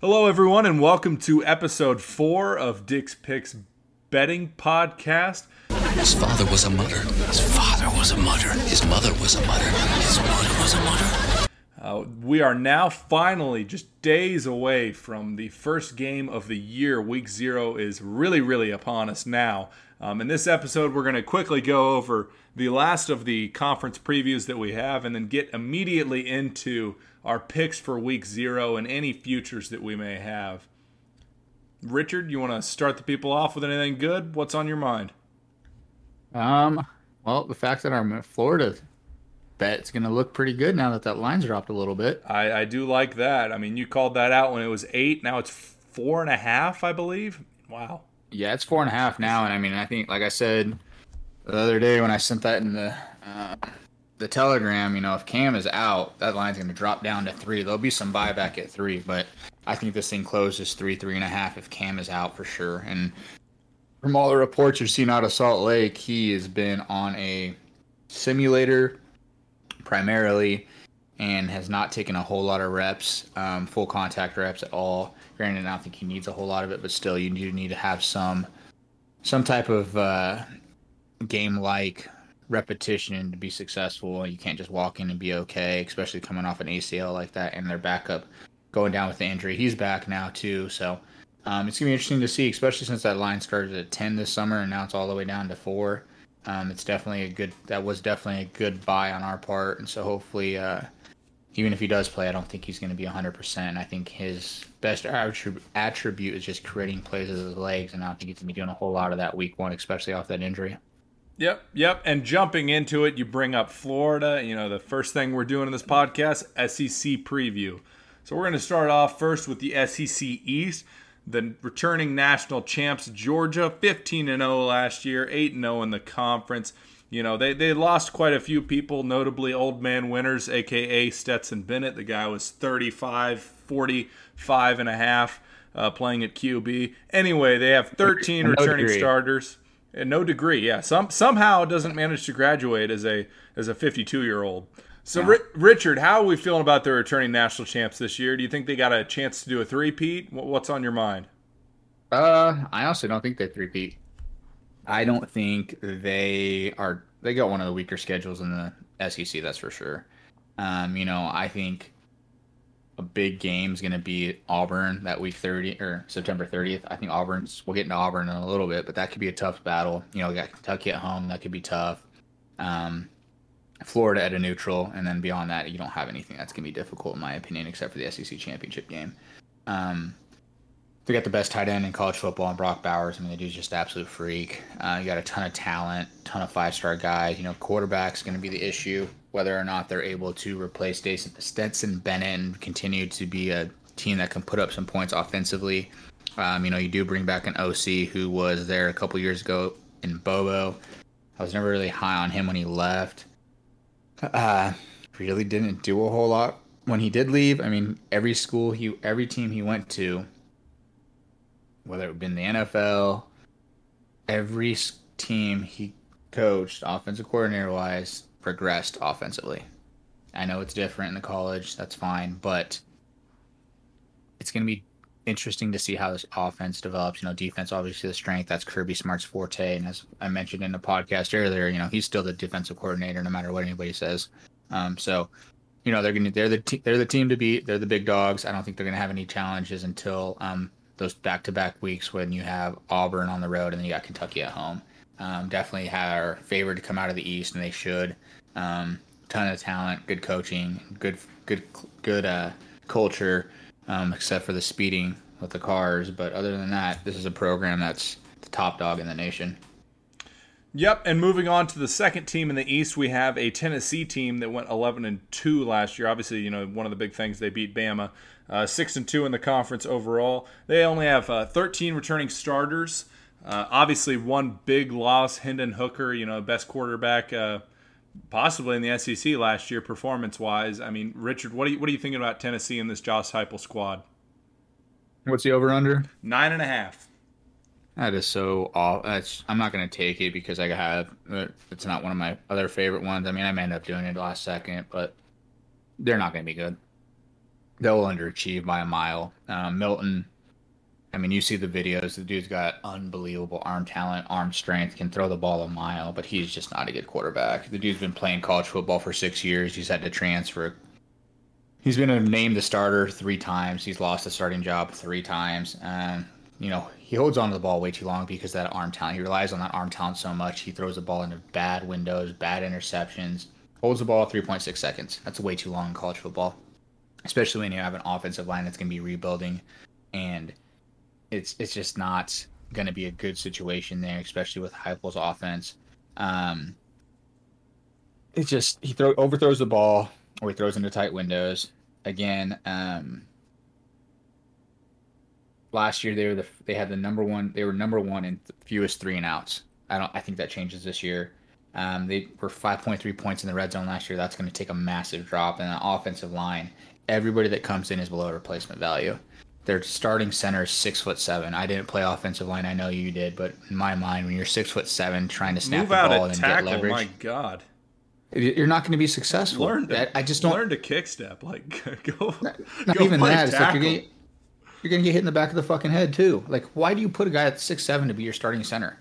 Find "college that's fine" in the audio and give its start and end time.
221.20-222.38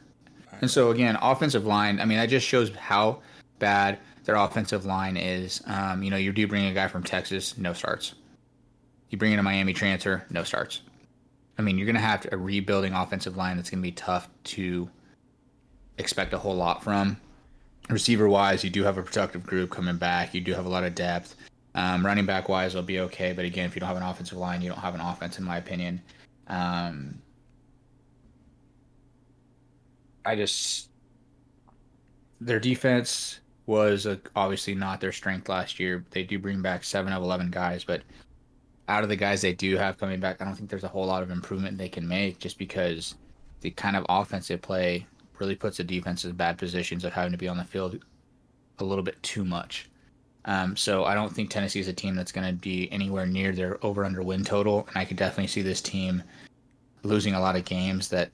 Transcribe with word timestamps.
And 0.60 0.70
so 0.70 0.92
again, 0.92 1.18
offensive 1.22 1.66
line. 1.66 2.02
I 2.02 2.04
mean, 2.04 2.18
that 2.18 2.28
just 2.28 2.46
shows 2.46 2.76
how 2.76 3.22
bad 3.60 4.00
their 4.26 4.36
offensive 4.36 4.86
line 4.86 5.16
is. 5.16 5.64
Um, 5.66 6.04
you 6.04 6.12
know, 6.12 6.18
you 6.18 6.34
do 6.34 6.46
bring 6.46 6.66
a 6.66 6.74
guy 6.74 6.90
from 6.90 7.04
Texas, 7.04 7.58
no 7.58 7.72
starts. 7.72 8.16
You 9.10 9.18
bring 9.18 9.32
in 9.32 9.40
a 9.40 9.44
Miami 9.44 9.74
transfer, 9.74 10.26
no 10.30 10.44
starts. 10.44 10.82
I 11.58 11.62
mean, 11.62 11.78
you're 11.78 11.88
gonna 11.88 12.00
have 12.00 12.28
a 12.32 12.38
rebuilding 12.38 12.94
offensive 12.94 13.38
line 13.38 13.58
that's 13.58 13.70
gonna 13.70 13.82
be 13.82 13.92
tough 13.92 14.30
to 14.46 14.90
expect 15.98 16.34
a 16.34 16.38
whole 16.38 16.56
lot 16.56 16.84
from. 16.84 17.18
Receiver 17.90 18.28
wise, 18.28 18.64
you 18.64 18.70
do 18.70 18.84
have 18.84 18.98
a 18.98 19.04
productive 19.04 19.46
group 19.46 19.72
coming 19.72 19.98
back. 19.98 20.34
You 20.34 20.42
do 20.42 20.54
have 20.54 20.66
a 20.66 20.70
lot 20.70 20.84
of 20.84 20.94
depth. 20.94 21.36
Um, 21.74 22.06
running 22.06 22.26
back 22.26 22.50
wise, 22.50 22.76
will 22.76 22.82
be 22.82 23.00
okay. 23.02 23.34
But 23.34 23.46
again, 23.46 23.66
if 23.66 23.76
you 23.76 23.80
don't 23.80 23.88
have 23.88 23.98
an 23.98 24.04
offensive 24.04 24.38
line, 24.38 24.62
you 24.62 24.70
don't 24.70 24.80
have 24.80 24.96
an 24.96 25.02
offense, 25.02 25.38
in 25.38 25.46
my 25.46 25.58
opinion. 25.58 26.02
Um, 26.48 27.22
I 30.26 30.36
just 30.36 30.90
their 32.42 32.60
defense 32.60 33.40
was 33.66 34.06
uh 34.06 34.18
obviously 34.36 34.76
not 34.76 35.00
their 35.00 35.14
strength 35.14 35.48
last 35.50 35.80
year. 35.80 36.06
They 36.12 36.24
do 36.24 36.38
bring 36.38 36.62
back 36.62 36.84
seven 36.84 37.14
of 37.14 37.24
eleven 37.24 37.50
guys, 37.50 37.84
but 37.86 38.02
out 38.88 39.04
of 39.04 39.10
the 39.10 39.16
guys 39.16 39.42
they 39.42 39.54
do 39.54 39.78
have 39.78 39.98
coming 39.98 40.20
back, 40.20 40.42
I 40.42 40.46
don't 40.46 40.56
think 40.56 40.70
there's 40.70 40.84
a 40.84 40.90
whole 40.90 41.06
lot 41.06 41.24
of 41.24 41.32
improvement 41.32 41.78
they 41.78 41.90
can 41.90 42.08
make. 42.08 42.40
Just 42.40 42.58
because 42.58 43.16
the 43.62 43.72
kind 43.72 43.96
of 43.96 44.06
offensive 44.10 44.62
play 44.62 45.06
really 45.40 45.56
puts 45.56 45.78
the 45.78 45.84
defense 45.84 46.26
in 46.26 46.32
bad 46.34 46.58
positions 46.58 47.04
of 47.04 47.14
having 47.14 47.32
to 47.32 47.38
be 47.38 47.48
on 47.48 47.58
the 47.58 47.64
field 47.64 48.04
a 48.80 48.84
little 48.84 49.04
bit 49.04 49.22
too 49.24 49.44
much. 49.44 49.90
Um, 50.46 50.78
so 50.78 51.04
I 51.04 51.14
don't 51.14 51.34
think 51.34 51.50
Tennessee 51.50 51.82
is 51.82 51.90
a 51.90 51.94
team 51.94 52.16
that's 52.16 52.32
going 52.32 52.48
to 52.48 52.54
be 52.54 52.90
anywhere 52.92 53.26
near 53.26 53.52
their 53.52 53.84
over 53.86 54.06
under 54.06 54.24
win 54.24 54.46
total, 54.46 54.88
and 54.88 54.98
I 54.98 55.04
could 55.04 55.18
definitely 55.18 55.48
see 55.48 55.62
this 55.62 55.82
team 55.82 56.24
losing 57.04 57.34
a 57.34 57.40
lot 57.40 57.58
of 57.58 57.66
games 57.66 58.08
that 58.10 58.30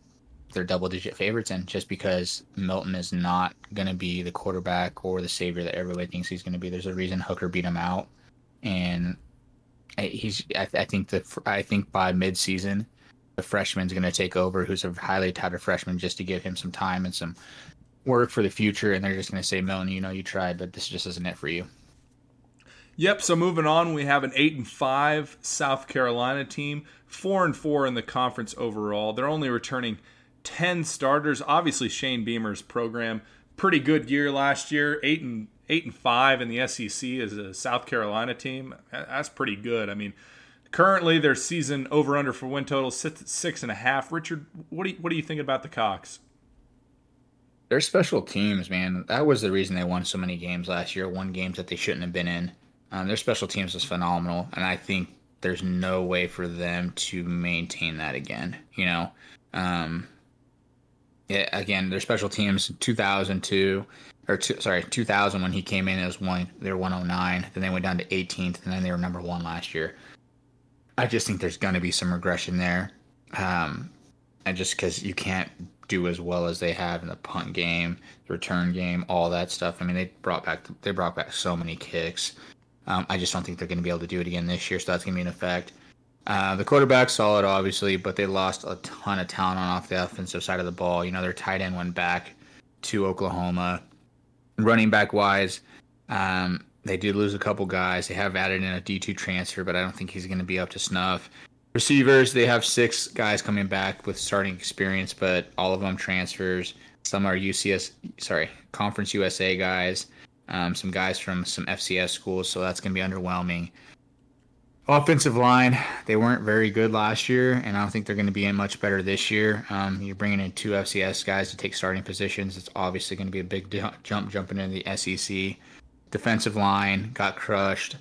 they're 0.54 0.64
double 0.64 0.88
digit 0.88 1.18
favorites 1.18 1.50
in, 1.50 1.66
just 1.66 1.90
because 1.90 2.44
Milton 2.56 2.94
is 2.94 3.12
not 3.12 3.56
going 3.74 3.88
to 3.88 3.96
be 3.96 4.22
the 4.22 4.32
quarterback 4.32 5.04
or 5.04 5.22
the 5.22 5.30
savior 5.30 5.64
that 5.64 5.74
everybody 5.74 6.06
thinks 6.06 6.28
he's 6.28 6.44
going 6.44 6.54
to 6.54 6.60
be. 6.60 6.70
There's 6.70 6.86
a 6.86 6.94
reason 6.94 7.20
Hooker 7.20 7.50
beat 7.50 7.66
him 7.66 7.78
out, 7.78 8.08
and 8.62 9.18
he's. 10.00 10.44
I, 10.56 10.68
I 10.74 10.86
think 10.86 11.10
the 11.10 11.24
I 11.46 11.62
think 11.62 11.92
by 11.92 12.14
midseason, 12.14 12.86
the 13.36 13.44
freshman's 13.44 13.94
going 13.94 14.04
to 14.04 14.12
take 14.12 14.36
over, 14.36 14.66
who's 14.66 14.86
a 14.86 14.94
highly 14.94 15.32
touted 15.32 15.62
freshman, 15.62 15.98
just 15.98 16.18
to 16.18 16.24
give 16.24 16.44
him 16.44 16.56
some 16.56 16.72
time 16.72 17.06
and 17.06 17.14
some 17.14 17.36
work 18.06 18.30
for 18.30 18.44
the 18.44 18.50
future. 18.50 18.94
And 18.94 19.04
they're 19.04 19.16
just 19.16 19.32
going 19.32 19.42
to 19.42 19.48
say, 19.48 19.62
Milton, 19.62 19.90
you 19.90 20.02
know, 20.02 20.10
you 20.10 20.24
tried, 20.24 20.58
but 20.58 20.74
this 20.74 20.88
just 20.88 21.08
isn't 21.08 21.26
it 21.26 21.38
for 21.38 21.48
you. 21.48 21.68
Yep. 22.96 23.22
So 23.24 23.36
moving 23.36 23.66
on, 23.66 23.94
we 23.94 24.06
have 24.06 24.24
an 24.24 24.32
eight 24.36 24.56
and 24.56 24.68
five 24.68 25.38
South 25.42 25.88
Carolina 25.88 26.46
team, 26.46 26.86
four 27.08 27.44
and 27.44 27.56
four 27.56 27.88
in 27.88 27.96
the 27.96 28.04
conference 28.04 28.54
overall. 28.58 29.14
They're 29.14 29.26
only 29.26 29.50
returning 29.50 29.98
ten 30.44 30.84
starters. 30.84 31.42
Obviously, 31.42 31.90
Shane 31.90 32.24
Beamer's 32.24 32.62
program 32.62 33.22
pretty 33.56 33.80
good 33.80 34.12
year 34.12 34.32
last 34.32 34.72
year. 34.72 35.00
Eight 35.02 35.22
and 35.22 35.48
eight 35.70 35.86
and 35.86 35.96
five 35.96 36.42
in 36.42 36.50
the 36.50 36.68
SEC 36.68 37.10
as 37.12 37.34
a 37.34 37.54
South 37.54 37.86
Carolina 37.86 38.34
team. 38.34 38.76
That's 38.92 39.30
pretty 39.30 39.56
good. 39.56 39.90
I 39.90 39.94
mean, 39.94 40.14
currently 40.72 41.20
their 41.20 41.36
season 41.36 41.88
over 41.92 42.18
under 42.18 42.34
for 42.34 42.48
win 42.48 42.66
total 42.66 42.92
sits 42.92 43.22
at 43.22 43.30
six 43.30 43.64
and 43.64 43.72
a 43.72 43.76
half. 43.76 44.12
Richard, 44.12 44.46
what 44.70 44.84
do 44.86 44.92
you, 44.92 44.98
what 44.98 45.10
do 45.10 45.16
you 45.16 45.22
think 45.22 45.40
about 45.40 45.64
the 45.64 45.70
Cocks? 45.70 46.20
They're 47.70 47.82
special 47.82 48.22
teams, 48.22 48.70
man. 48.70 49.06
That 49.08 49.26
was 49.26 49.42
the 49.42 49.52
reason 49.52 49.76
they 49.76 49.84
won 49.84 50.06
so 50.06 50.18
many 50.18 50.38
games 50.38 50.68
last 50.68 50.96
year. 50.96 51.10
Won 51.10 51.32
games 51.32 51.58
that 51.58 51.68
they 51.68 51.76
shouldn't 51.76 52.04
have 52.04 52.14
been 52.14 52.28
in. 52.28 52.52
Um, 52.92 53.08
their 53.08 53.18
special 53.18 53.48
teams 53.48 53.74
is 53.74 53.84
phenomenal, 53.84 54.48
and 54.54 54.64
I 54.64 54.78
think 54.78 55.10
there's 55.42 55.64
no 55.64 56.04
way 56.04 56.28
for 56.28 56.48
them 56.48 56.92
to 56.96 57.24
maintain 57.24 57.98
that 57.98 58.14
again. 58.14 58.56
You 58.76 58.86
know, 58.86 59.12
um, 59.54 60.08
yeah, 61.30 61.50
again, 61.52 61.90
their 61.90 62.00
special 62.00 62.30
teams 62.30 62.72
2002 62.80 63.86
or 64.28 64.38
two, 64.38 64.60
sorry 64.60 64.84
2000 64.84 65.42
when 65.42 65.52
he 65.52 65.62
came 65.62 65.88
in 65.88 66.00
it 66.00 66.06
was 66.06 66.22
one 66.22 66.50
they 66.60 66.72
were 66.72 66.78
109. 66.78 67.46
Then 67.54 67.62
they 67.62 67.70
went 67.70 67.84
down 67.84 67.98
to 67.98 68.06
18th, 68.06 68.64
and 68.64 68.74
then 68.74 68.84
they 68.84 68.92
were 68.92 68.98
number 68.98 69.22
one 69.22 69.44
last 69.44 69.74
year. 69.74 69.96
I 70.98 71.08
just 71.08 71.26
think 71.26 71.42
there's 71.42 71.58
going 71.58 71.74
to 71.74 71.80
be 71.80 71.92
some 71.92 72.14
regression 72.14 72.58
there, 72.58 72.92
um, 73.34 73.90
and 74.46 74.56
just 74.56 74.76
because 74.76 75.04
you 75.04 75.14
can't 75.14 75.50
do 75.88 76.08
as 76.08 76.22
well 76.22 76.46
as 76.46 76.60
they 76.60 76.72
have 76.72 77.02
in 77.02 77.10
the 77.10 77.16
punt 77.18 77.54
game, 77.54 77.98
the 78.28 78.34
return 78.34 78.72
game, 78.74 79.06
all 79.10 79.30
that 79.30 79.52
stuff. 79.52 79.78
I 79.82 79.86
mean, 79.86 79.96
they 79.96 80.12
brought 80.22 80.46
back 80.46 80.66
they 80.82 80.92
brought 80.92 81.16
back 81.16 81.34
so 81.34 81.56
many 81.56 81.76
kicks. 81.76 82.34
Um, 82.86 83.06
I 83.10 83.18
just 83.18 83.32
don't 83.32 83.44
think 83.44 83.58
they're 83.58 83.68
going 83.68 83.78
to 83.78 83.84
be 83.84 83.90
able 83.90 84.00
to 84.00 84.08
do 84.08 84.20
it 84.20 84.28
again 84.28 84.46
this 84.46 84.70
year, 84.70 84.80
so 84.80 84.92
that's 84.92 85.06
going 85.06 85.14
to 85.14 85.18
be 85.18 85.22
an 85.22 85.28
effect. 85.28 85.72
Uh, 86.26 86.56
the 86.56 86.64
quarterback 86.64 87.10
solid, 87.10 87.44
obviously, 87.44 87.98
but 87.98 88.16
they 88.16 88.26
lost 88.26 88.64
a 88.66 88.76
ton 88.78 89.20
of 89.20 89.28
talent 89.28 89.60
on 89.60 89.68
off 89.68 89.90
the 89.90 90.04
offensive 90.04 90.44
side 90.44 90.60
of 90.60 90.66
the 90.66 90.72
ball. 90.72 91.04
You 91.04 91.12
know, 91.12 91.22
their 91.22 91.34
tight 91.34 91.60
end 91.60 91.76
went 91.76 91.96
back 91.96 92.32
to 92.84 93.06
Oklahoma. 93.06 93.82
Running 94.58 94.90
back 94.90 95.14
wise, 95.14 95.62
um, 96.10 96.64
they 96.84 96.98
did 96.98 97.16
lose 97.16 97.34
a 97.34 97.40
couple 97.40 97.66
guys. 97.66 98.08
They 98.08 98.14
have 98.14 98.36
added 98.36 98.62
in 98.62 98.74
a 98.74 98.82
D2 98.82 99.16
transfer, 99.18 99.64
but 99.64 99.76
I 99.76 99.82
don't 99.82 99.96
think 99.96 100.10
he's 100.10 100.28
going 100.28 100.40
to 100.40 100.44
be 100.44 100.60
up 100.60 100.70
to 100.72 100.80
snuff. 100.80 101.30
Receivers, 101.74 102.34
they 102.34 102.46
have 102.46 102.64
six 102.64 103.08
guys 103.08 103.42
coming 103.42 103.66
back 103.66 104.06
with 104.06 104.18
starting 104.18 104.54
experience, 104.54 105.14
but 105.14 105.48
all 105.58 105.74
of 105.74 105.82
them 105.82 105.98
transfers. 105.98 106.76
Some 107.04 107.26
are 107.26 107.36
UCS, 107.36 107.92
sorry, 108.20 108.50
Conference 108.72 109.14
USA 109.14 109.58
guys. 109.58 110.08
Um, 110.50 110.76
some 110.76 110.92
guys 110.92 111.18
from 111.18 111.46
some 111.46 111.66
FCS 111.66 112.10
schools, 112.10 112.50
so 112.50 112.60
that's 112.60 112.80
going 112.80 112.94
to 112.94 113.02
be 113.02 113.06
underwhelming. 113.06 113.72
Offensive 114.86 115.38
line, 115.38 115.78
they 116.08 116.18
weren't 116.18 116.42
very 116.42 116.70
good 116.70 116.92
last 116.92 117.30
year, 117.30 117.54
and 117.54 117.78
I 117.78 117.82
don't 117.82 117.90
think 117.90 118.06
they're 118.06 118.18
going 118.18 118.26
to 118.26 118.34
be 118.34 118.44
in 118.44 118.58
much 118.58 118.82
better 118.82 119.02
this 119.02 119.32
year. 119.32 119.66
Um, 119.70 120.02
you're 120.02 120.14
bringing 120.14 120.42
in 120.42 120.52
two 120.52 120.72
FCS 120.72 121.26
guys 121.26 121.50
to 121.52 121.58
take 121.58 121.74
starting 121.74 122.04
positions. 122.04 122.58
It's 122.58 122.68
obviously 122.76 123.16
going 123.16 123.28
to 123.28 123.32
be 123.32 123.40
a 123.40 123.46
big 123.46 123.74
jump 124.04 124.30
jumping 124.30 124.60
into 124.60 124.84
the 124.84 124.98
SEC. 124.98 125.56
Defensive 126.12 126.58
line 126.58 127.12
got 127.14 127.38
crushed. 127.38 127.96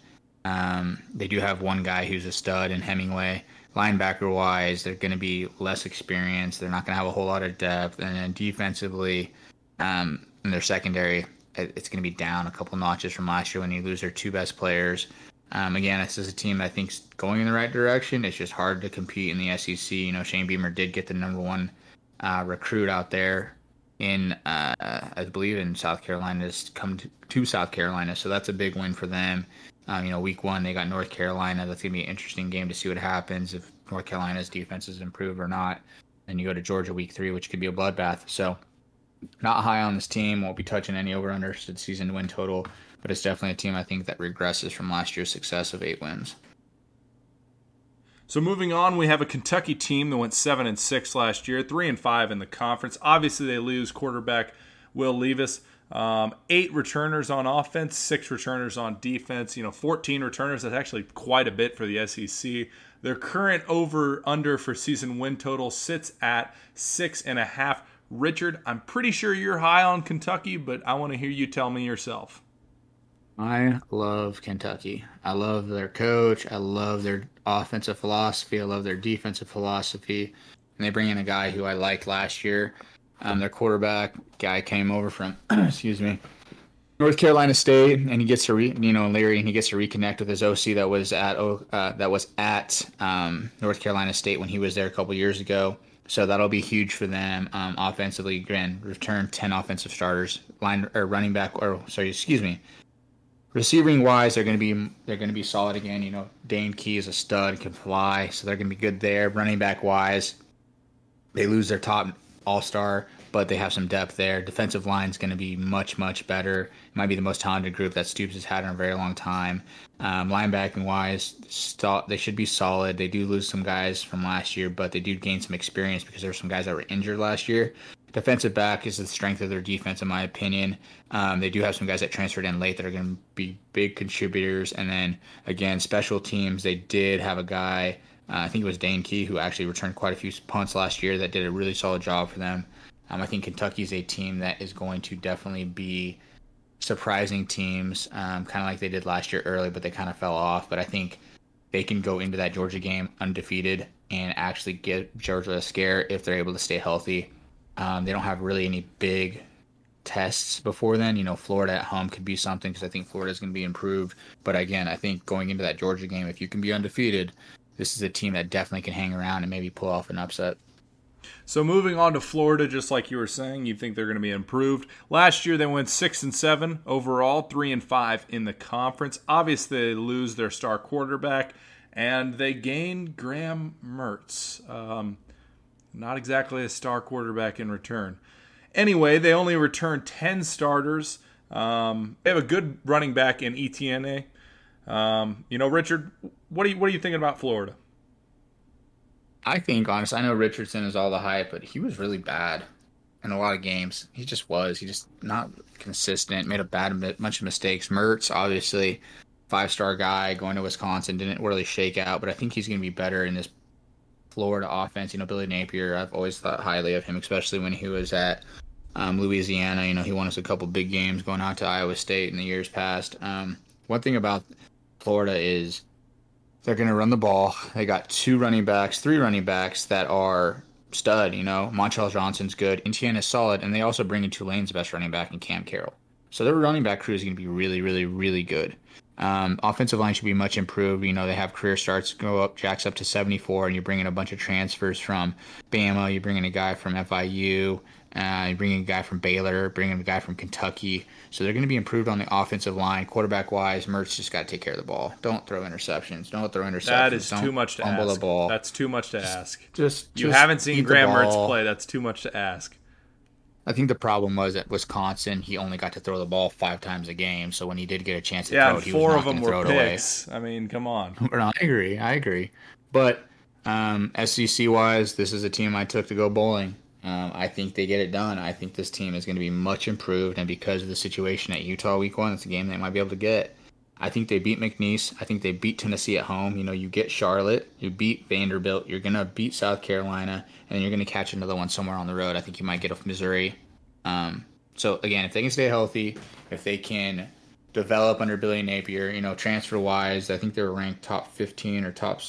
Um, 0.45 1.01
they 1.15 1.29
do 1.29 1.39
have 1.39 1.63
one 1.63 1.85
guy 1.85 2.05
who's 2.05 2.27
a 2.27 2.33
stud 2.33 2.73
in 2.73 2.81
Hemingway. 2.81 3.45
Linebacker 3.77 4.35
wise, 4.35 4.83
they're 4.83 4.97
going 4.97 5.13
to 5.13 5.17
be 5.17 5.47
less 5.61 5.87
experienced. 5.87 6.59
They're 6.59 6.69
not 6.69 6.85
going 6.85 6.95
to 6.95 6.99
have 6.99 7.07
a 7.07 7.13
whole 7.13 7.27
lot 7.27 7.45
of 7.45 7.59
depth. 7.59 8.01
And 8.01 8.17
then 8.17 8.33
defensively, 8.33 9.33
um, 9.79 10.27
in 10.45 10.51
their 10.51 10.61
secondary, 10.61 11.27
it's 11.55 11.89
going 11.89 12.03
to 12.03 12.11
be 12.11 12.11
down 12.11 12.49
a 12.49 12.51
couple 12.51 12.77
notches 12.77 13.13
from 13.13 13.29
last 13.29 13.55
year 13.55 13.63
when 13.63 13.71
you 13.71 13.83
lose 13.83 14.01
their 14.01 14.11
two 14.11 14.33
best 14.33 14.57
players. 14.57 15.07
Um, 15.53 15.77
again, 15.77 16.01
this 16.01 16.17
is 16.17 16.29
a 16.29 16.33
team 16.33 16.59
that 16.59 16.65
I 16.65 16.69
think's 16.69 17.01
going 17.19 17.41
in 17.41 17.47
the 17.47 17.53
right 17.53 17.71
direction. 17.71 18.25
It's 18.25 18.37
just 18.37 18.53
hard 18.53 18.81
to 18.81 18.89
compete 18.89 19.31
in 19.31 19.39
the 19.39 19.57
SEC. 19.57 19.93
You 19.93 20.13
know, 20.13 20.23
Shane 20.23 20.47
Beamer 20.47 20.71
did 20.71 20.93
get 20.93 21.07
the 21.07 21.15
number 21.15 21.41
one 21.41 21.71
uh, 22.21 22.43
recruit 22.47 22.89
out 22.89 23.11
there 23.11 23.55
in, 23.99 24.33
uh, 24.47 24.75
I 24.81 25.27
believe, 25.31 25.59
in 25.59 25.75
South 25.75 26.03
Carolina. 26.03 26.45
Has 26.45 26.71
come 26.71 26.97
to, 26.97 27.11
to 27.29 27.45
South 27.45 27.71
Carolina, 27.71 28.17
so 28.17 28.31
that's 28.31 28.49
a 28.49 28.53
big 28.53 28.77
win 28.77 28.95
for 28.95 29.07
them. 29.07 29.47
Um, 29.89 30.05
you 30.05 30.11
know, 30.11 30.21
week 30.21 30.43
one 30.43 30.63
they 30.63 30.73
got 30.73 30.89
North 30.89 31.11
Carolina. 31.11 31.67
That's 31.67 31.83
gonna 31.83 31.93
be 31.93 32.05
an 32.05 32.11
interesting 32.11 32.49
game 32.49 32.69
to 32.69 32.75
see 32.75 32.89
what 32.89 32.99
happens 32.99 33.53
if 33.53 33.71
North 33.91 34.07
Carolina's 34.07 34.49
defense 34.49 34.89
is 34.89 35.03
improved 35.03 35.39
or 35.39 35.49
not. 35.49 35.83
And 36.29 36.41
you 36.41 36.47
go 36.47 36.55
to 36.55 36.63
Georgia 36.63 36.95
week 36.95 37.13
three, 37.13 37.31
which 37.31 37.51
could 37.51 37.61
be 37.61 37.67
a 37.67 37.73
bloodbath. 37.73 38.21
So, 38.27 38.57
not 39.43 39.63
high 39.63 39.83
on 39.83 39.97
this 39.97 40.07
team. 40.07 40.41
Won't 40.41 40.57
be 40.57 40.63
touching 40.63 40.95
any 40.95 41.13
over 41.13 41.31
under 41.31 41.53
season 41.53 42.15
win 42.15 42.27
total, 42.27 42.67
but 43.03 43.11
it's 43.11 43.23
definitely 43.23 43.53
a 43.53 43.57
team 43.57 43.75
I 43.75 43.85
think 43.85 44.07
that 44.07 44.19
regresses 44.19 44.73
from 44.73 44.91
last 44.91 45.17
year's 45.17 45.31
success 45.31 45.75
of 45.75 45.83
eight 45.83 46.01
wins. 46.01 46.37
So 48.27 48.41
moving 48.41 48.73
on, 48.73 48.97
we 48.97 49.09
have 49.09 49.21
a 49.21 49.27
Kentucky 49.27 49.75
team 49.75 50.09
that 50.09 50.17
went 50.17 50.33
seven 50.33 50.67
and 50.67 50.79
six 50.79 51.15
last 51.15 51.47
year, 51.49 51.63
three 51.63 51.89
and 51.89 52.01
five 52.01 52.31
in 52.31 52.39
the 52.39 52.47
conference. 52.47 52.97
Obviously, 53.03 53.47
they 53.47 53.59
lose 53.59 53.93
quarterback 53.93 54.55
Will 54.95 55.13
Levis. 55.13 55.61
Um, 55.91 56.35
eight 56.49 56.73
returners 56.73 57.29
on 57.29 57.47
offense, 57.47 57.99
six 57.99 58.31
returners 58.31 58.79
on 58.79 58.97
defense. 59.01 59.57
You 59.59 59.63
know, 59.63 59.71
14 59.71 60.25
returners. 60.25 60.63
That's 60.63 60.75
actually 60.75 61.03
quite 61.03 61.47
a 61.47 61.51
bit 61.51 61.77
for 61.77 61.85
the 61.85 62.07
SEC. 62.07 62.69
Their 63.03 63.17
current 63.17 63.65
over 63.69 64.23
under 64.25 64.57
for 64.57 64.75
season 64.75 65.19
win 65.19 65.37
total 65.37 65.71
sits 65.71 66.13
at 66.23 66.55
six 66.75 67.21
and 67.21 67.39
a 67.39 67.45
half. 67.45 67.83
Richard, 68.11 68.61
I'm 68.65 68.81
pretty 68.81 69.11
sure 69.11 69.35
you're 69.35 69.59
high 69.59 69.83
on 69.83 70.03
Kentucky, 70.03 70.57
but 70.57 70.81
I 70.87 70.95
want 70.95 71.13
to 71.13 71.19
hear 71.19 71.31
you 71.31 71.47
tell 71.47 71.69
me 71.69 71.85
yourself. 71.85 72.42
I 73.39 73.79
love 73.91 74.43
Kentucky. 74.43 75.05
I 75.25 75.33
love 75.33 75.69
their 75.69 75.89
coach. 75.89 76.51
I 76.51 76.57
love 76.57 77.03
their 77.03 77.25
offensive 77.47 77.99
philosophy. 77.99 78.61
I 78.61 78.65
love 78.65 78.85
their 78.85 78.97
defensive 78.97 79.49
philosophy. 79.49 80.35
And 80.79 80.85
they 80.87 80.91
bring 80.91 81.09
in 81.09 81.19
a 81.19 81.25
guy 81.25 81.51
who 81.51 81.65
I 81.65 81.73
liked 81.73 82.07
last 82.07 82.45
year. 82.45 82.75
Um, 83.23 83.39
their 83.39 83.49
quarterback 83.49 84.15
guy 84.39 84.61
came 84.61 84.91
over 84.91 85.09
from, 85.09 85.37
excuse 85.51 86.01
me, 86.01 86.19
North 87.03 87.17
Carolina 87.17 87.55
State, 87.55 87.99
and 87.99 88.21
he 88.21 88.25
gets 88.25 88.47
to 88.47 88.55
re, 88.55 88.77
you 88.79 88.93
know 88.93 89.09
Leary, 89.09 89.39
and 89.39 89.47
he 89.47 89.53
gets 89.53 89.69
to 89.71 89.77
reconnect 89.77 90.21
with 90.21 90.29
his 90.29 90.43
OC 90.43 90.77
that 90.77 90.89
was 90.89 91.13
at 91.13 91.37
uh, 91.37 91.93
that 91.93 92.11
was 92.11 92.29
at 92.39 92.81
um, 93.01 93.51
North 93.61 93.81
Carolina 93.81 94.13
State 94.13 94.39
when 94.39 94.49
he 94.49 94.61
was 94.61 94.77
there 94.77 94.87
a 94.87 94.91
couple 94.91 95.13
years 95.15 95.41
ago. 95.41 95.77
So 96.07 96.27
that'll 96.27 96.49
be 96.49 96.61
huge 96.61 96.95
for 96.95 97.09
them 97.09 97.49
um, 97.53 97.75
offensively. 97.77 98.37
Again, 98.37 98.81
return 98.85 99.29
ten 99.33 99.53
offensive 99.53 99.91
starters, 99.91 100.41
line 100.61 100.89
or 100.95 101.07
running 101.07 101.33
back, 101.33 101.61
or 101.61 101.81
sorry, 101.89 102.11
excuse 102.11 102.41
me, 102.41 102.61
Receiving 103.55 104.03
wise, 104.03 104.35
they're 104.35 104.45
going 104.45 104.59
to 104.59 104.75
be 104.75 104.91
they're 105.05 105.17
going 105.17 105.29
to 105.29 105.35
be 105.35 105.43
solid 105.43 105.77
again. 105.77 106.03
You 106.03 106.11
know, 106.11 106.29
Dane 106.47 106.73
Key 106.73 106.97
is 106.97 107.07
a 107.07 107.13
stud, 107.13 107.61
can 107.61 107.73
fly, 107.73 108.29
so 108.29 108.47
they're 108.47 108.57
going 108.57 108.71
to 108.71 108.75
be 108.75 108.81
good 108.81 108.99
there. 108.99 109.29
Running 109.29 109.59
back 109.59 109.83
wise, 109.83 110.37
they 111.35 111.47
lose 111.47 111.69
their 111.69 111.79
top 111.79 112.17
all 112.47 112.63
star, 112.63 113.09
but 113.31 113.49
they 113.49 113.57
have 113.57 113.73
some 113.73 113.87
depth 113.87 114.17
there. 114.17 114.41
Defensive 114.41 114.87
line 114.87 115.11
is 115.11 115.19
going 115.19 115.31
to 115.31 115.37
be 115.37 115.55
much 115.55 115.99
much 115.99 116.27
better. 116.27 116.63
It 116.63 116.97
might 116.97 117.09
be 117.09 117.15
the 117.15 117.21
most 117.21 117.43
talented 117.43 117.75
group 117.75 117.93
that 117.93 118.07
Stoops 118.07 118.35
has 118.35 118.45
had 118.47 118.65
in 118.65 118.71
a 118.71 118.75
very 118.75 118.95
long 118.95 119.15
time. 119.15 119.63
Um, 120.01 120.31
linebacking 120.31 120.85
wise, 120.85 121.35
st- 121.49 122.09
they 122.09 122.17
should 122.17 122.37
be 122.37 122.47
solid. 122.47 122.97
They 122.97 123.07
do 123.07 123.27
lose 123.27 123.47
some 123.47 123.63
guys 123.63 124.03
from 124.03 124.25
last 124.25 124.57
year, 124.57 124.71
but 124.71 124.93
they 124.93 125.01
do 125.01 125.15
gain 125.15 125.43
some 125.43 125.55
experience 125.55 126.05
because 126.05 126.23
there 126.23 126.31
were 126.31 126.35
some 126.35 126.49
guys 126.49 126.65
that 126.65 126.75
were 126.75 126.87
injured 126.89 127.19
last 127.19 127.51
year 127.51 127.75
defensive 128.13 128.55
back 128.55 128.87
is 128.87 128.99
the 128.99 129.07
strength 129.07 129.41
of 129.41 129.51
their 129.51 129.61
defense, 129.61 130.03
in 130.03 130.09
my 130.09 130.23
opinion. 130.23 130.77
Um, 131.11 131.41
they 131.41 131.51
do 131.51 131.63
have 131.63 131.75
some 131.75 131.87
guys 131.87 132.01
that 132.01 132.11
transferred 132.11 132.45
in 132.45 132.61
late 132.61 132.77
that 132.77 132.87
are 132.87 132.91
going 132.91 133.17
to 133.17 133.23
be 133.35 133.59
big 133.73 133.97
contributors. 133.97 134.73
And 134.73 134.89
then 134.89 135.19
again, 135.47 135.81
special 135.81 136.21
teams, 136.21 136.63
they 136.63 136.77
did 136.77 137.21
have 137.21 137.39
a 137.39 137.43
guy, 137.43 137.99
uh, 138.29 138.37
I 138.37 138.49
think 138.49 138.63
it 138.63 138.67
was 138.67 138.79
Dane 138.79 139.03
Key, 139.03 139.25
who 139.25 139.39
actually 139.39 139.67
returned 139.67 139.95
quite 139.95 140.13
a 140.13 140.17
few 140.17 140.33
punts 140.47 140.75
last 140.75 141.03
year 141.03 141.19
that 141.19 141.33
did 141.33 141.47
a 141.47 141.51
really 141.51 141.75
solid 141.75 142.03
job 142.03 142.29
for 142.29 142.39
them. 142.39 142.67
Um, 143.11 143.21
I 143.21 143.27
think 143.27 143.45
Kentucky's 143.45 143.93
a 143.93 144.03
team 144.03 144.39
that 144.39 144.61
is 144.61 144.73
going 144.73 145.01
to 145.03 145.17
definitely 145.17 145.65
be 145.65 146.19
surprising 146.81 147.47
teams, 147.47 148.09
um, 148.13 148.45
kind 148.45 148.65
of 148.65 148.71
like 148.71 148.81
they 148.81 148.89
did 148.89 149.07
last 149.07 149.33
year 149.33 149.43
early, 149.45 149.71
but 149.71 149.83
they 149.83 149.91
kind 149.91 150.11
of 150.11 150.17
fell 150.17 150.35
off. 150.35 150.69
But 150.69 150.79
I 150.79 150.85
think 150.85 151.19
they 151.71 151.83
can 151.83 152.01
go 152.01 152.21
into 152.21 152.37
that 152.37 152.53
Georgia 152.53 152.79
game 152.79 153.09
undefeated 153.21 153.87
and 154.11 154.35
actually 154.37 154.75
get 154.75 155.17
Georgia 155.17 155.53
a 155.53 155.63
scare 155.63 156.07
if 156.11 156.25
they're 156.25 156.37
able 156.37 156.53
to 156.53 156.59
stay 156.59 156.79
healthy. 156.79 157.31
Um, 157.77 158.05
they 158.05 158.13
don't 158.13 158.23
have 158.23 158.41
really 158.41 158.67
any 158.67 158.87
big 158.99 159.43
tests 160.05 160.61
before 160.61 160.97
then. 160.97 161.17
You 161.17 161.25
know, 161.25 161.37
Florida 161.37 161.75
at 161.75 161.85
home 161.85 162.09
could 162.09 162.25
be 162.25 162.37
something 162.37 162.73
because 162.73 162.85
I 162.87 162.89
think 162.89 163.09
Florida 163.09 163.31
is 163.31 163.41
going 163.41 163.51
to 163.51 163.55
be 163.55 163.65
improved. 163.65 164.17
But 164.45 164.57
again, 164.57 164.89
I 164.89 164.97
think 164.97 165.25
going 165.27 165.51
into 165.51 165.63
that 165.63 165.79
Georgia 165.79 166.07
game, 166.07 166.27
if 166.27 166.41
you 166.41 166.49
can 166.49 166.61
be 166.61 166.73
undefeated, 166.73 167.33
this 167.77 167.97
is 167.97 168.03
a 168.03 168.09
team 168.09 168.35
that 168.35 168.51
definitely 168.51 168.83
can 168.83 168.95
hang 168.95 169.15
around 169.15 169.43
and 169.43 169.51
maybe 169.51 169.71
pull 169.71 169.89
off 169.89 170.11
an 170.11 170.19
upset. 170.19 170.57
So 171.45 171.63
moving 171.63 171.99
on 171.99 172.15
to 172.15 172.21
Florida, 172.21 172.67
just 172.67 172.91
like 172.91 173.11
you 173.11 173.17
were 173.17 173.27
saying, 173.27 173.67
you 173.67 173.75
think 173.75 173.95
they're 173.95 174.07
going 174.07 174.17
to 174.17 174.21
be 174.21 174.31
improved. 174.31 174.89
Last 175.09 175.47
year 175.47 175.57
they 175.57 175.67
went 175.67 175.89
six 175.89 176.23
and 176.23 176.35
seven 176.35 176.81
overall, 176.87 177.43
three 177.43 177.73
and 177.73 177.83
five 177.83 178.27
in 178.29 178.45
the 178.45 178.53
conference. 178.53 179.21
Obviously, 179.29 179.79
they 179.79 179.95
lose 179.95 180.35
their 180.35 180.51
star 180.51 180.79
quarterback, 180.79 181.55
and 181.93 182.39
they 182.39 182.55
gain 182.55 183.15
Graham 183.17 183.77
Mertz. 183.85 184.69
Um, 184.69 185.19
not 185.95 186.17
exactly 186.17 186.65
a 186.65 186.69
star 186.69 187.01
quarterback 187.01 187.61
in 187.61 187.71
return. 187.71 188.19
Anyway, 188.75 189.19
they 189.19 189.33
only 189.33 189.57
return 189.57 190.03
10 190.03 190.45
starters. 190.45 191.19
Um, 191.51 192.17
they 192.23 192.31
have 192.31 192.39
a 192.39 192.43
good 192.43 192.79
running 192.85 193.13
back 193.13 193.43
in 193.43 193.57
Etienne. 193.57 194.25
Um, 194.87 195.45
you 195.49 195.59
know, 195.59 195.69
Richard, 195.69 196.11
what 196.49 196.67
are 196.67 196.71
you 196.71 196.79
what 196.79 196.87
are 196.87 196.93
you 196.93 196.99
thinking 196.99 197.17
about 197.17 197.39
Florida? 197.39 197.75
I 199.45 199.59
think 199.59 199.89
honestly, 199.89 200.19
I 200.19 200.23
know 200.23 200.35
Richardson 200.35 200.85
is 200.85 200.97
all 200.97 201.11
the 201.11 201.19
hype, 201.19 201.51
but 201.51 201.63
he 201.63 201.81
was 201.81 201.99
really 201.99 202.19
bad 202.19 202.65
in 203.25 203.31
a 203.31 203.39
lot 203.39 203.55
of 203.55 203.63
games. 203.63 204.09
He 204.13 204.25
just 204.25 204.49
was. 204.49 204.79
He 204.79 204.87
just 204.87 205.09
not 205.23 205.51
consistent. 205.79 206.49
Made 206.49 206.61
a 206.61 206.65
bad 206.65 206.99
bunch 207.19 207.41
of 207.41 207.45
mistakes. 207.45 207.89
Mertz, 207.89 208.35
obviously, 208.35 209.01
five 209.49 209.71
star 209.71 209.97
guy 209.97 210.35
going 210.35 210.57
to 210.57 210.63
Wisconsin, 210.63 211.17
didn't 211.17 211.43
really 211.43 211.65
shake 211.65 211.99
out, 211.99 212.21
but 212.21 212.31
I 212.31 212.33
think 212.33 212.53
he's 212.53 212.69
going 212.69 212.81
to 212.81 212.83
be 212.83 212.91
better 212.91 213.25
in 213.25 213.35
this 213.35 213.49
Florida 214.33 214.69
offense. 214.71 215.13
You 215.13 215.19
know, 215.19 215.27
Billy 215.27 215.47
Napier, 215.47 215.95
I've 215.95 216.13
always 216.13 216.39
thought 216.39 216.61
highly 216.61 216.95
of 216.95 217.05
him, 217.05 217.17
especially 217.17 217.59
when 217.59 217.73
he 217.73 217.89
was 217.89 218.13
at 218.13 218.45
um, 218.97 219.21
Louisiana. 219.21 219.85
You 219.85 219.95
know, 219.95 220.03
he 220.03 220.13
won 220.13 220.27
us 220.27 220.39
a 220.39 220.43
couple 220.43 220.67
big 220.67 220.91
games 220.91 221.23
going 221.23 221.41
out 221.41 221.59
to 221.59 221.67
Iowa 221.67 221.95
State 221.97 222.31
in 222.31 222.39
the 222.39 222.45
years 222.45 222.69
past. 222.69 223.17
Um, 223.21 223.59
one 223.87 224.01
thing 224.01 224.17
about 224.17 224.43
Florida 225.01 225.37
is 225.37 225.83
they're 226.63 226.75
going 226.75 226.89
to 226.89 226.95
run 226.95 227.11
the 227.11 227.17
ball. 227.17 227.55
They 227.75 227.87
got 227.87 228.09
two 228.09 228.39
running 228.39 228.65
backs, 228.65 229.01
three 229.01 229.19
running 229.19 229.45
backs 229.45 229.85
that 229.87 230.09
are 230.09 230.63
stud. 230.93 231.35
You 231.35 231.45
know, 231.45 231.71
Montrell 231.75 232.11
Johnson's 232.11 232.55
good, 232.55 232.83
is 232.85 233.27
solid, 233.27 233.63
and 233.63 233.75
they 233.75 233.83
also 233.83 234.05
bring 234.05 234.25
in 234.25 234.31
Tulane's 234.31 234.73
best 234.73 234.93
running 234.93 235.11
back 235.11 235.33
in 235.33 235.39
Cam 235.41 235.65
Carroll. 235.65 235.95
So 236.31 236.45
their 236.45 236.55
running 236.55 236.83
back 236.83 237.01
crew 237.01 237.15
is 237.15 237.23
going 237.23 237.37
to 237.37 237.41
be 237.41 237.47
really, 237.49 237.83
really, 237.83 238.07
really 238.07 238.43
good. 238.43 238.77
Um, 239.19 239.61
offensive 239.63 239.99
line 239.99 240.15
should 240.15 240.25
be 240.25 240.35
much 240.35 240.57
improved. 240.57 241.05
You 241.05 241.13
know, 241.13 241.27
they 241.27 241.35
have 241.35 241.53
career 241.53 241.77
starts 241.77 242.15
go 242.15 242.43
up, 242.43 242.57
jacks 242.57 242.87
up 242.87 242.95
to 242.97 243.05
74, 243.05 243.67
and 243.67 243.75
you 243.77 243.83
bring 243.83 244.01
in 244.01 244.07
a 244.07 244.11
bunch 244.11 244.33
of 244.33 244.39
transfers 244.39 244.99
from 244.99 245.35
Bama. 245.71 246.13
You 246.13 246.21
bring 246.21 246.37
in 246.37 246.45
a 246.45 246.51
guy 246.51 246.75
from 246.75 246.95
FIU. 246.95 247.81
Uh, 248.15 248.47
you 248.51 248.57
bring 248.57 248.73
in 248.73 248.81
a 248.81 248.85
guy 248.85 249.01
from 249.01 249.19
Baylor, 249.19 249.71
bring 249.71 249.91
in 249.91 249.99
a 249.99 250.03
guy 250.03 250.21
from 250.21 250.35
Kentucky. 250.35 251.07
So 251.31 251.45
they're 251.45 251.55
going 251.55 251.63
to 251.63 251.69
be 251.69 251.77
improved 251.77 252.09
on 252.09 252.19
the 252.19 252.29
offensive 252.31 252.77
line. 252.77 253.07
Quarterback 253.07 253.51
wise, 253.53 253.87
Mertz 253.87 254.17
just 254.17 254.31
got 254.31 254.41
to 254.41 254.49
take 254.49 254.61
care 254.61 254.75
of 254.75 254.79
the 254.79 254.85
ball. 254.85 255.15
Don't 255.23 255.47
throw 255.47 255.63
interceptions. 255.63 256.31
Don't 256.31 256.53
throw 256.53 256.65
interceptions. 256.65 256.87
That 256.87 257.13
is 257.15 257.31
Don't 257.31 257.43
too 257.43 257.53
much 257.53 257.77
to 257.77 257.87
ask. 257.87 258.15
The 258.15 258.21
ball. 258.21 258.49
That's 258.49 258.71
too 258.71 258.89
much 258.89 259.13
to 259.13 259.21
just, 259.21 259.37
ask. 259.37 259.73
Just 259.73 260.09
you 260.15 260.27
just 260.27 260.39
haven't 260.39 260.61
seen 260.61 260.85
Graham 260.85 261.09
Mertz 261.09 261.47
play. 261.47 261.65
That's 261.65 261.87
too 261.87 262.03
much 262.03 262.23
to 262.23 262.37
ask. 262.37 262.77
I 263.67 263.73
think 263.73 263.89
the 263.89 263.95
problem 263.95 264.35
was 264.35 264.57
at 264.57 264.69
Wisconsin, 264.69 265.41
he 265.41 265.57
only 265.57 265.77
got 265.77 265.93
to 265.93 266.01
throw 266.01 266.19
the 266.19 266.27
ball 266.27 266.51
five 266.51 266.81
times 266.81 267.09
a 267.09 267.15
game. 267.15 267.53
So 267.53 267.67
when 267.67 267.79
he 267.79 267.87
did 267.87 268.05
get 268.05 268.17
a 268.17 268.21
chance 268.21 268.49
to 268.49 268.55
yeah, 268.55 268.71
throw 268.71 268.79
it, 268.79 268.85
he 268.85 268.91
four 268.91 269.17
of 269.17 269.25
them 269.25 269.41
were 269.41 269.65
picks. 269.65 270.29
I 270.29 270.41
mean, 270.41 270.69
come 270.69 270.87
on. 270.87 271.17
I 271.33 271.53
agree. 271.61 271.99
I 271.99 272.15
agree. 272.15 272.51
But 272.91 273.25
um, 273.65 274.11
SEC 274.25 274.69
wise, 274.69 275.15
this 275.15 275.33
is 275.33 275.45
a 275.45 275.51
team 275.51 275.77
I 275.77 275.85
took 275.85 276.09
to 276.09 276.15
go 276.15 276.29
bowling. 276.29 276.75
Um, 277.05 277.33
I 277.35 277.49
think 277.49 277.75
they 277.75 277.87
get 277.87 278.01
it 278.01 278.13
done. 278.13 278.39
I 278.39 278.53
think 278.53 278.75
this 278.75 278.91
team 278.91 279.15
is 279.15 279.27
going 279.27 279.37
to 279.37 279.41
be 279.41 279.51
much 279.51 279.89
improved, 279.89 280.39
and 280.39 280.47
because 280.47 280.83
of 280.83 280.89
the 280.89 280.95
situation 280.95 281.53
at 281.53 281.63
Utah 281.63 281.99
Week 281.99 282.17
One, 282.17 282.33
it's 282.33 282.45
a 282.45 282.49
game 282.49 282.69
they 282.69 282.77
might 282.77 282.93
be 282.93 283.01
able 283.01 283.11
to 283.11 283.17
get. 283.17 283.57
I 284.03 284.11
think 284.11 284.29
they 284.29 284.41
beat 284.41 284.61
McNeese. 284.61 285.15
I 285.21 285.25
think 285.25 285.43
they 285.43 285.53
beat 285.53 285.79
Tennessee 285.79 286.19
at 286.19 286.25
home. 286.25 286.57
You 286.59 286.65
know, 286.65 286.73
you 286.73 286.89
get 286.89 287.11
Charlotte, 287.11 287.73
you 287.79 287.89
beat 287.89 288.27
Vanderbilt, 288.29 288.89
you're 288.89 289.01
gonna 289.01 289.25
beat 289.25 289.55
South 289.55 289.81
Carolina, 289.81 290.45
and 290.69 290.77
then 290.77 290.83
you're 290.83 290.91
gonna 290.91 291.05
catch 291.05 291.33
another 291.33 291.55
one 291.55 291.69
somewhere 291.69 291.97
on 291.97 292.09
the 292.09 292.15
road. 292.15 292.35
I 292.35 292.41
think 292.41 292.59
you 292.59 292.67
might 292.67 292.81
get 292.81 292.91
off 292.91 293.07
Missouri. 293.07 293.55
Um, 294.05 294.45
so 294.75 294.99
again, 295.05 295.25
if 295.25 295.33
they 295.33 295.41
can 295.41 295.51
stay 295.51 295.67
healthy, 295.67 296.19
if 296.51 296.65
they 296.65 296.77
can 296.77 297.29
develop 297.73 298.21
under 298.21 298.37
Billy 298.37 298.63
Napier, 298.63 299.11
you 299.11 299.21
know, 299.21 299.35
transfer 299.35 299.79
wise, 299.79 300.31
I 300.31 300.37
think 300.37 300.55
they 300.55 300.63
were 300.63 300.73
ranked 300.73 301.03
top 301.03 301.33
15 301.33 301.85
or 301.85 301.93
top. 301.93 302.21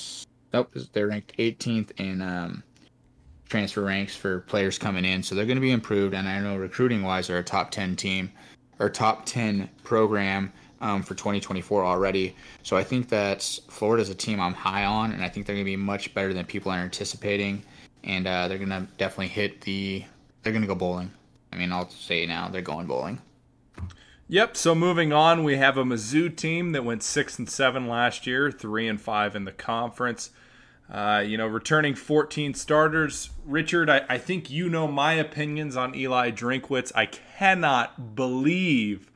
Nope, 0.54 0.76
they're 0.94 1.08
ranked 1.08 1.36
18th 1.38 1.92
in 2.00 2.22
um, 2.22 2.64
transfer 3.50 3.82
ranks 3.82 4.16
for 4.16 4.42
players 4.42 4.78
coming 4.78 5.06
in. 5.06 5.24
So 5.24 5.36
they're 5.36 5.46
going 5.46 5.58
to 5.58 5.62
be 5.62 5.72
improved. 5.72 6.14
And 6.14 6.28
I 6.28 6.40
know 6.40 6.58
recruiting 6.58 7.04
wise, 7.04 7.28
they're 7.28 7.40
a 7.40 7.44
top 7.44 7.72
10 7.72 7.96
team 7.96 8.32
or 8.80 8.90
top 8.90 9.26
10 9.26 9.70
program 9.84 10.52
um, 10.84 11.02
for 11.02 11.16
2024 11.16 11.86
already. 11.86 12.36
So 12.62 12.76
I 12.76 12.84
think 12.84 13.08
that 13.10 13.42
Florida's 13.70 14.10
a 14.10 14.16
team 14.16 14.42
I'm 14.42 14.54
high 14.54 14.84
on, 14.84 15.14
and 15.14 15.24
I 15.24 15.30
think 15.30 15.46
they're 15.46 15.56
going 15.56 15.66
to 15.66 15.72
be 15.72 15.78
much 15.78 16.14
better 16.14 16.34
than 16.34 16.46
people 16.46 16.72
are 16.72 16.78
anticipating. 16.78 17.64
And 18.04 18.28
uh, 18.28 18.50
they're 18.50 18.58
going 18.58 18.70
to 18.70 18.86
definitely 18.98 19.30
hit 19.30 19.62
the. 19.62 20.04
They're 20.44 20.52
going 20.52 20.62
to 20.62 20.68
go 20.68 20.76
bowling. 20.76 21.12
I 21.54 21.56
mean, 21.56 21.72
I'll 21.72 21.90
say 21.90 22.26
now 22.26 22.50
they're 22.50 22.62
going 22.62 22.86
bowling. 22.86 23.22
Yep. 24.28 24.58
So 24.58 24.76
moving 24.76 25.14
on, 25.14 25.46
we 25.46 25.56
have 25.56 25.78
a 25.78 25.86
Mizzou 25.86 26.36
team 26.36 26.74
that 26.74 26.84
went 26.84 27.02
six 27.02 27.40
and 27.40 27.50
seven 27.50 27.88
last 27.88 28.28
year, 28.28 28.52
three 28.52 28.88
and 28.90 29.00
five 29.00 29.38
in 29.38 29.46
the 29.46 29.52
conference. 29.54 30.32
Uh, 30.92 31.24
you 31.26 31.38
know, 31.38 31.48
returning 31.48 31.96
14 31.96 32.54
starters. 32.56 33.30
Richard, 33.46 33.90
I, 33.90 34.02
I, 34.10 34.18
think 34.18 34.50
you 34.50 34.68
know 34.68 34.86
my 34.86 35.14
opinions 35.14 35.78
on 35.78 35.96
Eli 35.96 36.30
Drinkwitz. 36.32 36.92
I 36.94 37.06
cannot 37.06 38.16
believe 38.16 39.10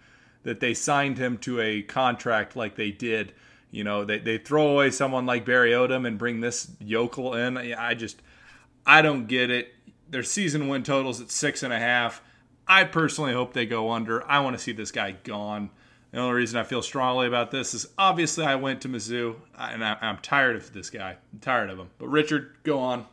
that 0.48 0.62
they 0.62 0.74
signed 0.74 1.18
him 1.18 1.38
to 1.38 1.60
a 1.60 1.82
contract 1.82 2.56
like 2.56 2.78
they 2.78 2.90
did. 2.90 3.34
You 3.70 3.84
know, 3.84 4.06
they, 4.06 4.20
they 4.20 4.38
throw 4.38 4.70
away 4.70 4.92
someone 4.92 5.26
like 5.26 5.44
Barry 5.44 5.72
Odom 5.72 6.08
and 6.08 6.18
bring 6.18 6.40
this 6.40 6.72
yokel 6.80 7.36
in. 7.36 7.58
I 7.58 7.96
just, 7.96 8.22
I 8.86 9.02
don't 9.02 9.28
get 9.28 9.52
it. 9.52 9.74
Their 10.10 10.24
season 10.24 10.70
win 10.70 10.84
totals 10.84 11.20
at 11.20 11.32
six 11.32 11.64
and 11.64 11.74
a 11.74 11.78
half. 11.78 12.22
I 12.66 12.86
personally 12.86 13.34
hope 13.34 13.52
they 13.52 13.66
go 13.66 13.92
under. 13.92 14.26
I 14.26 14.40
want 14.40 14.56
to 14.56 14.64
see 14.64 14.72
this 14.72 14.90
guy 14.90 15.18
gone. 15.26 15.70
The 16.12 16.20
only 16.20 16.36
reason 16.36 16.58
I 16.58 16.64
feel 16.64 16.82
strongly 16.82 17.28
about 17.28 17.52
this 17.52 17.74
is 17.74 17.86
obviously 17.98 18.46
I 18.46 18.56
went 18.56 18.80
to 18.84 18.88
Mizzou 18.88 19.36
and 19.60 19.84
I, 19.84 19.98
am 20.00 20.20
tired 20.20 20.56
of 20.56 20.72
this 20.72 20.90
guy. 20.90 21.18
I'm 21.34 21.40
tired 21.42 21.70
of 21.70 21.78
him. 21.78 21.90
But 21.98 22.08
Richard, 22.08 22.56
go 22.64 22.80
on. 22.80 23.06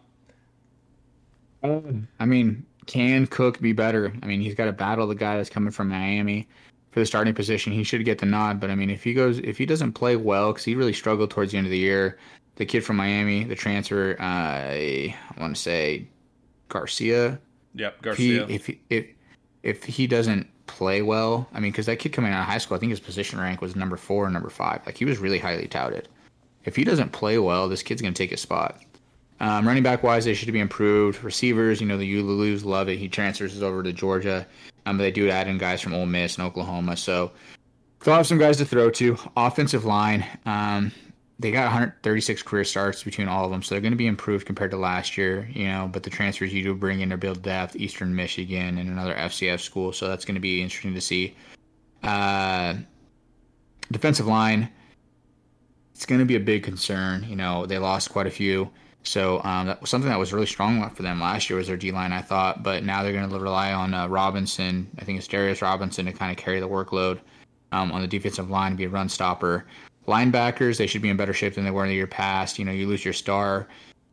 I 1.64 2.26
mean, 2.26 2.64
can 2.86 3.26
Cook 3.26 3.60
be 3.60 3.72
better? 3.72 4.14
I 4.22 4.26
mean, 4.26 4.40
he's 4.40 4.54
got 4.54 4.66
to 4.66 4.72
battle 4.72 5.08
the 5.08 5.16
guy 5.16 5.36
that's 5.36 5.50
coming 5.50 5.72
from 5.72 5.88
Miami 5.88 6.46
for 6.94 7.00
the 7.00 7.06
starting 7.06 7.34
position. 7.34 7.72
He 7.72 7.82
should 7.82 8.04
get 8.04 8.18
the 8.18 8.26
nod. 8.26 8.60
But 8.60 8.70
I 8.70 8.76
mean, 8.76 8.88
if 8.88 9.02
he 9.02 9.14
goes, 9.14 9.40
if 9.40 9.58
he 9.58 9.66
doesn't 9.66 9.94
play 9.94 10.14
well, 10.14 10.52
because 10.52 10.64
he 10.64 10.76
really 10.76 10.92
struggled 10.92 11.28
towards 11.28 11.50
the 11.50 11.58
end 11.58 11.66
of 11.66 11.72
the 11.72 11.78
year, 11.78 12.18
the 12.54 12.64
kid 12.64 12.84
from 12.84 12.94
Miami, 12.96 13.42
the 13.42 13.56
transfer, 13.56 14.16
uh, 14.20 14.22
I 14.22 15.16
want 15.36 15.56
to 15.56 15.60
say 15.60 16.06
Garcia. 16.68 17.40
Yep, 17.74 18.00
Garcia. 18.00 18.46
If 18.48 18.66
he, 18.66 18.80
if 18.90 19.06
if 19.06 19.06
if 19.64 19.84
he 19.84 20.06
doesn't 20.06 20.46
play 20.68 21.02
well, 21.02 21.48
I 21.52 21.58
mean, 21.58 21.72
because 21.72 21.86
that 21.86 21.98
kid 21.98 22.12
coming 22.12 22.32
out 22.32 22.42
of 22.42 22.46
high 22.46 22.58
school, 22.58 22.76
I 22.76 22.78
think 22.78 22.90
his 22.90 23.00
position 23.00 23.40
rank 23.40 23.60
was 23.60 23.74
number 23.74 23.96
four 23.96 24.26
or 24.26 24.30
number 24.30 24.50
five. 24.50 24.80
Like 24.86 24.96
he 24.96 25.04
was 25.04 25.18
really 25.18 25.40
highly 25.40 25.66
touted. 25.66 26.08
If 26.64 26.76
he 26.76 26.84
doesn't 26.84 27.10
play 27.10 27.38
well, 27.40 27.68
this 27.68 27.82
kid's 27.82 28.02
going 28.02 28.14
to 28.14 28.22
take 28.22 28.30
his 28.30 28.40
spot. 28.40 28.80
Um, 29.44 29.68
running 29.68 29.82
back 29.82 30.02
wise, 30.02 30.24
they 30.24 30.32
should 30.32 30.50
be 30.50 30.58
improved. 30.58 31.22
Receivers, 31.22 31.78
you 31.78 31.86
know, 31.86 31.98
the 31.98 32.10
Ululus 32.10 32.64
Lovett. 32.64 32.98
He 32.98 33.10
transfers 33.10 33.62
over 33.62 33.82
to 33.82 33.92
Georgia, 33.92 34.46
um, 34.86 34.96
but 34.96 35.02
they 35.02 35.10
do 35.10 35.28
add 35.28 35.48
in 35.48 35.58
guys 35.58 35.82
from 35.82 35.92
Ole 35.92 36.06
Miss 36.06 36.38
and 36.38 36.46
Oklahoma. 36.46 36.96
So 36.96 37.30
they'll 38.02 38.14
have 38.14 38.26
some 38.26 38.38
guys 38.38 38.56
to 38.56 38.64
throw 38.64 38.88
to. 38.92 39.18
Offensive 39.36 39.84
line, 39.84 40.24
um, 40.46 40.92
they 41.38 41.50
got 41.50 41.64
136 41.64 42.42
career 42.42 42.64
starts 42.64 43.02
between 43.02 43.28
all 43.28 43.44
of 43.44 43.50
them, 43.50 43.62
so 43.62 43.74
they're 43.74 43.82
going 43.82 43.92
to 43.92 43.98
be 43.98 44.06
improved 44.06 44.46
compared 44.46 44.70
to 44.70 44.78
last 44.78 45.18
year. 45.18 45.46
You 45.52 45.66
know, 45.66 45.90
but 45.92 46.04
the 46.04 46.10
transfers 46.10 46.50
you 46.50 46.62
do 46.62 46.74
bring 46.74 47.00
in 47.00 47.10
to 47.10 47.18
build 47.18 47.42
depth, 47.42 47.76
Eastern 47.76 48.14
Michigan 48.14 48.78
and 48.78 48.88
another 48.88 49.14
FCS 49.14 49.60
school, 49.60 49.92
so 49.92 50.08
that's 50.08 50.24
going 50.24 50.36
to 50.36 50.40
be 50.40 50.62
interesting 50.62 50.94
to 50.94 51.02
see. 51.02 51.36
Uh, 52.02 52.76
defensive 53.92 54.26
line, 54.26 54.70
it's 55.94 56.06
going 56.06 56.20
to 56.20 56.24
be 56.24 56.36
a 56.36 56.40
big 56.40 56.62
concern. 56.62 57.26
You 57.28 57.36
know, 57.36 57.66
they 57.66 57.76
lost 57.76 58.08
quite 58.08 58.26
a 58.26 58.30
few. 58.30 58.70
So 59.04 59.42
um, 59.44 59.66
that 59.66 59.80
was 59.80 59.90
something 59.90 60.08
that 60.08 60.18
was 60.18 60.32
really 60.32 60.46
strong 60.46 60.88
for 60.90 61.02
them 61.02 61.20
last 61.20 61.48
year 61.48 61.58
was 61.58 61.68
their 61.68 61.76
D 61.76 61.92
line, 61.92 62.12
I 62.12 62.22
thought. 62.22 62.62
But 62.62 62.84
now 62.84 63.02
they're 63.02 63.12
going 63.12 63.28
to 63.28 63.38
rely 63.38 63.72
on 63.72 63.92
uh, 63.92 64.08
Robinson. 64.08 64.90
I 64.98 65.04
think 65.04 65.18
it's 65.18 65.28
Darius 65.28 65.62
Robinson 65.62 66.06
to 66.06 66.12
kind 66.12 66.32
of 66.32 66.42
carry 66.42 66.58
the 66.58 66.68
workload 66.68 67.20
um, 67.70 67.92
on 67.92 68.00
the 68.00 68.08
defensive 68.08 68.50
line 68.50 68.72
to 68.72 68.76
be 68.76 68.84
a 68.84 68.88
run 68.88 69.08
stopper. 69.08 69.66
Linebackers, 70.08 70.78
they 70.78 70.86
should 70.86 71.02
be 71.02 71.10
in 71.10 71.16
better 71.16 71.32
shape 71.32 71.54
than 71.54 71.64
they 71.64 71.70
were 71.70 71.84
in 71.84 71.90
the 71.90 71.94
year 71.94 72.06
past. 72.06 72.58
You 72.58 72.64
know, 72.64 72.72
you 72.72 72.86
lose 72.86 73.04
your 73.04 73.14
star, 73.14 73.68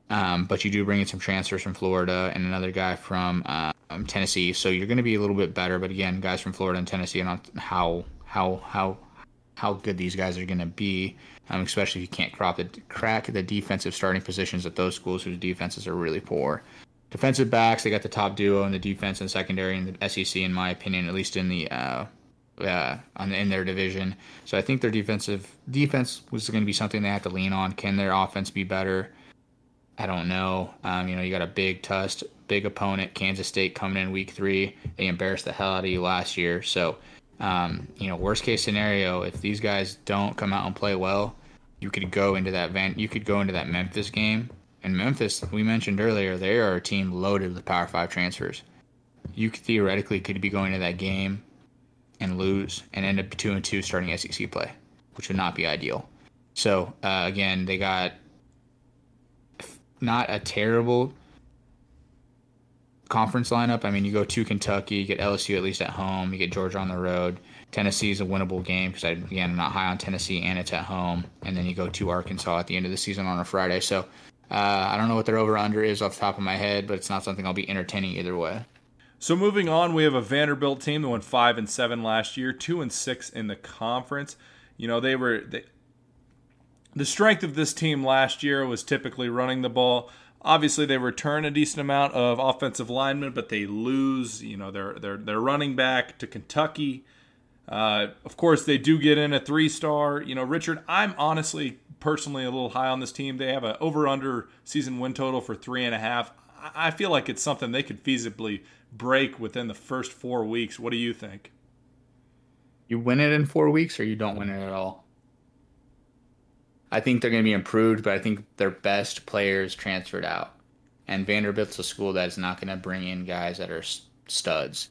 um, 0.09 0.45
but 0.45 0.63
you 0.63 0.71
do 0.71 0.83
bring 0.85 0.99
in 0.99 1.05
some 1.05 1.19
transfers 1.19 1.61
from 1.61 1.73
Florida 1.73 2.31
and 2.33 2.45
another 2.45 2.71
guy 2.71 2.95
from 2.95 3.43
um, 3.45 4.05
Tennessee. 4.05 4.53
So 4.53 4.69
you're 4.69 4.87
going 4.87 4.97
to 4.97 5.03
be 5.03 5.15
a 5.15 5.21
little 5.21 5.35
bit 5.35 5.53
better. 5.53 5.79
But 5.79 5.91
again, 5.91 6.19
guys 6.19 6.41
from 6.41 6.53
Florida 6.53 6.79
and 6.79 6.87
Tennessee, 6.87 7.21
and 7.21 7.39
how 7.57 8.05
how 8.25 8.61
how 8.65 8.97
how 9.55 9.73
good 9.73 9.97
these 9.97 10.15
guys 10.15 10.37
are 10.37 10.45
going 10.45 10.59
to 10.59 10.65
be, 10.65 11.17
um, 11.49 11.61
especially 11.61 12.03
if 12.03 12.09
you 12.09 12.15
can't 12.15 12.33
crop 12.33 12.57
the, 12.57 12.65
crack 12.89 13.27
the 13.27 13.43
defensive 13.43 13.93
starting 13.93 14.21
positions 14.21 14.65
at 14.65 14.75
those 14.75 14.95
schools 14.95 15.23
whose 15.23 15.37
defenses 15.37 15.87
are 15.87 15.95
really 15.95 16.21
poor. 16.21 16.63
Defensive 17.09 17.49
backs, 17.49 17.83
they 17.83 17.89
got 17.89 18.03
the 18.03 18.09
top 18.09 18.35
duo 18.35 18.63
in 18.63 18.71
the 18.71 18.79
defense 18.79 19.19
and 19.19 19.29
secondary 19.29 19.77
in 19.77 19.97
the 19.99 20.09
SEC, 20.09 20.41
in 20.41 20.53
my 20.53 20.69
opinion, 20.69 21.07
at 21.07 21.13
least 21.13 21.35
in 21.35 21.49
the 21.49 21.69
uh, 21.69 22.05
uh, 22.59 22.97
on 23.17 23.31
in 23.33 23.49
their 23.49 23.65
division. 23.65 24.15
So 24.45 24.57
I 24.57 24.61
think 24.61 24.81
their 24.81 24.91
defensive 24.91 25.47
defense 25.69 26.21
was 26.31 26.49
going 26.49 26.61
to 26.61 26.65
be 26.65 26.73
something 26.73 27.01
they 27.01 27.09
have 27.09 27.23
to 27.23 27.29
lean 27.29 27.53
on. 27.53 27.73
Can 27.73 27.97
their 27.97 28.13
offense 28.13 28.49
be 28.49 28.63
better? 28.63 29.11
I 29.97 30.05
don't 30.05 30.27
know. 30.27 30.73
Um, 30.83 31.07
you 31.07 31.15
know, 31.15 31.21
you 31.21 31.31
got 31.31 31.41
a 31.41 31.47
big 31.47 31.81
test, 31.81 32.23
big 32.47 32.65
opponent, 32.65 33.13
Kansas 33.13 33.47
State 33.47 33.75
coming 33.75 34.01
in 34.01 34.11
week 34.11 34.31
three. 34.31 34.75
They 34.97 35.07
embarrassed 35.07 35.45
the 35.45 35.51
hell 35.51 35.73
out 35.73 35.83
of 35.83 35.89
you 35.89 36.01
last 36.01 36.37
year. 36.37 36.61
So, 36.61 36.97
um, 37.39 37.87
you 37.97 38.07
know, 38.07 38.15
worst 38.15 38.43
case 38.43 38.63
scenario, 38.63 39.23
if 39.23 39.41
these 39.41 39.59
guys 39.59 39.95
don't 40.05 40.35
come 40.37 40.53
out 40.53 40.65
and 40.65 40.75
play 40.75 40.95
well, 40.95 41.35
you 41.81 41.89
could 41.89 42.09
go 42.11 42.35
into 42.35 42.51
that 42.51 42.71
van. 42.71 42.93
You 42.97 43.09
could 43.09 43.25
go 43.25 43.41
into 43.41 43.53
that 43.53 43.67
Memphis 43.67 44.09
game. 44.09 44.49
And 44.83 44.95
Memphis, 44.95 45.43
we 45.51 45.63
mentioned 45.63 45.99
earlier, 45.99 46.37
they 46.37 46.57
are 46.57 46.75
a 46.75 46.81
team 46.81 47.11
loaded 47.11 47.53
with 47.53 47.65
Power 47.65 47.87
Five 47.87 48.09
transfers. 48.09 48.63
You 49.35 49.49
theoretically 49.49 50.19
could 50.19 50.39
be 50.39 50.49
going 50.49 50.71
to 50.73 50.79
that 50.79 50.97
game 50.97 51.43
and 52.19 52.37
lose 52.37 52.83
and 52.93 53.05
end 53.05 53.19
up 53.19 53.29
two 53.31 53.51
and 53.51 53.63
two 53.63 53.81
starting 53.81 54.15
SEC 54.15 54.49
play, 54.51 54.71
which 55.15 55.27
would 55.27 55.37
not 55.37 55.55
be 55.55 55.67
ideal. 55.67 56.07
So 56.53 56.93
uh, 57.03 57.25
again, 57.27 57.65
they 57.65 57.77
got 57.77 58.13
not 59.99 60.27
a 60.29 60.39
terrible 60.39 61.13
conference 63.09 63.49
lineup. 63.49 63.85
I 63.85 63.91
mean, 63.91 64.05
you 64.05 64.11
go 64.11 64.23
to 64.23 64.45
Kentucky, 64.45 64.95
you 64.95 65.05
get 65.05 65.19
LSU 65.19 65.57
at 65.57 65.63
least 65.63 65.81
at 65.81 65.89
home, 65.89 66.31
you 66.31 66.39
get 66.39 66.51
Georgia 66.51 66.79
on 66.79 66.89
the 66.89 66.97
road. 66.97 67.39
Tennessee 67.71 68.11
is 68.11 68.21
a 68.21 68.25
winnable 68.25 68.63
game 68.63 68.91
because 68.91 69.05
I 69.05 69.09
again 69.11 69.51
I'm 69.51 69.55
not 69.55 69.71
high 69.71 69.87
on 69.87 69.97
Tennessee 69.97 70.41
and 70.43 70.59
it's 70.59 70.73
at 70.73 70.85
home, 70.85 71.25
and 71.43 71.55
then 71.55 71.65
you 71.65 71.73
go 71.73 71.89
to 71.89 72.09
Arkansas 72.09 72.59
at 72.59 72.67
the 72.67 72.75
end 72.75 72.85
of 72.85 72.91
the 72.91 72.97
season 72.97 73.25
on 73.25 73.39
a 73.39 73.45
Friday. 73.45 73.79
So 73.79 73.99
uh, 74.51 74.89
I 74.89 74.97
don't 74.97 75.07
know 75.07 75.15
what 75.15 75.25
their 75.25 75.37
over 75.37 75.57
under 75.57 75.83
is 75.83 76.01
off 76.01 76.15
the 76.15 76.19
top 76.19 76.37
of 76.37 76.43
my 76.43 76.55
head, 76.55 76.87
but 76.87 76.95
it's 76.95 77.09
not 77.09 77.23
something 77.23 77.45
I'll 77.45 77.53
be 77.53 77.69
entertaining 77.69 78.17
either 78.17 78.35
way. 78.35 78.65
So 79.17 79.35
moving 79.35 79.69
on, 79.69 79.93
we 79.93 80.03
have 80.03 80.15
a 80.15 80.21
Vanderbilt 80.21 80.81
team 80.81 81.03
that 81.03 81.09
went 81.09 81.23
five 81.23 81.57
and 81.57 81.69
seven 81.69 82.03
last 82.03 82.37
year, 82.37 82.51
two 82.51 82.81
and 82.81 82.91
six 82.91 83.29
in 83.29 83.47
the 83.47 83.55
conference. 83.55 84.35
You 84.77 84.87
know 84.87 84.99
they 84.99 85.15
were 85.15 85.41
they, 85.41 85.63
the 86.95 87.05
strength 87.05 87.43
of 87.43 87.55
this 87.55 87.73
team 87.73 88.03
last 88.03 88.43
year 88.43 88.65
was 88.65 88.83
typically 88.83 89.29
running 89.29 89.61
the 89.61 89.69
ball. 89.69 90.09
Obviously, 90.41 90.87
they 90.87 90.97
return 90.97 91.45
a 91.45 91.51
decent 91.51 91.79
amount 91.79 92.13
of 92.13 92.39
offensive 92.39 92.89
linemen, 92.89 93.31
but 93.31 93.49
they 93.49 93.65
lose. 93.65 94.43
You 94.43 94.57
know 94.57 94.71
their 94.71 94.93
their 94.95 95.17
their 95.17 95.39
running 95.39 95.75
back 95.75 96.17
to 96.17 96.27
Kentucky. 96.27 97.05
Uh, 97.67 98.07
of 98.25 98.37
course, 98.37 98.65
they 98.65 98.77
do 98.77 98.99
get 98.99 99.17
in 99.17 99.33
a 99.33 99.39
three 99.39 99.69
star. 99.69 100.21
You 100.21 100.35
know, 100.35 100.43
Richard, 100.43 100.81
I'm 100.87 101.13
honestly 101.17 101.79
personally 101.99 102.43
a 102.43 102.51
little 102.51 102.71
high 102.71 102.87
on 102.87 102.99
this 102.99 103.11
team. 103.11 103.37
They 103.37 103.53
have 103.53 103.63
an 103.63 103.77
over 103.79 104.07
under 104.07 104.49
season 104.63 104.99
win 104.99 105.13
total 105.13 105.39
for 105.41 105.55
three 105.55 105.85
and 105.85 105.95
a 105.95 105.99
half. 105.99 106.31
I 106.75 106.91
feel 106.91 107.09
like 107.09 107.29
it's 107.29 107.41
something 107.41 107.71
they 107.71 107.83
could 107.83 108.03
feasibly 108.03 108.61
break 108.91 109.39
within 109.39 109.67
the 109.67 109.73
first 109.73 110.11
four 110.11 110.45
weeks. 110.45 110.79
What 110.79 110.91
do 110.91 110.97
you 110.97 111.13
think? 111.13 111.51
You 112.87 112.99
win 112.99 113.19
it 113.19 113.31
in 113.31 113.45
four 113.45 113.69
weeks, 113.69 113.99
or 113.99 114.03
you 114.03 114.15
don't 114.15 114.35
win 114.35 114.49
it 114.49 114.61
at 114.61 114.73
all. 114.73 115.05
I 116.91 116.99
think 116.99 117.21
they're 117.21 117.31
going 117.31 117.41
to 117.43 117.47
be 117.47 117.53
improved, 117.53 118.03
but 118.03 118.13
I 118.13 118.19
think 118.19 118.45
their 118.57 118.69
best 118.69 119.25
players 119.25 119.73
transferred 119.73 120.25
out. 120.25 120.55
And 121.07 121.25
Vanderbilt's 121.25 121.79
a 121.79 121.83
school 121.83 122.13
that 122.13 122.27
is 122.27 122.37
not 122.37 122.59
going 122.59 122.67
to 122.67 122.75
bring 122.75 123.07
in 123.07 123.25
guys 123.25 123.57
that 123.57 123.71
are 123.71 123.83
studs. 124.27 124.89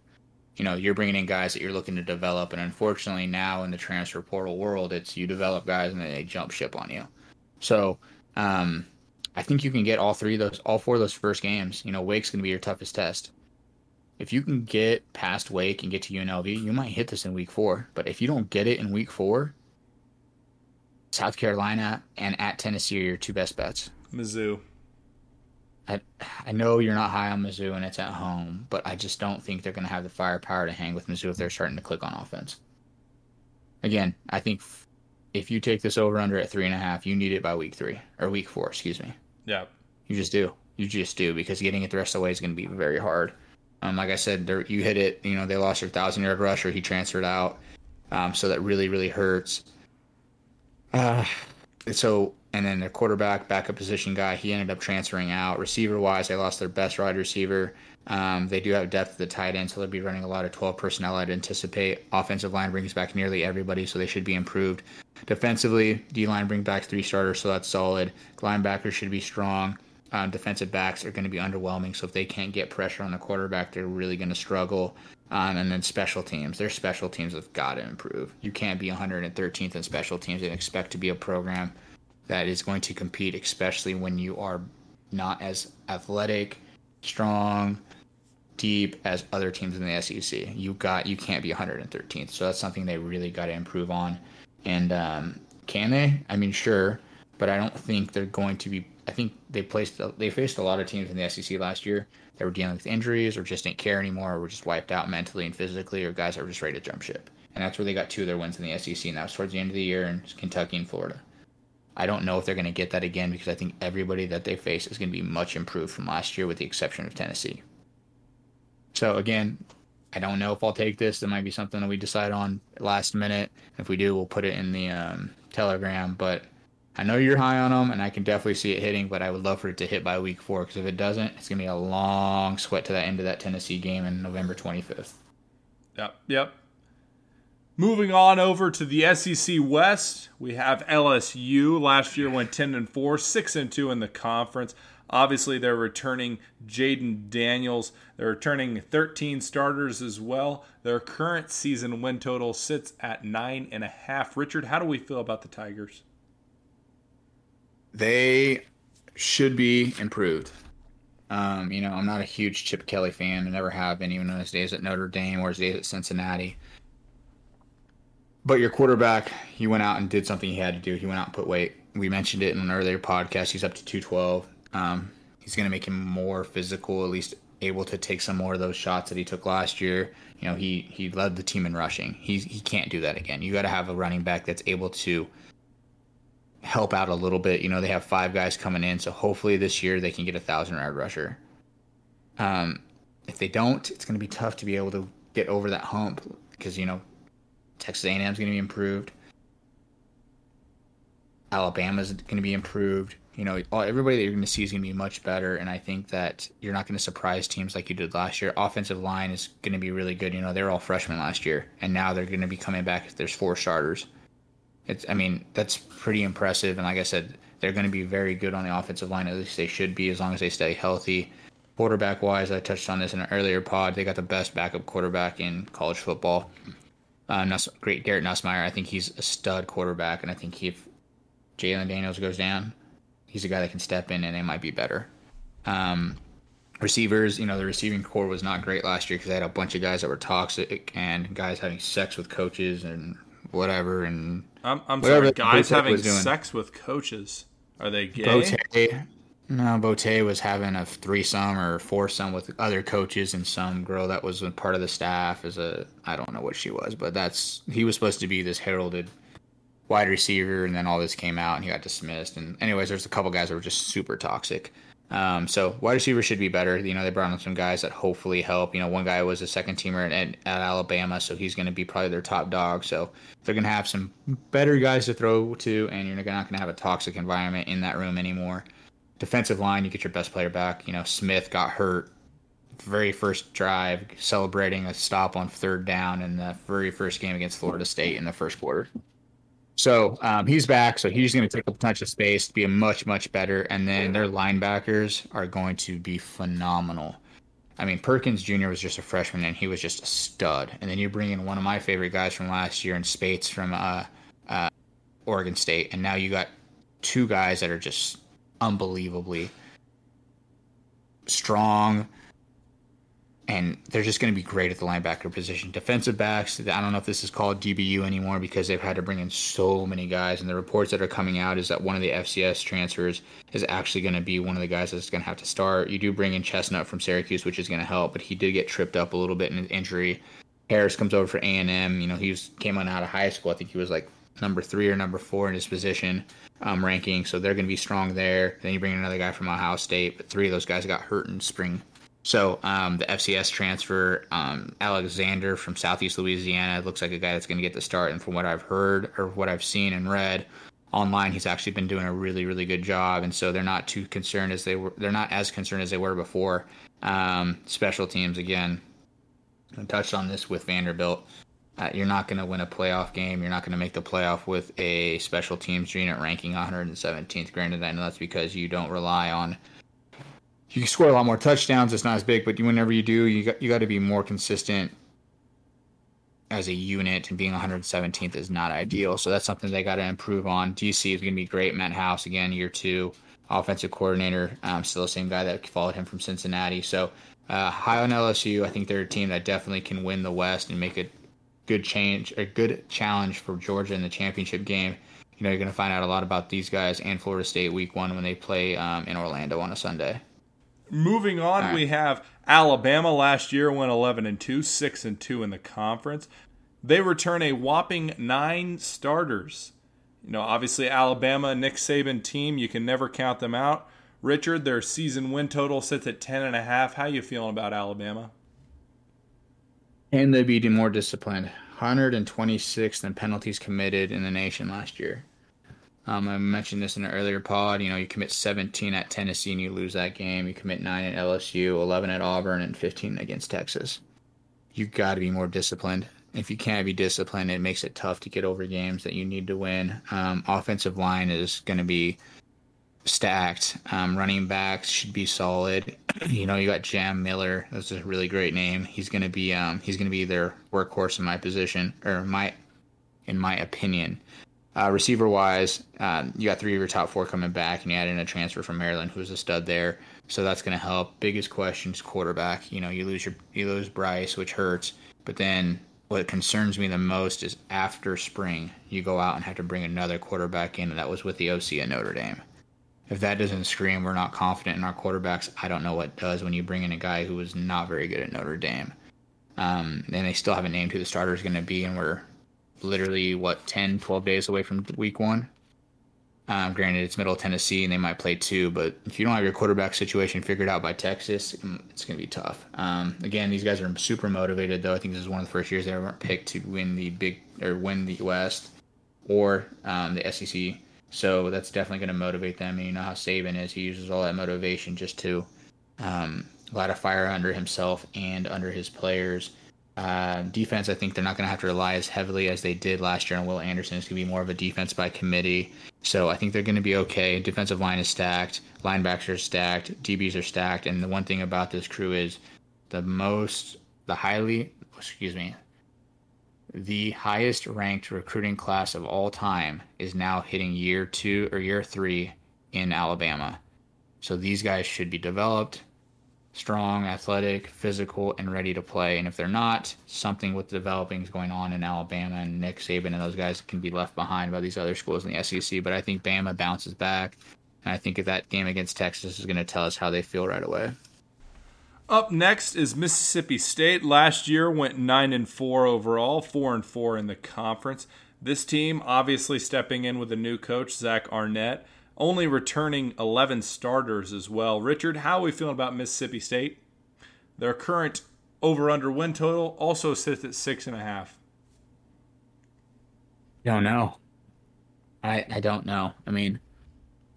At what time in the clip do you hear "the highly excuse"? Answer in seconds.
524.07-525.35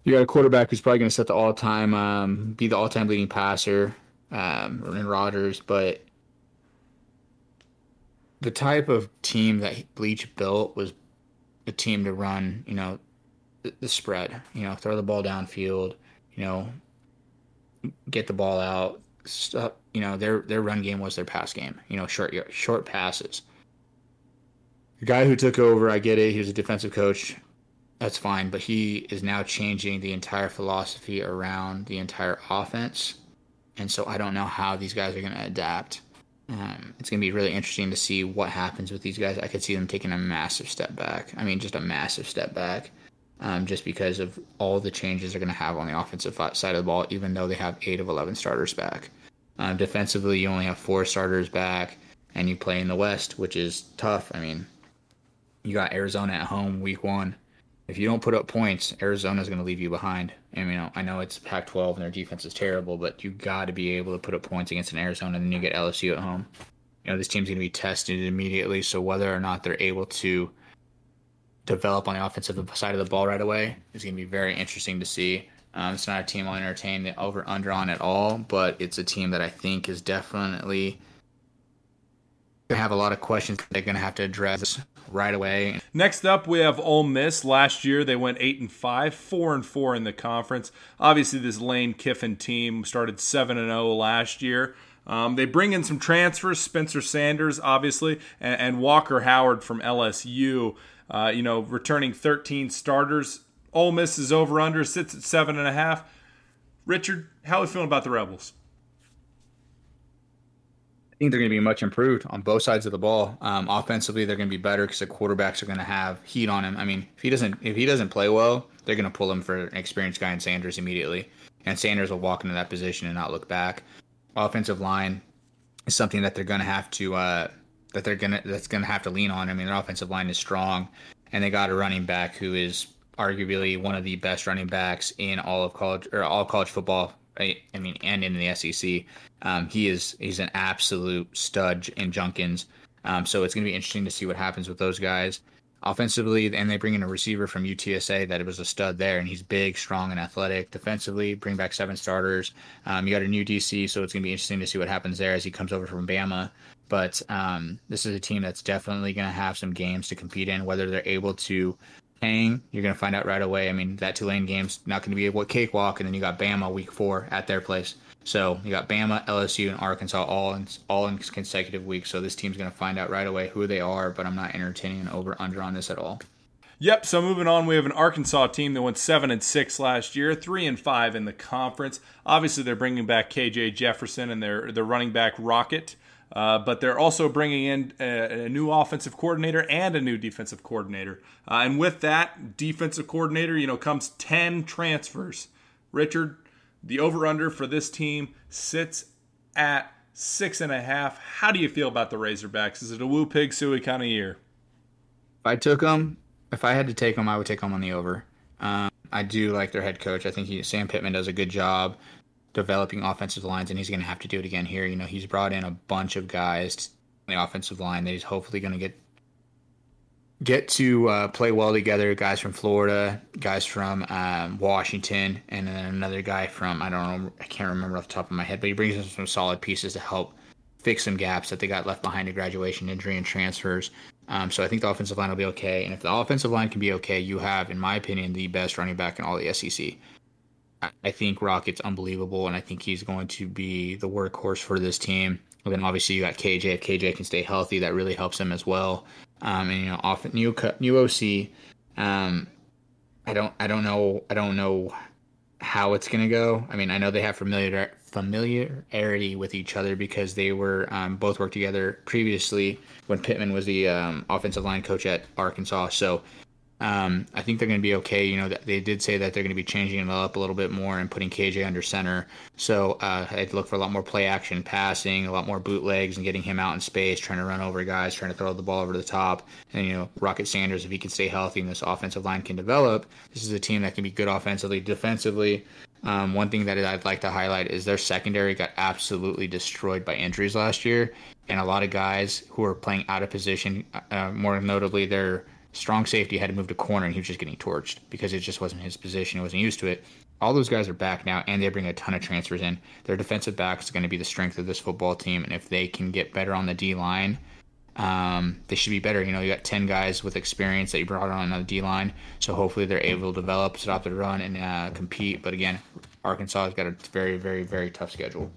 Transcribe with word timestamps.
you 0.02 0.14
got 0.14 0.22
a 0.22 0.26
quarterback 0.26 0.70
who's 0.70 0.80
probably 0.80 0.98
going 0.98 1.10
to 1.10 1.14
set 1.14 1.28
the 1.28 1.34
all 1.34 1.54
time, 1.54 1.94
um, 1.94 2.54
be 2.54 2.66
the 2.66 2.76
all 2.76 2.88
time 2.88 3.06
leading 3.06 3.28
passer 3.28 3.94
um, 4.30 4.82
and 4.84 5.08
Rogers, 5.08 5.60
but 5.60 6.02
the 8.40 8.50
type 8.50 8.88
of 8.88 9.08
team 9.22 9.58
that 9.60 9.84
Leach 9.98 10.34
built 10.36 10.76
was 10.76 10.92
a 11.66 11.72
team 11.72 12.04
to 12.04 12.12
run, 12.12 12.62
you 12.66 12.74
know, 12.74 12.98
the, 13.62 13.72
the 13.80 13.88
spread, 13.88 14.40
you 14.52 14.62
know, 14.62 14.74
throw 14.74 14.96
the 14.96 15.02
ball 15.02 15.22
downfield, 15.22 15.94
you 16.34 16.44
know, 16.44 16.68
get 18.10 18.26
the 18.26 18.32
ball 18.32 18.60
out, 18.60 19.00
stuff. 19.24 19.72
You 19.92 20.00
know, 20.00 20.16
their 20.16 20.40
their 20.40 20.62
run 20.62 20.82
game 20.82 21.00
was 21.00 21.16
their 21.16 21.24
pass 21.24 21.52
game. 21.52 21.80
You 21.88 21.96
know, 21.96 22.06
short 22.06 22.34
short 22.50 22.84
passes. 22.84 23.42
The 25.00 25.06
guy 25.06 25.24
who 25.24 25.36
took 25.36 25.58
over, 25.58 25.90
I 25.90 25.98
get 25.98 26.18
it. 26.18 26.32
He 26.32 26.38
was 26.38 26.48
a 26.48 26.52
defensive 26.52 26.92
coach. 26.92 27.36
That's 27.98 28.18
fine, 28.18 28.50
but 28.50 28.60
he 28.60 28.98
is 29.10 29.22
now 29.22 29.42
changing 29.42 30.00
the 30.00 30.12
entire 30.12 30.48
philosophy 30.48 31.22
around 31.22 31.86
the 31.86 31.98
entire 31.98 32.38
offense 32.50 33.14
and 33.76 33.90
so 33.90 34.06
I 34.06 34.18
don't 34.18 34.34
know 34.34 34.44
how 34.44 34.76
these 34.76 34.94
guys 34.94 35.16
are 35.16 35.20
going 35.20 35.32
to 35.32 35.44
adapt. 35.44 36.00
Um, 36.48 36.94
it's 36.98 37.08
going 37.08 37.20
to 37.20 37.26
be 37.26 37.32
really 37.32 37.52
interesting 37.52 37.90
to 37.90 37.96
see 37.96 38.22
what 38.22 38.50
happens 38.50 38.92
with 38.92 39.02
these 39.02 39.18
guys. 39.18 39.38
I 39.38 39.48
could 39.48 39.62
see 39.62 39.74
them 39.74 39.86
taking 39.86 40.12
a 40.12 40.18
massive 40.18 40.68
step 40.68 40.94
back. 40.94 41.32
I 41.36 41.44
mean, 41.44 41.58
just 41.58 41.74
a 41.74 41.80
massive 41.80 42.28
step 42.28 42.54
back, 42.54 42.90
um, 43.40 43.64
just 43.64 43.84
because 43.84 44.20
of 44.20 44.38
all 44.58 44.78
the 44.78 44.90
changes 44.90 45.32
they're 45.32 45.40
going 45.40 45.48
to 45.48 45.54
have 45.54 45.76
on 45.76 45.86
the 45.86 45.98
offensive 45.98 46.36
side 46.52 46.74
of 46.74 46.84
the 46.84 46.86
ball. 46.86 47.06
Even 47.10 47.32
though 47.32 47.46
they 47.46 47.54
have 47.54 47.78
eight 47.82 48.00
of 48.00 48.08
eleven 48.08 48.34
starters 48.34 48.74
back, 48.74 49.10
um, 49.58 49.76
defensively 49.76 50.38
you 50.38 50.48
only 50.48 50.66
have 50.66 50.78
four 50.78 51.04
starters 51.04 51.48
back, 51.48 51.96
and 52.34 52.48
you 52.48 52.56
play 52.56 52.80
in 52.80 52.88
the 52.88 52.96
West, 52.96 53.38
which 53.38 53.56
is 53.56 53.82
tough. 53.96 54.30
I 54.34 54.40
mean, 54.40 54.66
you 55.62 55.72
got 55.72 55.94
Arizona 55.94 56.34
at 56.34 56.46
home 56.46 56.80
week 56.80 57.02
one 57.02 57.36
if 57.86 57.98
you 57.98 58.08
don't 58.08 58.22
put 58.22 58.34
up 58.34 58.46
points, 58.46 58.94
Arizona's 59.02 59.48
going 59.48 59.58
to 59.58 59.64
leave 59.64 59.80
you 59.80 59.90
behind. 59.90 60.32
I 60.56 60.64
mean, 60.64 60.90
I 60.94 61.02
know 61.02 61.20
it's 61.20 61.38
Pac-12 61.38 61.94
and 61.94 62.02
their 62.02 62.10
defense 62.10 62.44
is 62.44 62.54
terrible, 62.54 62.96
but 62.96 63.22
you 63.22 63.30
got 63.30 63.66
to 63.66 63.72
be 63.72 63.90
able 63.90 64.12
to 64.12 64.18
put 64.18 64.34
up 64.34 64.42
points 64.42 64.70
against 64.70 64.92
an 64.92 64.98
Arizona, 64.98 65.36
and 65.36 65.44
then 65.44 65.52
you 65.52 65.58
get 65.58 65.74
LSU 65.74 66.12
at 66.12 66.18
home. 66.18 66.46
You 67.04 67.12
know, 67.12 67.18
this 67.18 67.28
team's 67.28 67.48
going 67.48 67.58
to 67.58 67.60
be 67.60 67.70
tested 67.70 68.20
immediately, 68.20 68.80
so 68.80 69.00
whether 69.00 69.34
or 69.34 69.40
not 69.40 69.62
they're 69.62 69.76
able 69.80 70.06
to 70.06 70.50
develop 71.66 72.08
on 72.08 72.14
the 72.14 72.24
offensive 72.24 72.70
side 72.74 72.94
of 72.94 72.98
the 72.98 73.10
ball 73.10 73.26
right 73.26 73.40
away 73.40 73.76
is 73.92 74.02
going 74.02 74.14
to 74.14 74.22
be 74.22 74.24
very 74.24 74.54
interesting 74.54 74.98
to 75.00 75.06
see. 75.06 75.48
Um, 75.74 75.94
it's 75.94 76.06
not 76.06 76.20
a 76.20 76.24
team 76.24 76.46
I'll 76.46 76.54
entertain 76.54 77.02
the 77.02 77.18
over 77.18 77.44
under 77.46 77.72
on 77.72 77.90
at 77.90 78.00
all, 78.00 78.38
but 78.38 78.76
it's 78.78 78.98
a 78.98 79.04
team 79.04 79.30
that 79.30 79.40
I 79.40 79.48
think 79.48 79.88
is 79.88 80.00
definitely 80.00 80.98
going 82.68 82.76
to 82.78 82.82
have 82.82 82.92
a 82.92 82.96
lot 82.96 83.12
of 83.12 83.20
questions 83.20 83.58
they're 83.70 83.82
going 83.82 83.96
to 83.96 84.00
have 84.00 84.14
to 84.16 84.22
address 84.22 84.80
right 85.14 85.34
away. 85.34 85.80
Next 85.94 86.24
up, 86.24 86.46
we 86.46 86.58
have 86.58 86.78
Ole 86.80 87.04
Miss. 87.04 87.44
Last 87.44 87.84
year, 87.84 88.04
they 88.04 88.16
went 88.16 88.38
eight 88.40 88.60
and 88.60 88.70
five, 88.70 89.14
four 89.14 89.54
and 89.54 89.64
four 89.64 89.94
in 89.94 90.04
the 90.04 90.12
conference. 90.12 90.72
Obviously, 90.98 91.38
this 91.38 91.60
Lane 91.60 91.94
Kiffin 91.94 92.36
team 92.36 92.84
started 92.84 93.20
seven 93.20 93.56
and 93.56 93.68
zero 93.68 93.94
last 93.94 94.42
year. 94.42 94.74
Um, 95.06 95.36
they 95.36 95.44
bring 95.44 95.72
in 95.72 95.84
some 95.84 95.98
transfers, 95.98 96.60
Spencer 96.60 97.00
Sanders, 97.00 97.60
obviously, 97.60 98.20
and, 98.40 98.60
and 98.60 98.80
Walker 98.80 99.20
Howard 99.20 99.62
from 99.62 99.80
LSU. 99.80 100.76
Uh, 101.10 101.30
you 101.34 101.42
know, 101.42 101.60
returning 101.60 102.12
13 102.12 102.70
starters. 102.70 103.40
Ole 103.72 103.92
Miss 103.92 104.18
is 104.18 104.32
over 104.32 104.60
under, 104.60 104.84
sits 104.84 105.14
at 105.14 105.22
seven 105.22 105.58
and 105.58 105.68
a 105.68 105.72
half. 105.72 106.10
Richard, 106.86 107.28
how 107.44 107.58
are 107.58 107.62
we 107.62 107.66
feeling 107.66 107.86
about 107.86 108.04
the 108.04 108.10
Rebels? 108.10 108.52
Think 111.24 111.32
they're 111.32 111.40
going 111.40 111.48
to 111.48 111.56
be 111.56 111.60
much 111.60 111.82
improved 111.82 112.26
on 112.28 112.42
both 112.42 112.62
sides 112.62 112.84
of 112.84 112.92
the 112.92 112.98
ball. 112.98 113.38
Um, 113.40 113.66
offensively, 113.70 114.26
they're 114.26 114.36
going 114.36 114.50
to 114.50 114.54
be 114.54 114.62
better 114.62 114.84
because 114.84 114.98
the 114.98 115.06
quarterbacks 115.06 115.62
are 115.62 115.66
going 115.66 115.78
to 115.78 115.82
have 115.82 116.22
heat 116.22 116.50
on 116.50 116.66
him. 116.66 116.76
I 116.76 116.84
mean, 116.84 117.08
if 117.16 117.22
he 117.22 117.30
doesn't 117.30 117.56
if 117.62 117.74
he 117.76 117.86
doesn't 117.86 118.10
play 118.10 118.28
well, 118.28 118.66
they're 118.84 118.94
going 118.94 119.10
to 119.10 119.10
pull 119.10 119.32
him 119.32 119.40
for 119.40 119.56
an 119.56 119.74
experienced 119.74 120.20
guy 120.20 120.32
in 120.32 120.40
Sanders 120.40 120.76
immediately, 120.76 121.30
and 121.64 121.78
Sanders 121.78 122.10
will 122.10 122.18
walk 122.18 122.44
into 122.44 122.52
that 122.52 122.68
position 122.68 123.06
and 123.06 123.14
not 123.14 123.32
look 123.32 123.48
back. 123.48 123.84
Offensive 124.36 124.82
line 124.82 125.22
is 125.86 125.96
something 125.96 126.20
that 126.20 126.34
they're 126.34 126.44
going 126.44 126.60
to 126.60 126.66
have 126.66 126.90
to 126.90 127.14
uh, 127.14 127.48
that 127.94 128.04
they're 128.04 128.16
gonna 128.16 128.42
that's 128.44 128.66
going 128.66 128.82
to 128.82 128.86
have 128.86 129.00
to 129.04 129.10
lean 129.10 129.30
on. 129.30 129.48
I 129.48 129.54
mean, 129.54 129.66
their 129.66 129.76
offensive 129.76 130.10
line 130.10 130.28
is 130.28 130.36
strong, 130.36 130.90
and 131.32 131.42
they 131.42 131.48
got 131.48 131.70
a 131.70 131.74
running 131.74 132.04
back 132.04 132.36
who 132.36 132.52
is 132.52 132.88
arguably 133.18 133.80
one 133.80 133.94
of 133.94 134.04
the 134.04 134.16
best 134.16 134.46
running 134.46 134.66
backs 134.66 135.14
in 135.16 135.38
all 135.38 135.64
of 135.64 135.72
college 135.72 136.06
or 136.12 136.22
all 136.22 136.44
college 136.44 136.68
football 136.68 137.14
I, 137.38 137.58
I 137.74 137.78
mean, 137.78 137.96
and 138.02 138.24
in 138.24 138.34
the 138.34 138.54
SEC. 138.54 139.04
Um, 139.42 139.68
he 139.68 139.88
is 139.88 140.16
he's 140.18 140.38
an 140.38 140.50
absolute 140.54 141.36
stud 141.36 141.88
in 141.96 142.12
Judkins. 142.12 142.66
Um, 143.04 143.26
so 143.26 143.44
it's 143.44 143.54
going 143.54 143.64
to 143.64 143.70
be 143.70 143.74
interesting 143.74 144.04
to 144.04 144.10
see 144.10 144.26
what 144.26 144.36
happens 144.36 144.68
with 144.68 144.78
those 144.78 144.98
guys 144.98 145.40
offensively. 145.82 146.54
And 146.54 146.68
they 146.68 146.78
bring 146.78 146.94
in 146.94 147.02
a 147.02 147.06
receiver 147.06 147.46
from 147.46 147.64
UTSA 147.64 148.26
that 148.28 148.40
it 148.40 148.46
was 148.46 148.58
a 148.58 148.64
stud 148.64 148.98
there, 148.98 149.18
and 149.18 149.28
he's 149.28 149.42
big, 149.42 149.76
strong, 149.76 150.10
and 150.10 150.18
athletic. 150.18 150.70
Defensively, 150.70 151.34
bring 151.34 151.56
back 151.56 151.72
seven 151.72 151.96
starters. 151.96 152.52
Um, 152.86 153.06
you 153.06 153.14
got 153.14 153.22
a 153.22 153.28
new 153.28 153.44
DC, 153.44 153.88
so 153.90 154.02
it's 154.02 154.12
going 154.12 154.22
to 154.22 154.26
be 154.26 154.32
interesting 154.32 154.60
to 154.60 154.66
see 154.66 154.78
what 154.78 154.88
happens 154.88 155.18
there 155.18 155.34
as 155.34 155.44
he 155.44 155.50
comes 155.50 155.72
over 155.72 155.86
from 155.86 156.06
Bama. 156.06 156.50
But 156.88 157.20
um, 157.28 157.78
this 157.88 158.06
is 158.06 158.14
a 158.14 158.20
team 158.20 158.42
that's 158.42 158.62
definitely 158.62 159.12
going 159.12 159.28
to 159.28 159.32
have 159.32 159.58
some 159.58 159.72
games 159.72 160.08
to 160.08 160.14
compete 160.14 160.48
in, 160.48 160.64
whether 160.64 160.88
they're 160.88 161.02
able 161.04 161.34
to 161.34 161.76
hang. 162.24 162.62
You're 162.70 162.82
going 162.82 162.94
to 162.94 162.98
find 162.98 163.14
out 163.14 163.26
right 163.26 163.42
away. 163.42 163.68
I 163.68 163.72
mean, 163.72 163.96
that 163.96 164.16
Tulane 164.16 164.46
game's 164.46 164.80
not 164.86 165.02
going 165.02 165.10
to 165.10 165.16
be 165.16 165.26
a 165.26 165.44
cakewalk, 165.44 166.00
and 166.00 166.06
then 166.06 166.14
you 166.14 166.20
got 166.20 166.38
Bama 166.38 166.72
week 166.72 166.92
four 166.92 167.28
at 167.30 167.46
their 167.46 167.60
place. 167.60 167.94
So 168.24 168.58
you 168.64 168.70
got 168.70 168.88
Bama, 168.88 169.24
LSU, 169.26 169.70
and 169.70 169.78
Arkansas 169.80 170.24
all 170.24 170.54
in 170.54 170.66
all 170.88 171.06
in 171.06 171.18
consecutive 171.18 171.86
weeks. 171.86 172.10
So 172.10 172.20
this 172.20 172.34
team's 172.34 172.56
going 172.56 172.70
to 172.70 172.76
find 172.76 172.98
out 172.98 173.10
right 173.10 173.26
away 173.26 173.48
who 173.48 173.66
they 173.66 173.80
are. 173.80 174.10
But 174.10 174.24
I'm 174.24 174.34
not 174.34 174.54
entertaining 174.54 175.02
an 175.02 175.08
over 175.08 175.36
under 175.38 175.62
on 175.62 175.74
this 175.74 175.90
at 175.90 175.98
all. 175.98 176.20
Yep. 176.78 177.06
So 177.06 177.22
moving 177.22 177.46
on, 177.46 177.66
we 177.66 177.76
have 177.76 177.86
an 177.86 177.92
Arkansas 177.92 178.48
team 178.48 178.74
that 178.74 178.82
went 178.82 178.98
seven 178.98 179.30
and 179.30 179.42
six 179.42 179.78
last 179.78 180.16
year, 180.16 180.34
three 180.34 180.66
and 180.66 180.80
five 180.80 181.14
in 181.14 181.26
the 181.26 181.32
conference. 181.32 182.00
Obviously, 182.24 182.62
they're 182.62 182.74
bringing 182.74 183.06
back 183.06 183.30
KJ 183.30 183.74
Jefferson 183.74 184.30
and 184.30 184.42
their 184.42 184.72
their 184.72 184.84
running 184.84 185.12
back 185.12 185.34
Rocket. 185.38 185.96
Uh, 186.34 186.58
but 186.58 186.80
they're 186.80 186.98
also 186.98 187.28
bringing 187.28 187.64
in 187.64 187.92
a, 188.00 188.46
a, 188.46 188.48
new 188.48 188.68
offensive 188.68 189.16
coordinator 189.16 189.70
and 189.70 189.94
a 189.94 190.00
new 190.00 190.18
defensive 190.18 190.64
coordinator. 190.64 191.22
Uh, 191.48 191.62
and 191.64 191.78
with 191.78 192.00
that 192.00 192.56
defensive 192.56 193.06
coordinator, 193.06 193.56
you 193.56 193.68
know, 193.68 193.76
comes 193.76 194.08
10 194.10 194.64
transfers. 194.64 195.46
Richard, 195.92 196.36
the 196.82 196.98
over 196.98 197.24
under 197.24 197.50
for 197.50 197.68
this 197.68 197.88
team 197.88 198.34
sits 198.48 199.04
at 199.54 199.92
six 200.12 200.60
and 200.60 200.72
a 200.72 200.82
half. 200.82 201.18
How 201.18 201.52
do 201.52 201.60
you 201.60 201.68
feel 201.68 201.86
about 201.86 202.10
the 202.10 202.16
Razorbacks? 202.16 202.82
Is 202.82 202.90
it 202.90 203.00
a 203.00 203.06
woo 203.06 203.26
pig 203.26 203.52
suey 203.52 203.78
kind 203.78 204.02
of 204.02 204.08
year? 204.08 204.38
If 205.40 205.46
I 205.46 205.54
took 205.54 205.80
them, 205.80 206.16
if 206.50 206.64
I 206.64 206.72
had 206.72 206.88
to 206.88 206.94
take 206.94 207.14
them, 207.14 207.28
I 207.28 207.36
would 207.36 207.46
take 207.46 207.60
them 207.60 207.72
on 207.72 207.80
the 207.80 207.92
over. 207.92 208.24
Um, 208.58 208.90
I 209.12 209.22
do 209.22 209.52
like 209.52 209.70
their 209.70 209.82
head 209.82 210.00
coach. 210.00 210.26
I 210.26 210.32
think 210.32 210.48
he, 210.48 210.64
Sam 210.64 210.88
Pittman 210.88 211.12
does 211.12 211.28
a 211.28 211.32
good 211.32 211.48
job 211.48 211.96
developing 212.54 213.02
offensive 213.02 213.44
lines, 213.44 213.70
and 213.70 213.78
he's 213.78 213.90
going 213.90 214.00
to 214.00 214.06
have 214.06 214.20
to 214.20 214.28
do 214.28 214.38
it 214.38 214.46
again 214.46 214.64
here. 214.64 214.86
You 214.86 214.96
know, 214.96 215.04
he's 215.04 215.26
brought 215.26 215.52
in 215.52 215.64
a 215.64 215.70
bunch 215.70 216.16
of 216.16 216.26
guys 216.26 216.90
on 217.28 217.34
the 217.34 217.42
offensive 217.42 217.80
line 217.80 218.04
that 218.04 218.12
he's 218.12 218.22
hopefully 218.22 218.60
going 218.60 218.72
to 218.72 218.78
get 218.78 218.98
get 220.42 220.68
to 220.68 221.08
uh, 221.08 221.28
play 221.28 221.52
well 221.52 221.72
together. 221.72 222.14
Guys 222.14 222.40
from 222.40 222.52
Florida, 222.52 223.20
guys 223.38 223.64
from 223.66 224.06
um, 224.08 224.58
Washington, 224.58 225.42
and 225.50 225.66
then 225.66 225.84
another 225.84 226.22
guy 226.22 226.46
from 226.46 226.80
I 226.80 226.88
don't 226.88 227.24
know, 227.24 227.32
I 227.40 227.44
can't 227.44 227.68
remember 227.68 227.98
off 227.98 228.08
the 228.08 228.14
top 228.14 228.30
of 228.30 228.36
my 228.36 228.44
head, 228.44 228.60
but 228.60 228.68
he 228.68 228.72
brings 228.72 228.96
in 228.96 229.04
some 229.04 229.26
solid 229.26 229.60
pieces 229.60 229.92
to 229.92 230.00
help 230.00 230.34
fix 230.78 231.04
some 231.04 231.16
gaps 231.16 231.50
that 231.50 231.58
they 231.58 231.66
got 231.66 231.86
left 231.86 232.02
behind 232.02 232.26
to 232.26 232.32
graduation, 232.32 232.88
injury, 232.88 233.16
and 233.16 233.26
transfers. 233.26 233.90
Um, 234.28 234.50
so 234.50 234.62
I 234.62 234.68
think 234.68 234.82
the 234.82 234.88
offensive 234.88 235.18
line 235.18 235.30
will 235.30 235.36
be 235.36 235.44
okay. 235.46 235.84
And 235.84 235.92
if 235.92 236.00
the 236.00 236.12
offensive 236.12 236.50
line 236.50 236.68
can 236.68 236.80
be 236.80 236.92
okay, 236.92 237.18
you 237.18 237.38
have, 237.38 237.70
in 237.70 237.78
my 237.78 237.96
opinion, 237.96 238.32
the 238.32 238.46
best 238.46 238.78
running 238.78 238.94
back 238.94 239.18
in 239.18 239.24
all 239.24 239.38
the 239.38 239.52
SEC. 239.52 239.94
I 241.04 241.10
think 241.10 241.40
Rocket's 241.40 241.80
unbelievable, 241.80 242.46
and 242.46 242.56
I 242.56 242.60
think 242.60 242.82
he's 242.82 243.02
going 243.02 243.28
to 243.28 243.46
be 243.46 243.94
the 243.96 244.08
workhorse 244.08 244.62
for 244.62 244.78
this 244.78 244.98
team. 244.98 245.38
And 245.64 245.72
then 245.72 245.82
obviously 245.82 246.16
you 246.16 246.22
got 246.22 246.34
KJ. 246.34 246.64
If 246.64 246.80
KJ 246.82 247.16
can 247.16 247.24
stay 247.24 247.42
healthy, 247.42 247.78
that 247.80 247.94
really 247.94 248.14
helps 248.14 248.38
him 248.38 248.52
as 248.52 248.66
well. 248.66 249.06
Um, 249.42 249.70
and 249.70 249.80
you 249.80 249.86
know, 249.86 250.00
off 250.02 250.32
new 250.32 250.54
new 250.80 250.98
OC. 250.98 251.48
Um, 251.96 252.46
I 253.26 253.32
don't 253.32 253.52
I 253.58 253.66
don't 253.66 253.84
know 253.84 254.24
I 254.28 254.34
don't 254.34 254.56
know 254.56 254.94
how 255.60 255.94
it's 255.94 256.08
gonna 256.08 256.28
go. 256.28 256.66
I 256.68 256.76
mean, 256.76 256.90
I 256.90 256.98
know 256.98 257.10
they 257.10 257.22
have 257.22 257.36
familiar 257.36 257.92
familiarity 257.98 259.34
with 259.34 259.54
each 259.54 259.76
other 259.76 259.96
because 259.96 260.34
they 260.34 260.52
were 260.52 260.86
um, 260.90 261.16
both 261.16 261.40
worked 261.40 261.54
together 261.54 261.98
previously 262.04 262.78
when 263.06 263.18
Pittman 263.18 263.52
was 263.52 263.66
the 263.66 263.88
um, 263.88 264.24
offensive 264.30 264.64
line 264.64 264.82
coach 264.82 265.04
at 265.04 265.24
Arkansas. 265.36 265.88
So 265.88 266.22
um, 266.80 267.26
I 267.34 267.42
think 267.42 267.58
they're 267.58 267.68
going 267.68 267.80
to 267.80 267.82
be 267.82 267.94
okay. 267.96 268.24
You 268.24 268.36
know, 268.36 268.48
they 268.48 268.80
did 268.80 269.00
say 269.00 269.16
that 269.18 269.32
they're 269.32 269.42
going 269.42 269.50
to 269.50 269.54
be 269.54 269.64
changing 269.64 270.00
it 270.00 270.10
up 270.10 270.36
a 270.36 270.40
little 270.40 270.56
bit 270.56 270.70
more 270.70 270.98
and 270.98 271.10
putting 271.10 271.30
KJ 271.30 271.64
under 271.64 271.82
center. 271.82 272.26
So 272.56 272.92
uh, 273.00 273.26
I'd 273.30 273.52
look 273.52 273.68
for 273.68 273.76
a 273.76 273.78
lot 273.78 273.92
more 273.92 274.02
play 274.02 274.26
action 274.26 274.62
passing, 274.62 275.26
a 275.26 275.32
lot 275.32 275.46
more 275.46 275.60
bootlegs, 275.60 276.16
and 276.16 276.24
getting 276.24 276.42
him 276.42 276.58
out 276.58 276.74
in 276.74 276.80
space, 276.80 277.20
trying 277.20 277.38
to 277.38 277.44
run 277.44 277.60
over 277.60 277.84
guys, 277.84 278.14
trying 278.14 278.32
to 278.32 278.36
throw 278.36 278.52
the 278.52 278.62
ball 278.62 278.82
over 278.82 278.92
the 278.92 279.04
top. 279.04 279.46
And, 279.72 279.86
you 279.86 279.92
know, 279.92 280.08
Rocket 280.20 280.48
Sanders, 280.48 280.84
if 280.84 280.90
he 280.90 280.98
can 280.98 281.10
stay 281.10 281.28
healthy 281.28 281.60
and 281.60 281.68
this 281.68 281.82
offensive 281.82 282.24
line 282.24 282.42
can 282.42 282.56
develop, 282.56 283.06
this 283.32 283.44
is 283.44 283.52
a 283.52 283.60
team 283.60 283.82
that 283.82 283.94
can 283.94 284.02
be 284.02 284.10
good 284.10 284.28
offensively, 284.28 284.80
defensively. 284.80 285.64
Um, 286.02 286.34
one 286.34 286.50
thing 286.50 286.66
that 286.66 286.76
I'd 286.76 287.04
like 287.04 287.22
to 287.22 287.30
highlight 287.30 287.70
is 287.70 287.84
their 287.84 287.96
secondary 287.96 288.54
got 288.54 288.70
absolutely 288.76 289.46
destroyed 289.46 290.04
by 290.04 290.16
injuries 290.16 290.54
last 290.54 290.84
year. 290.84 291.14
And 291.48 291.58
a 291.58 291.64
lot 291.64 291.82
of 291.82 291.90
guys 291.90 292.42
who 292.50 292.64
are 292.64 292.74
playing 292.74 293.06
out 293.08 293.22
of 293.22 293.30
position, 293.30 293.86
uh, 294.10 294.30
more 294.32 294.60
notably 294.60 295.06
their 295.06 295.44
strong 295.74 296.06
safety 296.06 296.38
had 296.38 296.48
to 296.48 296.56
move 296.56 296.68
to 296.68 296.74
corner 296.74 297.06
and 297.06 297.14
he 297.14 297.20
was 297.20 297.26
just 297.26 297.38
getting 297.38 297.56
torched 297.56 297.98
because 298.10 298.32
it 298.32 298.40
just 298.40 298.60
wasn't 298.60 298.80
his 298.80 298.96
position. 298.96 299.38
He 299.38 299.42
wasn't 299.42 299.62
used 299.62 299.80
to 299.80 299.86
it. 299.86 300.04
All 300.40 300.54
those 300.54 300.68
guys 300.68 300.88
are 300.88 300.94
back 300.94 301.26
now 301.26 301.44
and 301.46 301.62
they 301.62 301.68
bring 301.68 301.86
a 301.86 301.92
ton 301.92 302.14
of 302.14 302.22
transfers 302.22 302.62
in. 302.62 302.78
Their 303.04 303.16
defensive 303.16 303.56
backs 303.56 303.86
is 303.86 303.90
going 303.90 304.02
to 304.02 304.08
be 304.08 304.16
the 304.16 304.24
strength 304.24 304.58
of 304.58 304.66
this 304.66 304.78
football 304.78 305.14
team. 305.14 305.44
And 305.44 305.52
if 305.52 305.68
they 305.68 305.88
can 305.88 306.10
get 306.10 306.32
better 306.32 306.54
on 306.54 306.66
the 306.66 306.74
D 306.74 306.94
line, 306.94 307.38
um, 307.96 308.60
they 308.68 308.76
should 308.76 308.90
be 308.90 308.98
better. 308.98 309.22
You 309.22 309.32
know, 309.32 309.40
you 309.40 309.52
got 309.52 309.64
10 309.64 309.86
guys 309.86 310.24
with 310.24 310.36
experience 310.36 310.92
that 310.92 310.98
you 310.98 311.06
brought 311.06 311.30
on 311.30 311.52
on 311.52 311.58
the 311.58 311.64
D 311.64 311.80
line. 311.80 312.12
So 312.40 312.54
hopefully 312.54 312.86
they're 312.86 313.04
able 313.04 313.32
to 313.32 313.40
develop, 313.40 313.76
stop 313.76 314.04
the 314.04 314.12
run, 314.12 314.40
and 314.40 314.56
uh, 314.56 314.90
compete. 314.94 315.42
But 315.42 315.54
again, 315.54 315.78
Arkansas 316.24 316.64
has 316.64 316.74
got 316.74 316.86
a 316.86 316.90
very, 317.12 317.36
very, 317.36 317.62
very 317.62 317.90
tough 317.90 318.10
schedule. 318.10 318.50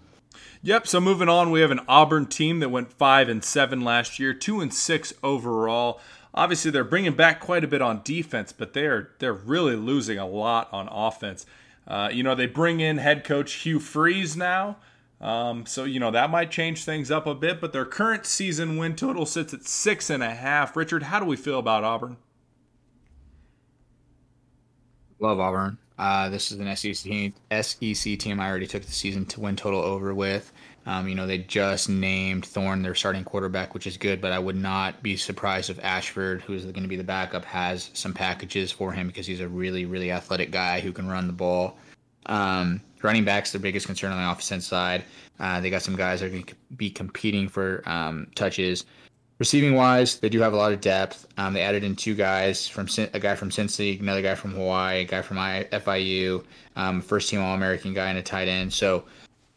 Yep. 0.64 0.88
So 0.88 1.00
moving 1.00 1.30
on, 1.30 1.52
we 1.52 1.62
have 1.62 1.72
an 1.72 1.82
Auburn 1.88 2.26
team 2.26 2.60
that 2.60 2.70
went 2.70 2.92
five 2.92 3.30
and 3.30 3.44
seven 3.44 3.82
last 3.82 4.20
year, 4.20 4.34
two 4.34 4.60
and 4.60 4.74
six 4.74 5.14
overall 5.24 6.00
obviously 6.38 6.72
they're 6.72 6.84
bringing 6.84 7.14
back 7.14 7.40
quite 7.40 7.64
a 7.64 7.68
bit 7.68 7.82
on 7.82 8.02
defense, 8.04 8.54
but 8.54 8.74
they're 8.74 9.10
they're 9.20 9.34
really 9.34 9.76
losing 9.76 10.18
a 10.18 10.28
lot 10.28 10.70
on 10.72 10.88
offense. 10.90 11.46
Uh, 11.88 12.10
you 12.12 12.24
know, 12.24 12.36
they 12.36 12.46
bring 12.46 12.80
in 12.80 12.98
head 12.98 13.24
coach 13.24 13.54
Hugh 13.54 13.80
Freeze 13.80 14.38
now. 14.38 14.78
Um, 15.20 15.66
so 15.66 15.84
you 15.84 16.00
know 16.00 16.12
that 16.12 16.30
might 16.30 16.52
change 16.52 16.86
things 16.86 17.10
up 17.10 17.26
a 17.26 17.34
bit, 17.34 17.60
but 17.60 17.74
their 17.74 17.86
current 17.86 18.26
season 18.26 18.78
win 18.78 18.96
total 18.96 19.26
sits 19.26 19.54
at 19.54 19.66
six 19.66 20.10
and 20.10 20.22
a 20.22 20.30
half. 20.36 20.76
Richard, 20.76 21.04
how 21.04 21.20
do 21.20 21.26
we 21.26 21.36
feel 21.36 21.58
about 21.58 21.84
Auburn? 21.84 22.18
Love 25.20 25.40
Auburn. 25.40 25.80
Uh, 25.98 26.30
this 26.30 26.52
is 26.52 26.60
an 26.60 26.76
SEC 26.76 27.12
team, 27.12 27.34
SEC 27.52 28.20
team 28.20 28.40
I 28.40 28.48
already 28.48 28.68
took 28.68 28.84
the 28.84 28.92
season 28.92 29.26
to 29.26 29.42
win 29.42 29.56
total 29.56 29.82
over 29.82 30.14
with. 30.14 30.54
Um, 30.88 31.10
you 31.10 31.16
know, 31.16 31.28
they 31.28 31.40
just 31.40 31.90
named 31.90 32.46
Thorne 32.46 32.82
their 32.82 32.96
starting 32.96 33.26
quarterback, 33.26 33.74
which 33.74 33.86
is 33.86 33.98
good, 33.98 34.22
but 34.22 34.32
I 34.32 34.40
would 34.40 34.56
not 34.56 35.04
be 35.04 35.18
surprised 35.18 35.70
if 35.70 35.84
Ashford, 35.84 36.42
who 36.42 36.54
is 36.54 36.64
going 36.64 36.82
to 36.84 36.88
be 36.88 36.96
the 36.96 37.04
backup, 37.04 37.44
has 37.44 37.92
some 37.94 38.14
packages 38.14 38.72
for 38.72 38.94
him 38.94 39.08
because 39.08 39.28
he's 39.28 39.42
a 39.42 39.50
really, 39.50 39.86
really 39.86 40.14
athletic 40.14 40.50
guy 40.50 40.80
who 40.80 40.94
can 40.94 41.10
run 41.10 41.28
the 41.28 41.34
ball. 41.34 41.78
Um, 42.28 42.80
running 43.04 43.26
backs, 43.26 43.52
their 43.52 43.60
biggest 43.60 43.86
concern 43.86 44.14
on 44.14 44.24
the 44.24 44.32
offensive 44.32 44.64
side. 44.64 45.04
Uh, 45.42 45.60
they 45.60 45.70
got 45.70 45.82
some 45.82 45.98
guys 45.98 46.22
that 46.22 46.28
are 46.28 46.30
going 46.30 46.44
to 46.46 46.56
be 46.78 46.90
competing 46.90 47.50
for 47.50 47.84
um, 47.86 48.28
touches. 48.34 48.86
Receiving 49.40 49.76
wise, 49.76 50.20
they 50.20 50.30
do 50.30 50.40
have 50.40 50.54
a 50.54 50.58
lot 50.58 50.72
of 50.72 50.80
depth. 50.80 51.28
Um, 51.38 51.54
they 51.54 51.62
added 51.62 51.84
in 51.84 51.98
two 51.98 52.16
guys 52.16 52.66
from 52.66 52.88
a 53.14 53.20
guy 53.20 53.36
from 53.36 53.50
Cincy, 53.50 54.00
another 54.00 54.22
guy 54.22 54.36
from 54.36 54.54
Hawaii, 54.54 55.02
a 55.02 55.06
guy 55.06 55.22
from 55.22 55.36
FIU, 55.36 56.46
um, 56.78 57.02
first 57.02 57.30
team 57.30 57.42
All 57.42 57.54
American 57.54 57.94
guy, 57.94 58.08
and 58.08 58.18
a 58.18 58.24
tight 58.24 58.48
end. 58.48 58.74
So, 58.74 59.04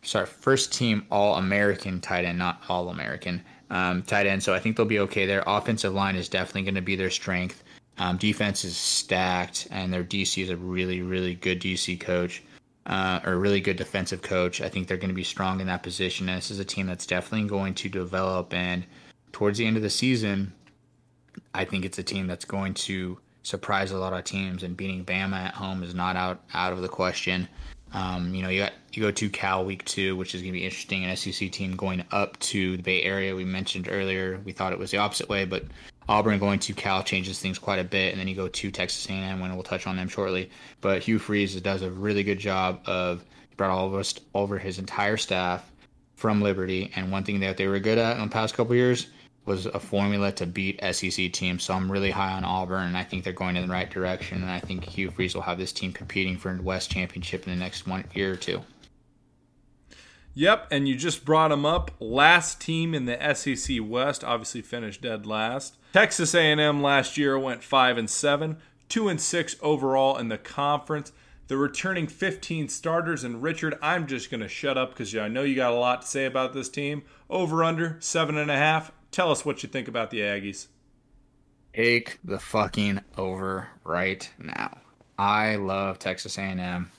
sorry, 0.02 0.26
first 0.26 0.72
team 0.72 1.06
All 1.10 1.36
American 1.36 2.00
tight 2.00 2.24
end, 2.24 2.38
not 2.38 2.62
All 2.68 2.88
American 2.88 3.42
um, 3.70 4.02
tight 4.02 4.26
end. 4.26 4.42
So 4.42 4.54
I 4.54 4.58
think 4.58 4.76
they'll 4.76 4.86
be 4.86 5.00
okay 5.00 5.26
there. 5.26 5.42
Offensive 5.46 5.94
line 5.94 6.16
is 6.16 6.28
definitely 6.28 6.62
going 6.62 6.74
to 6.74 6.82
be 6.82 6.96
their 6.96 7.10
strength. 7.10 7.62
Um, 7.98 8.16
defense 8.16 8.64
is 8.64 8.76
stacked, 8.76 9.68
and 9.70 9.92
their 9.92 10.04
DC 10.04 10.42
is 10.42 10.50
a 10.50 10.56
really, 10.56 11.02
really 11.02 11.34
good 11.34 11.60
DC 11.60 12.00
coach, 12.00 12.42
uh, 12.86 13.20
or 13.24 13.34
a 13.34 13.38
really 13.38 13.60
good 13.60 13.76
defensive 13.76 14.22
coach. 14.22 14.60
I 14.60 14.68
think 14.68 14.88
they're 14.88 14.96
going 14.96 15.10
to 15.10 15.14
be 15.14 15.24
strong 15.24 15.60
in 15.60 15.66
that 15.66 15.82
position. 15.82 16.28
And 16.28 16.38
this 16.38 16.50
is 16.50 16.58
a 16.58 16.64
team 16.64 16.86
that's 16.86 17.06
definitely 17.06 17.48
going 17.48 17.74
to 17.74 17.88
develop 17.88 18.54
and 18.54 18.84
towards 19.32 19.58
the 19.58 19.66
end 19.66 19.76
of 19.76 19.82
the 19.82 19.90
season, 19.90 20.52
I 21.54 21.64
think 21.64 21.84
it's 21.84 21.98
a 21.98 22.02
team 22.02 22.26
that's 22.26 22.44
going 22.44 22.74
to 22.74 23.18
surprise 23.42 23.90
a 23.90 23.98
lot 23.98 24.12
of 24.12 24.24
teams, 24.24 24.62
and 24.62 24.76
beating 24.76 25.04
Bama 25.04 25.36
at 25.36 25.54
home 25.54 25.82
is 25.82 25.94
not 25.94 26.16
out 26.16 26.42
out 26.54 26.72
of 26.72 26.82
the 26.82 26.88
question. 26.88 27.48
Um, 27.92 28.34
you 28.34 28.42
know, 28.42 28.48
you 28.48 28.60
got 28.60 28.72
you 28.92 29.02
go 29.02 29.10
to 29.10 29.30
Cal 29.30 29.64
week 29.64 29.84
two, 29.84 30.16
which 30.16 30.34
is 30.34 30.42
going 30.42 30.52
to 30.52 30.58
be 30.58 30.64
interesting. 30.64 31.04
An 31.04 31.16
SEC 31.16 31.50
team 31.50 31.76
going 31.76 32.04
up 32.10 32.38
to 32.40 32.76
the 32.76 32.82
Bay 32.82 33.02
Area. 33.02 33.34
We 33.34 33.44
mentioned 33.44 33.88
earlier 33.90 34.40
we 34.44 34.52
thought 34.52 34.72
it 34.72 34.78
was 34.78 34.90
the 34.90 34.98
opposite 34.98 35.28
way, 35.28 35.44
but 35.44 35.64
Auburn 36.08 36.38
going 36.38 36.58
to 36.60 36.72
Cal 36.72 37.02
changes 37.02 37.38
things 37.38 37.58
quite 37.58 37.78
a 37.78 37.84
bit, 37.84 38.12
and 38.12 38.20
then 38.20 38.28
you 38.28 38.34
go 38.34 38.48
to 38.48 38.70
Texas 38.70 39.08
A&M, 39.08 39.40
when 39.40 39.54
we'll 39.54 39.62
touch 39.62 39.86
on 39.86 39.96
them 39.96 40.08
shortly. 40.08 40.50
But 40.80 41.02
Hugh 41.02 41.18
Freeze 41.18 41.60
does 41.60 41.82
a 41.82 41.90
really 41.90 42.24
good 42.24 42.38
job 42.38 42.80
of 42.86 43.24
brought 43.56 43.70
all 43.70 43.86
of 43.86 43.94
us 43.94 44.14
over 44.34 44.58
his 44.58 44.78
entire 44.78 45.16
staff 45.16 45.70
from 46.16 46.42
Liberty, 46.42 46.92
and 46.96 47.12
one 47.12 47.24
thing 47.24 47.40
that 47.40 47.56
they 47.56 47.66
were 47.66 47.78
good 47.78 47.98
at 47.98 48.16
in 48.16 48.22
the 48.22 48.28
past 48.28 48.54
couple 48.54 48.74
years 48.74 49.06
was 49.44 49.66
a 49.66 49.80
formula 49.80 50.32
to 50.32 50.46
beat 50.46 50.80
SEC 50.92 51.32
teams. 51.32 51.64
So 51.64 51.74
I'm 51.74 51.90
really 51.90 52.10
high 52.10 52.32
on 52.32 52.44
Auburn, 52.44 52.86
and 52.86 52.96
I 52.96 53.04
think 53.04 53.24
they're 53.24 53.32
going 53.32 53.56
in 53.56 53.66
the 53.66 53.72
right 53.72 53.90
direction. 53.90 54.42
And 54.42 54.50
I 54.50 54.60
think 54.60 54.84
Hugh 54.84 55.10
Freeze 55.10 55.34
will 55.34 55.42
have 55.42 55.58
this 55.58 55.72
team 55.72 55.92
competing 55.92 56.36
for 56.36 56.54
the 56.54 56.62
West 56.62 56.90
Championship 56.90 57.46
in 57.46 57.52
the 57.52 57.58
next 57.58 57.86
one 57.86 58.04
year 58.14 58.32
or 58.32 58.36
two. 58.36 58.62
Yep, 60.34 60.68
and 60.70 60.88
you 60.88 60.94
just 60.94 61.24
brought 61.24 61.48
them 61.48 61.66
up. 61.66 61.90
Last 61.98 62.60
team 62.60 62.94
in 62.94 63.04
the 63.06 63.34
SEC 63.34 63.78
West, 63.82 64.22
obviously 64.22 64.62
finished 64.62 65.02
dead 65.02 65.26
last. 65.26 65.76
Texas 65.92 66.34
A&M 66.34 66.80
last 66.82 67.16
year 67.18 67.36
went 67.36 67.64
five 67.64 67.98
and 67.98 68.08
seven, 68.08 68.58
two 68.88 69.08
and 69.08 69.20
six 69.20 69.56
overall 69.60 70.16
in 70.16 70.28
the 70.28 70.38
conference. 70.38 71.10
The 71.48 71.56
returning 71.56 72.06
15 72.06 72.68
starters, 72.68 73.24
and 73.24 73.42
Richard, 73.42 73.76
I'm 73.82 74.06
just 74.06 74.30
going 74.30 74.40
to 74.40 74.48
shut 74.48 74.78
up 74.78 74.90
because 74.90 75.12
I 75.16 75.26
know 75.26 75.42
you 75.42 75.56
got 75.56 75.72
a 75.72 75.76
lot 75.76 76.02
to 76.02 76.06
say 76.06 76.24
about 76.24 76.52
this 76.52 76.68
team. 76.68 77.02
Over 77.28 77.64
under 77.64 77.96
seven 77.98 78.38
and 78.38 78.52
a 78.52 78.56
half. 78.56 78.92
Tell 79.10 79.32
us 79.32 79.44
what 79.44 79.62
you 79.62 79.68
think 79.68 79.88
about 79.88 80.10
the 80.10 80.20
Aggies. 80.20 80.68
Take 81.74 82.18
the 82.24 82.38
fucking 82.38 83.00
over 83.16 83.68
right 83.84 84.28
now. 84.38 84.78
I 85.18 85.56
love 85.56 85.98
Texas 85.98 86.38
A&M. 86.38 86.90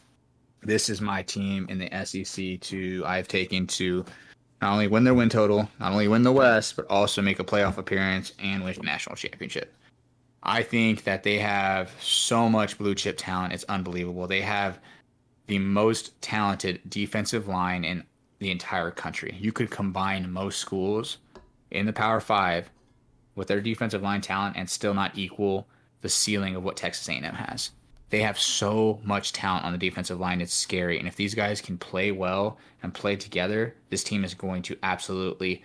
This 0.62 0.90
is 0.90 1.02
my 1.02 1.24
team 1.24 1.66
in 1.70 1.80
the 1.80 1.90
SEC 2.06 2.60
to 2.62 3.04
I've 3.06 3.28
taken 3.28 3.66
to 3.68 4.06
not 4.62 4.74
only 4.74 4.88
win 4.88 5.04
their 5.04 5.14
win 5.14 5.30
total, 5.30 5.70
not 5.80 5.92
only 5.92 6.08
win 6.08 6.24
the 6.24 6.32
West, 6.32 6.76
but 6.76 6.86
also 6.90 7.22
make 7.22 7.40
a 7.40 7.44
playoff 7.44 7.78
appearance 7.78 8.34
and 8.40 8.64
win 8.64 8.76
a 8.78 8.84
national 8.84 9.16
championship. 9.16 9.74
I 10.44 10.64
think 10.64 11.04
that 11.06 11.24
they 11.24 11.40
have 11.40 11.92
so 12.00 12.50
much 12.50 12.78
blue 12.78 12.94
chip 12.94 13.16
talent. 13.18 13.54
It's 13.54 13.64
unbelievable. 13.66 14.28
They 14.28 14.42
have 14.42 14.80
the 15.48 15.60
most 15.60 16.20
talented 16.22 16.82
defensive 16.90 17.48
line 17.48 17.84
in 17.84 18.04
the 18.40 18.52
entire 18.52 18.92
country. 18.92 19.36
You 19.40 19.52
could 19.52 19.70
combine 19.70 20.32
most 20.32 20.60
schools 20.60 21.18
in 21.72 21.86
the 21.86 21.94
Power 21.94 22.20
Five 22.20 22.70
with 23.36 23.48
their 23.48 23.62
defensive 23.62 24.02
line 24.02 24.22
talent 24.22 24.58
and 24.58 24.70
still 24.70 24.94
not 24.94 25.18
equal 25.18 25.68
the 26.02 26.10
ceiling 26.10 26.56
of 26.56 26.64
what 26.64 26.78
Texas 26.78 27.08
A&M 27.08 27.24
has. 27.24 27.72
They 28.10 28.22
have 28.22 28.38
so 28.38 29.00
much 29.04 29.32
talent 29.32 29.66
on 29.66 29.72
the 29.72 29.78
defensive 29.78 30.20
line; 30.20 30.42
it's 30.42 30.54
scary. 30.54 31.00
And 31.00 31.08
if 31.08 31.16
these 31.16 31.34
guys 31.34 31.62
can 31.62 31.78
play 31.78 32.12
well 32.12 32.58
and 32.84 32.94
play 32.94 33.16
together, 33.16 33.76
this 33.90 34.04
team 34.04 34.24
is 34.24 34.34
going 34.34 34.64
to 34.64 34.78
absolutely 34.84 35.64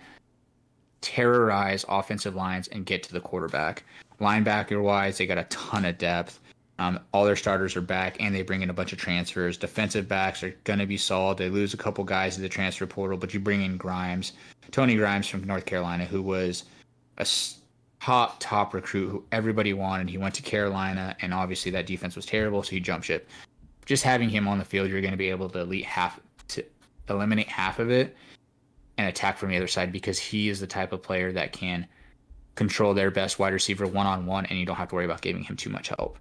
terrorize 1.01 1.85
offensive 1.89 2.35
lines 2.35 2.67
and 2.69 2.85
get 2.85 3.03
to 3.03 3.13
the 3.13 3.19
quarterback. 3.19 3.83
Linebacker 4.19 4.81
wise, 4.81 5.17
they 5.17 5.27
got 5.27 5.37
a 5.37 5.43
ton 5.45 5.85
of 5.85 5.97
depth. 5.97 6.39
Um, 6.79 6.99
all 7.11 7.25
their 7.25 7.35
starters 7.35 7.75
are 7.75 7.81
back, 7.81 8.17
and 8.19 8.35
they 8.35 8.43
bring 8.43 8.61
in 8.61 8.69
a 8.69 8.73
bunch 8.73 8.93
of 8.93 8.99
transfers. 8.99 9.57
Defensive 9.57 10.07
backs 10.07 10.43
are 10.43 10.55
going 10.63 10.79
to 10.79 10.85
be 10.85 10.97
solid. 10.97 11.37
They 11.37 11.49
lose 11.49 11.73
a 11.73 11.77
couple 11.77 12.03
guys 12.03 12.35
to 12.35 12.41
the 12.41 12.49
transfer 12.49 12.85
portal, 12.85 13.17
but 13.17 13.33
you 13.33 13.39
bring 13.39 13.63
in 13.63 13.77
Grimes, 13.77 14.33
Tony 14.71 14.95
Grimes 14.95 15.27
from 15.27 15.43
North 15.43 15.65
Carolina, 15.65 16.05
who 16.05 16.21
was 16.21 16.65
a 17.17 17.25
top 17.99 18.37
top 18.39 18.73
recruit 18.73 19.09
who 19.09 19.23
everybody 19.31 19.73
wanted. 19.73 20.09
He 20.09 20.17
went 20.17 20.35
to 20.35 20.43
Carolina, 20.43 21.15
and 21.21 21.33
obviously 21.33 21.71
that 21.71 21.87
defense 21.87 22.15
was 22.15 22.25
terrible, 22.25 22.61
so 22.61 22.71
he 22.71 22.79
jumped 22.79 23.07
ship. 23.07 23.27
Just 23.85 24.03
having 24.03 24.29
him 24.29 24.47
on 24.47 24.59
the 24.59 24.65
field, 24.65 24.89
you're 24.89 25.01
going 25.01 25.11
to 25.11 25.17
be 25.17 25.29
able 25.29 25.49
to 25.49 25.61
elite 25.61 25.85
half 25.85 26.19
to 26.49 26.63
eliminate 27.09 27.47
half 27.47 27.79
of 27.79 27.89
it 27.89 28.15
and 28.97 29.07
attack 29.07 29.37
from 29.37 29.49
the 29.49 29.57
other 29.57 29.67
side 29.67 29.91
because 29.91 30.19
he 30.19 30.49
is 30.49 30.59
the 30.59 30.67
type 30.67 30.91
of 30.91 31.01
player 31.01 31.31
that 31.31 31.53
can 31.53 31.87
control 32.55 32.93
their 32.93 33.11
best 33.11 33.39
wide 33.39 33.53
receiver 33.53 33.87
one 33.87 34.05
on 34.05 34.25
one, 34.25 34.45
and 34.45 34.59
you 34.59 34.65
don't 34.65 34.75
have 34.75 34.89
to 34.89 34.95
worry 34.95 35.05
about 35.05 35.21
giving 35.21 35.43
him 35.43 35.55
too 35.55 35.69
much 35.69 35.89
help. 35.89 36.17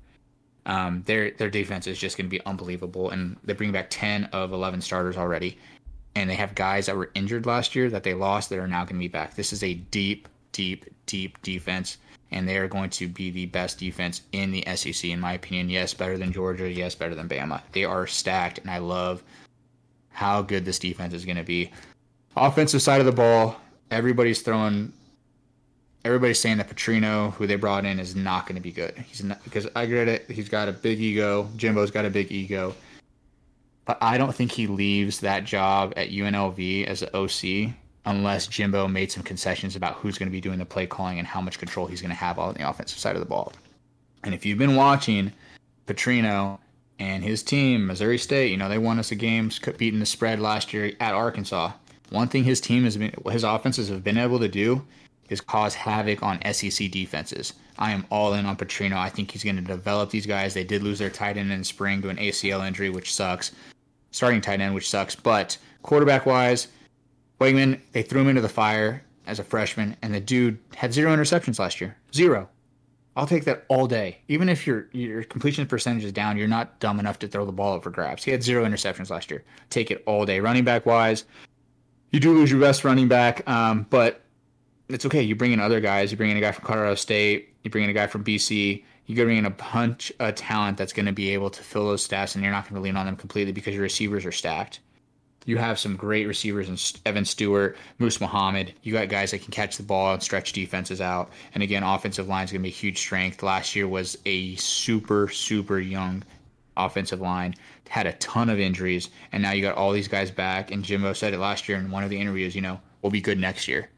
Um, 0.66 1.02
their 1.06 1.30
their 1.30 1.48
defense 1.48 1.86
is 1.86 1.98
just 1.98 2.16
going 2.16 2.26
to 2.26 2.30
be 2.30 2.44
unbelievable, 2.44 3.10
and 3.10 3.36
they 3.44 3.52
bring 3.52 3.72
back 3.72 3.86
ten 3.88 4.24
of 4.26 4.52
eleven 4.52 4.80
starters 4.80 5.16
already, 5.16 5.58
and 6.16 6.28
they 6.28 6.34
have 6.34 6.54
guys 6.54 6.86
that 6.86 6.96
were 6.96 7.10
injured 7.14 7.46
last 7.46 7.74
year 7.74 7.88
that 7.88 8.02
they 8.02 8.14
lost 8.14 8.50
that 8.50 8.58
are 8.58 8.66
now 8.66 8.84
going 8.84 8.96
to 8.96 9.00
be 9.00 9.08
back. 9.08 9.34
This 9.34 9.52
is 9.52 9.62
a 9.62 9.74
deep, 9.74 10.28
deep, 10.50 10.86
deep 11.06 11.40
defense, 11.42 11.98
and 12.32 12.48
they 12.48 12.58
are 12.58 12.66
going 12.66 12.90
to 12.90 13.06
be 13.06 13.30
the 13.30 13.46
best 13.46 13.78
defense 13.78 14.22
in 14.32 14.50
the 14.50 14.64
SEC, 14.74 15.04
in 15.08 15.20
my 15.20 15.34
opinion. 15.34 15.70
Yes, 15.70 15.94
better 15.94 16.18
than 16.18 16.32
Georgia. 16.32 16.68
Yes, 16.68 16.96
better 16.96 17.14
than 17.14 17.28
Bama. 17.28 17.62
They 17.70 17.84
are 17.84 18.08
stacked, 18.08 18.58
and 18.58 18.70
I 18.70 18.78
love 18.78 19.22
how 20.10 20.42
good 20.42 20.64
this 20.64 20.80
defense 20.80 21.14
is 21.14 21.24
going 21.24 21.36
to 21.36 21.44
be. 21.44 21.70
Offensive 22.36 22.82
side 22.82 23.00
of 23.00 23.06
the 23.06 23.12
ball, 23.12 23.60
everybody's 23.92 24.42
throwing 24.42 24.92
everybody's 26.06 26.38
saying 26.38 26.58
that 26.58 26.68
Petrino, 26.68 27.32
who 27.34 27.46
they 27.46 27.56
brought 27.56 27.84
in, 27.84 27.98
is 27.98 28.14
not 28.14 28.46
going 28.46 28.54
to 28.54 28.62
be 28.62 28.70
good. 28.70 28.96
He's 29.08 29.24
not 29.24 29.42
because 29.44 29.66
I 29.74 29.86
get 29.86 30.08
it. 30.08 30.30
He's 30.30 30.48
got 30.48 30.68
a 30.68 30.72
big 30.72 31.00
ego. 31.00 31.48
Jimbo's 31.56 31.90
got 31.90 32.04
a 32.04 32.10
big 32.10 32.30
ego, 32.30 32.74
but 33.84 33.98
I 34.00 34.16
don't 34.16 34.34
think 34.34 34.52
he 34.52 34.68
leaves 34.68 35.20
that 35.20 35.44
job 35.44 35.92
at 35.96 36.10
UNLV 36.10 36.86
as 36.86 37.02
an 37.02 37.10
OC 37.12 37.74
unless 38.04 38.46
Jimbo 38.46 38.86
made 38.86 39.10
some 39.10 39.24
concessions 39.24 39.74
about 39.74 39.94
who's 39.94 40.16
going 40.16 40.28
to 40.28 40.32
be 40.32 40.40
doing 40.40 40.60
the 40.60 40.64
play 40.64 40.86
calling 40.86 41.18
and 41.18 41.26
how 41.26 41.40
much 41.40 41.58
control 41.58 41.86
he's 41.86 42.00
going 42.00 42.10
to 42.10 42.16
have 42.16 42.38
on 42.38 42.54
the 42.54 42.68
offensive 42.68 42.98
side 42.98 43.16
of 43.16 43.20
the 43.20 43.26
ball. 43.26 43.52
And 44.22 44.32
if 44.32 44.46
you've 44.46 44.58
been 44.58 44.76
watching 44.76 45.32
Petrino 45.86 46.58
and 47.00 47.24
his 47.24 47.42
team, 47.42 47.86
Missouri 47.86 48.16
State, 48.16 48.52
you 48.52 48.56
know 48.56 48.68
they 48.68 48.78
won 48.78 49.00
us 49.00 49.10
a 49.10 49.16
game, 49.16 49.50
beating 49.76 50.00
the 50.00 50.06
spread 50.06 50.38
last 50.38 50.72
year 50.72 50.92
at 51.00 51.14
Arkansas. 51.14 51.72
One 52.10 52.28
thing 52.28 52.44
his 52.44 52.60
team 52.60 52.84
has 52.84 52.96
been, 52.96 53.12
his 53.30 53.42
offenses 53.42 53.88
have 53.88 54.04
been 54.04 54.18
able 54.18 54.38
to 54.38 54.48
do 54.48 54.86
is 55.28 55.40
cause 55.40 55.74
havoc 55.74 56.22
on 56.22 56.40
SEC 56.52 56.90
defenses. 56.90 57.54
I 57.78 57.92
am 57.92 58.06
all 58.10 58.34
in 58.34 58.46
on 58.46 58.56
Petrino. 58.56 58.96
I 58.96 59.08
think 59.08 59.30
he's 59.30 59.44
going 59.44 59.56
to 59.56 59.62
develop 59.62 60.10
these 60.10 60.26
guys. 60.26 60.54
They 60.54 60.64
did 60.64 60.82
lose 60.82 60.98
their 60.98 61.10
tight 61.10 61.36
end 61.36 61.52
in 61.52 61.62
spring 61.64 62.00
to 62.02 62.08
an 62.08 62.16
ACL 62.16 62.66
injury, 62.66 62.90
which 62.90 63.14
sucks. 63.14 63.52
Starting 64.12 64.40
tight 64.40 64.60
end, 64.60 64.74
which 64.74 64.88
sucks. 64.88 65.14
But 65.14 65.58
quarterback 65.82 66.24
wise, 66.24 66.68
Weigman, 67.40 67.80
they 67.92 68.02
threw 68.02 68.22
him 68.22 68.28
into 68.28 68.40
the 68.40 68.48
fire 68.48 69.02
as 69.26 69.38
a 69.38 69.44
freshman, 69.44 69.96
and 70.02 70.14
the 70.14 70.20
dude 70.20 70.58
had 70.74 70.92
zero 70.92 71.14
interceptions 71.14 71.58
last 71.58 71.80
year. 71.80 71.96
Zero. 72.14 72.48
I'll 73.16 73.26
take 73.26 73.44
that 73.44 73.64
all 73.68 73.86
day. 73.86 74.18
Even 74.28 74.48
if 74.48 74.66
your 74.66 74.88
your 74.92 75.24
completion 75.24 75.66
percentage 75.66 76.04
is 76.04 76.12
down, 76.12 76.36
you're 76.36 76.48
not 76.48 76.78
dumb 76.80 77.00
enough 77.00 77.18
to 77.20 77.28
throw 77.28 77.46
the 77.46 77.52
ball 77.52 77.74
up 77.74 77.82
for 77.82 77.90
grabs. 77.90 78.22
He 78.22 78.30
had 78.30 78.42
zero 78.42 78.64
interceptions 78.64 79.10
last 79.10 79.30
year. 79.30 79.42
Take 79.70 79.90
it 79.90 80.02
all 80.06 80.26
day. 80.26 80.38
Running 80.38 80.64
back 80.64 80.84
wise, 80.84 81.24
you 82.10 82.20
do 82.20 82.34
lose 82.34 82.50
your 82.50 82.60
best 82.60 82.84
running 82.84 83.08
back, 83.08 83.48
um, 83.48 83.86
but 83.88 84.22
it's 84.88 85.06
okay. 85.06 85.22
You 85.22 85.34
bring 85.34 85.52
in 85.52 85.60
other 85.60 85.80
guys. 85.80 86.10
You 86.10 86.16
bring 86.16 86.30
in 86.30 86.36
a 86.36 86.40
guy 86.40 86.52
from 86.52 86.64
Colorado 86.64 86.94
State. 86.94 87.54
You 87.64 87.70
bring 87.70 87.84
in 87.84 87.90
a 87.90 87.94
guy 87.94 88.06
from 88.06 88.24
BC. 88.24 88.84
You 89.06 89.14
bring 89.16 89.38
in 89.38 89.46
a 89.46 89.50
bunch 89.50 90.12
of 90.18 90.34
talent 90.34 90.78
that's 90.78 90.92
going 90.92 91.06
to 91.06 91.12
be 91.12 91.30
able 91.30 91.50
to 91.50 91.62
fill 91.62 91.86
those 91.86 92.06
stats, 92.06 92.34
and 92.34 92.42
you're 92.42 92.52
not 92.52 92.64
going 92.64 92.74
to 92.74 92.80
lean 92.80 92.96
on 92.96 93.06
them 93.06 93.16
completely 93.16 93.52
because 93.52 93.74
your 93.74 93.82
receivers 93.82 94.24
are 94.24 94.32
stacked. 94.32 94.80
You 95.44 95.58
have 95.58 95.78
some 95.78 95.94
great 95.94 96.26
receivers 96.26 96.68
in 96.68 96.76
Evan 97.08 97.24
Stewart, 97.24 97.76
Moose 98.00 98.20
Muhammad. 98.20 98.72
You 98.82 98.92
got 98.92 99.08
guys 99.08 99.30
that 99.30 99.42
can 99.42 99.52
catch 99.52 99.76
the 99.76 99.84
ball 99.84 100.12
and 100.12 100.20
stretch 100.20 100.52
defenses 100.52 101.00
out. 101.00 101.30
And 101.54 101.62
again, 101.62 101.84
offensive 101.84 102.26
line 102.26 102.44
is 102.44 102.50
going 102.50 102.62
to 102.62 102.64
be 102.64 102.70
a 102.70 102.72
huge 102.72 102.98
strength. 102.98 103.44
Last 103.44 103.76
year 103.76 103.86
was 103.86 104.18
a 104.26 104.56
super, 104.56 105.28
super 105.28 105.78
young 105.78 106.24
offensive 106.76 107.20
line, 107.20 107.54
had 107.88 108.08
a 108.08 108.12
ton 108.14 108.50
of 108.50 108.58
injuries, 108.58 109.08
and 109.30 109.40
now 109.40 109.52
you 109.52 109.62
got 109.62 109.76
all 109.76 109.92
these 109.92 110.08
guys 110.08 110.32
back. 110.32 110.72
And 110.72 110.84
Jimbo 110.84 111.12
said 111.12 111.32
it 111.32 111.38
last 111.38 111.68
year 111.68 111.78
in 111.78 111.92
one 111.92 112.02
of 112.02 112.10
the 112.10 112.20
interviews, 112.20 112.56
you 112.56 112.60
know, 112.60 112.80
we'll 113.02 113.12
be 113.12 113.20
good 113.20 113.38
next 113.38 113.68
year 113.68 113.88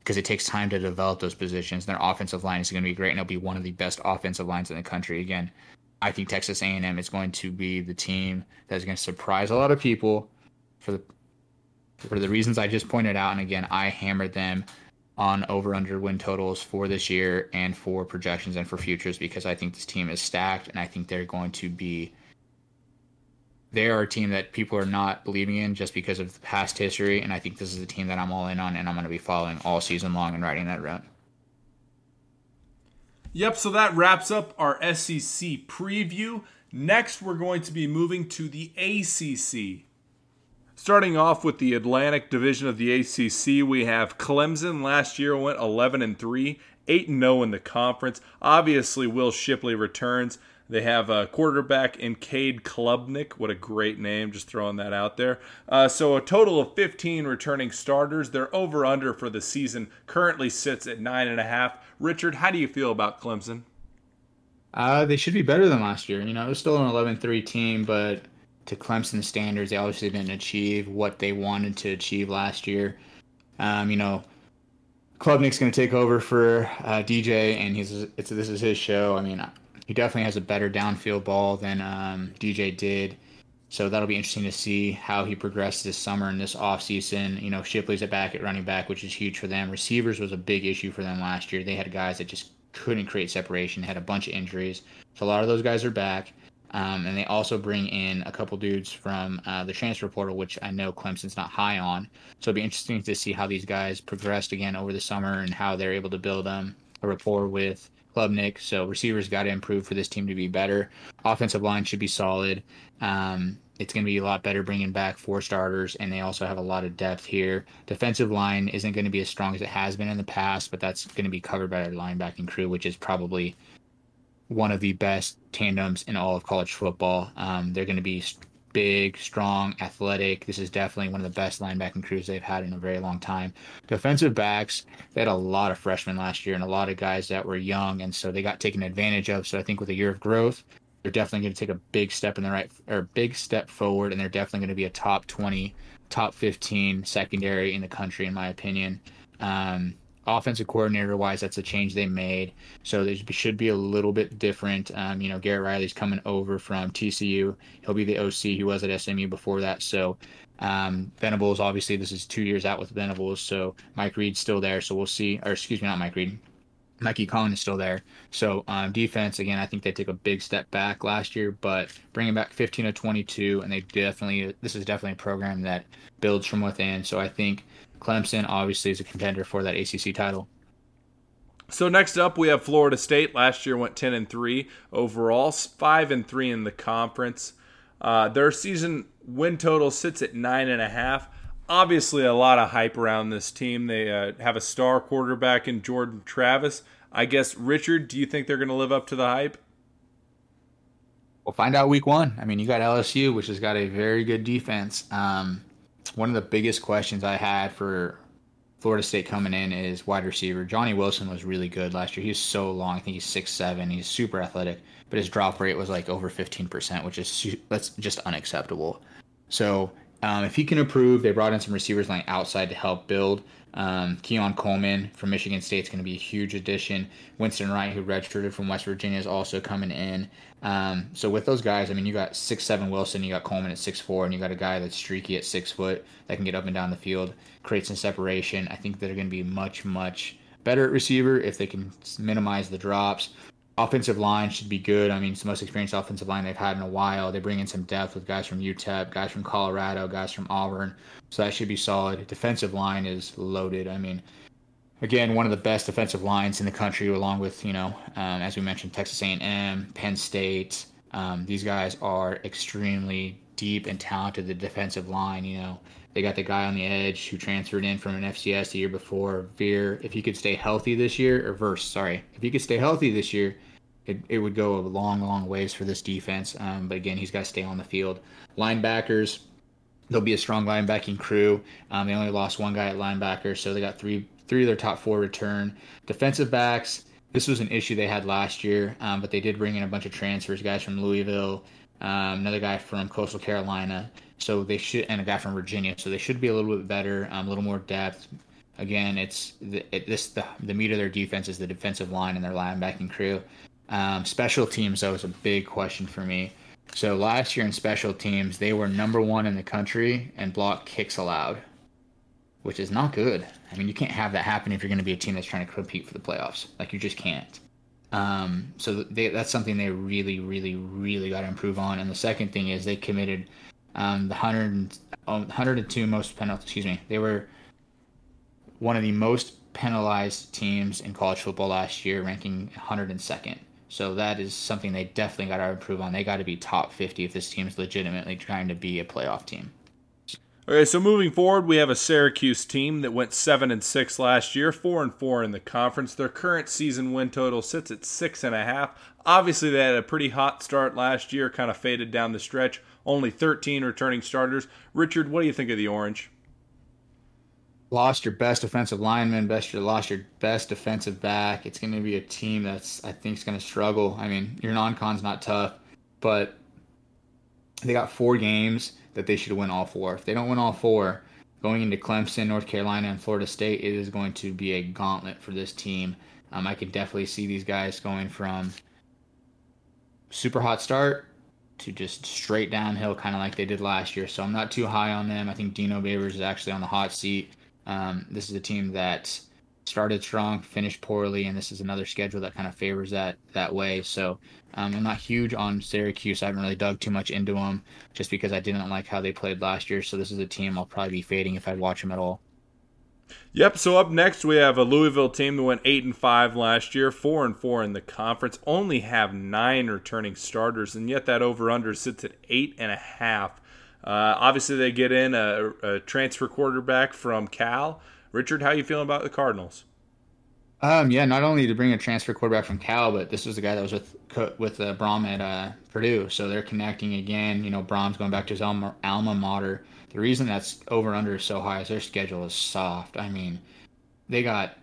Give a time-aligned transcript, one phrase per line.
[0.00, 1.86] because it takes time to develop those positions.
[1.86, 4.00] Their offensive line is going to be great, and it'll be one of the best
[4.04, 5.20] offensive lines in the country.
[5.20, 5.50] Again,
[6.00, 9.56] I think Texas A&M is going to be the team that's going to surprise a
[9.56, 10.30] lot of people
[10.78, 11.02] for the
[11.98, 13.32] for the reasons I just pointed out.
[13.32, 14.64] And again, I hammered them
[15.16, 19.44] on over under win totals for this year and for projections and for futures because
[19.44, 22.12] I think this team is stacked and I think they're going to be
[23.72, 26.78] they are a team that people are not believing in just because of the past
[26.78, 28.94] history and I think this is a team that I'm all in on and I'm
[28.94, 31.04] going to be following all season long and riding that route.
[33.32, 36.42] Yep, so that wraps up our SEC preview.
[36.72, 39.84] Next, we're going to be moving to the ACC.
[40.74, 44.82] Starting off with the Atlantic Division of the ACC, we have Clemson.
[44.82, 48.20] Last year went 11 and 3, 8 and 0 in the conference.
[48.40, 50.38] Obviously, Will Shipley returns.
[50.70, 53.32] They have a quarterback in Cade Klubnik.
[53.34, 55.40] What a great name, just throwing that out there.
[55.66, 58.30] Uh, so, a total of 15 returning starters.
[58.30, 61.72] Their over under for the season currently sits at 9.5.
[61.98, 63.62] Richard, how do you feel about Clemson?
[64.74, 66.20] Uh, they should be better than last year.
[66.20, 68.22] You know, it was still an 11 3 team, but
[68.66, 72.98] to Clemson standards, they obviously didn't achieve what they wanted to achieve last year.
[73.58, 74.22] Um, you know,
[75.18, 79.16] Klubnik's going to take over for uh, DJ, and he's it's this is his show.
[79.16, 79.44] I mean,
[79.88, 83.16] he definitely has a better downfield ball than um, DJ did.
[83.70, 87.40] So that'll be interesting to see how he progressed this summer and this offseason.
[87.40, 89.70] You know, Shipley's at back at running back, which is huge for them.
[89.70, 91.64] Receivers was a big issue for them last year.
[91.64, 94.82] They had guys that just couldn't create separation, had a bunch of injuries.
[95.14, 96.34] So a lot of those guys are back.
[96.72, 100.58] Um, and they also bring in a couple dudes from uh, the transfer portal, which
[100.60, 102.08] I know Clemson's not high on.
[102.40, 105.52] So it'll be interesting to see how these guys progressed again over the summer and
[105.52, 108.60] how they're able to build um, a rapport with Klubnik.
[108.60, 110.90] So receivers got to improve for this team to be better.
[111.24, 112.62] Offensive line should be solid.
[113.00, 116.46] Um, it's going to be a lot better bringing back four starters, and they also
[116.46, 117.64] have a lot of depth here.
[117.86, 120.70] Defensive line isn't going to be as strong as it has been in the past,
[120.70, 123.54] but that's going to be covered by their linebacking crew, which is probably
[124.48, 127.30] one of the best tandems in all of college football.
[127.36, 128.24] Um, they're going to be
[128.78, 130.46] big, strong, athletic.
[130.46, 133.18] This is definitely one of the best linebacking crews they've had in a very long
[133.18, 133.52] time.
[133.88, 137.26] Defensive backs, they had a lot of freshmen last year and a lot of guys
[137.26, 139.48] that were young, and so they got taken advantage of.
[139.48, 140.62] So I think with a year of growth,
[141.02, 144.12] they're definitely going to take a big step in the right or big step forward,
[144.12, 145.74] and they're definitely going to be a top 20,
[146.08, 149.00] top 15 secondary in the country, in my opinion.
[149.40, 149.96] Um,
[150.28, 152.52] offensive coordinator wise, that's a change they made.
[152.82, 154.90] So there should be a little bit different.
[154.94, 157.54] Um, you know, Garrett Riley's coming over from TCU.
[157.82, 158.32] He'll be the OC.
[158.32, 159.82] He was at SMU before that.
[159.82, 160.16] So
[160.60, 163.40] um, Venables, obviously, this is two years out with Venables.
[163.40, 164.80] So Mike Reed's still there.
[164.80, 165.40] So we'll see.
[165.44, 166.38] Or excuse me, not Mike Reed.
[167.00, 168.02] Mikey Collin is still there.
[168.30, 171.90] So um, defense, again, I think they took a big step back last year, but
[172.12, 175.84] bringing back 15 to 22, and they definitely, this is definitely a program that
[176.20, 177.04] builds from within.
[177.04, 177.64] So I think
[177.98, 180.48] Clemson obviously is a contender for that ACC title.
[181.70, 183.34] So next up, we have Florida State.
[183.34, 187.52] Last year went 10 and three overall, five and three in the conference.
[188.00, 191.28] Uh, their season win total sits at nine and a half.
[191.68, 193.86] Obviously, a lot of hype around this team.
[193.86, 196.82] They uh, have a star quarterback in Jordan Travis.
[197.12, 199.58] I guess Richard, do you think they're going to live up to the hype?
[201.44, 202.36] We'll find out week one.
[202.40, 205.04] I mean, you got LSU, which has got a very good defense.
[205.10, 205.62] Um,
[206.16, 208.18] one of the biggest questions I had for
[208.80, 210.64] Florida State coming in is wide receiver.
[210.64, 212.24] Johnny Wilson was really good last year.
[212.24, 212.96] He's so long.
[212.96, 213.90] I think he's six seven.
[213.90, 214.80] He's super athletic,
[215.10, 219.02] but his drop rate was like over fifteen percent, which is that's just unacceptable.
[219.48, 219.90] So
[220.22, 223.42] um, if he can improve, they brought in some receivers like outside to help build.
[223.74, 227.08] Um, Keon Coleman from Michigan State is going to be a huge addition.
[227.38, 230.28] Winston Wright, who redshirted from West Virginia, is also coming in.
[230.62, 233.70] Um, so with those guys, I mean, you got six seven Wilson, you got Coleman
[233.70, 236.44] at six four, and you got a guy that's streaky at six foot that can
[236.44, 238.66] get up and down the field, create some separation.
[238.68, 242.68] I think they're going to be much much better at receiver if they can minimize
[242.68, 243.30] the drops.
[243.78, 245.12] Offensive line should be good.
[245.12, 247.30] I mean, it's the most experienced offensive line they've had in a while.
[247.30, 250.96] They bring in some depth with guys from UTEP, guys from Colorado, guys from Auburn.
[251.30, 252.26] So that should be solid.
[252.26, 253.86] Defensive line is loaded.
[253.86, 254.20] I mean,
[255.00, 258.42] again, one of the best defensive lines in the country, along with you know, um,
[258.42, 260.86] as we mentioned, Texas A&M, Penn State.
[261.12, 264.48] Um, these guys are extremely deep and talented.
[264.48, 265.78] The defensive line, you know,
[266.14, 268.88] they got the guy on the edge who transferred in from an FCS the year
[268.88, 269.46] before.
[269.56, 272.76] Veer, if he could stay healthy this year, or Verse, sorry, if he could stay
[272.76, 273.56] healthy this year,
[274.08, 276.56] it, it would go a long, long ways for this defense.
[276.58, 278.20] Um, but again, he's got to stay on the field.
[278.56, 279.40] Linebackers,
[280.10, 281.62] they'll be a strong linebacking crew.
[281.90, 284.76] Um, they only lost one guy at linebacker, so they got three three of their
[284.76, 285.76] top four return.
[286.06, 289.76] Defensive backs, this was an issue they had last year, um, but they did bring
[289.76, 291.64] in a bunch of transfers, guys from Louisville,
[292.00, 294.10] um, another guy from Coastal Carolina.
[294.38, 295.94] So they should, and a guy from Virginia.
[295.98, 298.28] So they should be a little bit better, um, a little more depth.
[298.78, 302.36] Again, it's the, it, this the, the meat of their defense is the defensive line
[302.36, 303.42] and their linebacking crew.
[303.88, 306.52] Um, special teams, that was a big question for me.
[306.94, 310.86] So last year in special teams, they were number one in the country and block
[310.86, 311.58] kicks allowed,
[312.62, 313.46] which is not good.
[313.70, 315.46] I mean, you can't have that happen if you're going to be a team that's
[315.46, 316.68] trying to compete for the playoffs.
[316.78, 317.60] Like you just can't.
[318.10, 321.98] Um, so they, that's something they really, really, really got to improve on.
[321.98, 323.48] And the second thing is they committed
[323.94, 326.64] um, the 100, 102 most penalties.
[326.64, 327.00] Excuse me.
[327.08, 327.48] They were
[328.78, 333.58] one of the most penalized teams in college football last year, ranking 102nd.
[333.88, 336.12] So that is something they definitely got to improve on.
[336.12, 339.04] They got to be top 50 if this team is legitimately trying to be a
[339.04, 339.70] playoff team.
[340.68, 344.54] Okay, so moving forward, we have a Syracuse team that went seven and six last
[344.54, 346.14] year, four and four in the conference.
[346.14, 348.90] Their current season win total sits at six and a half.
[349.24, 352.82] Obviously, they had a pretty hot start last year, kind of faded down the stretch.
[353.06, 354.68] Only 13 returning starters.
[354.92, 356.30] Richard, what do you think of the Orange?
[357.90, 361.64] Lost your best offensive lineman, best you lost your best defensive back.
[361.64, 364.16] It's going to be a team that's I think is going to struggle.
[364.20, 365.74] I mean, your non-con's not tough,
[366.20, 366.58] but
[367.82, 370.14] they got four games that they should win all four.
[370.14, 371.22] If they don't win all four,
[371.62, 375.40] going into Clemson, North Carolina, and Florida State, it is going to be a gauntlet
[375.40, 376.14] for this team.
[376.52, 378.72] Um, I can definitely see these guys going from
[380.30, 381.26] super hot start
[381.78, 384.26] to just straight downhill, kind of like they did last year.
[384.26, 385.48] So I'm not too high on them.
[385.48, 387.52] I think Dino Babers is actually on the hot seat.
[387.88, 389.40] Um, this is a team that
[389.86, 393.74] started strong, finished poorly, and this is another schedule that kind of favors that that
[393.74, 394.02] way.
[394.02, 394.38] So
[394.74, 396.42] um, I'm not huge on Syracuse.
[396.42, 397.82] I haven't really dug too much into them
[398.12, 400.02] just because I didn't like how they played last year.
[400.02, 402.40] So this is a team I'll probably be fading if I watch them at all.
[403.52, 403.78] Yep.
[403.78, 407.10] So up next we have a Louisville team that went eight and five last year,
[407.10, 408.58] four and four in the conference.
[408.66, 412.96] Only have nine returning starters, and yet that over under sits at eight and a
[412.96, 413.60] half.
[414.08, 418.00] Uh, obviously, they get in a, a transfer quarterback from Cal.
[418.32, 419.84] Richard, how you feeling about the Cardinals?
[420.80, 423.60] Um, yeah, not only to bring a transfer quarterback from Cal, but this was the
[423.60, 424.16] guy that was with
[424.58, 427.62] with uh, Brohm at uh, Purdue, so they're connecting again.
[427.62, 429.84] You know, Brohm's going back to his alma, alma mater.
[430.10, 433.18] The reason that's over under is so high is their schedule is soft.
[433.18, 433.60] I mean,
[434.30, 434.78] they got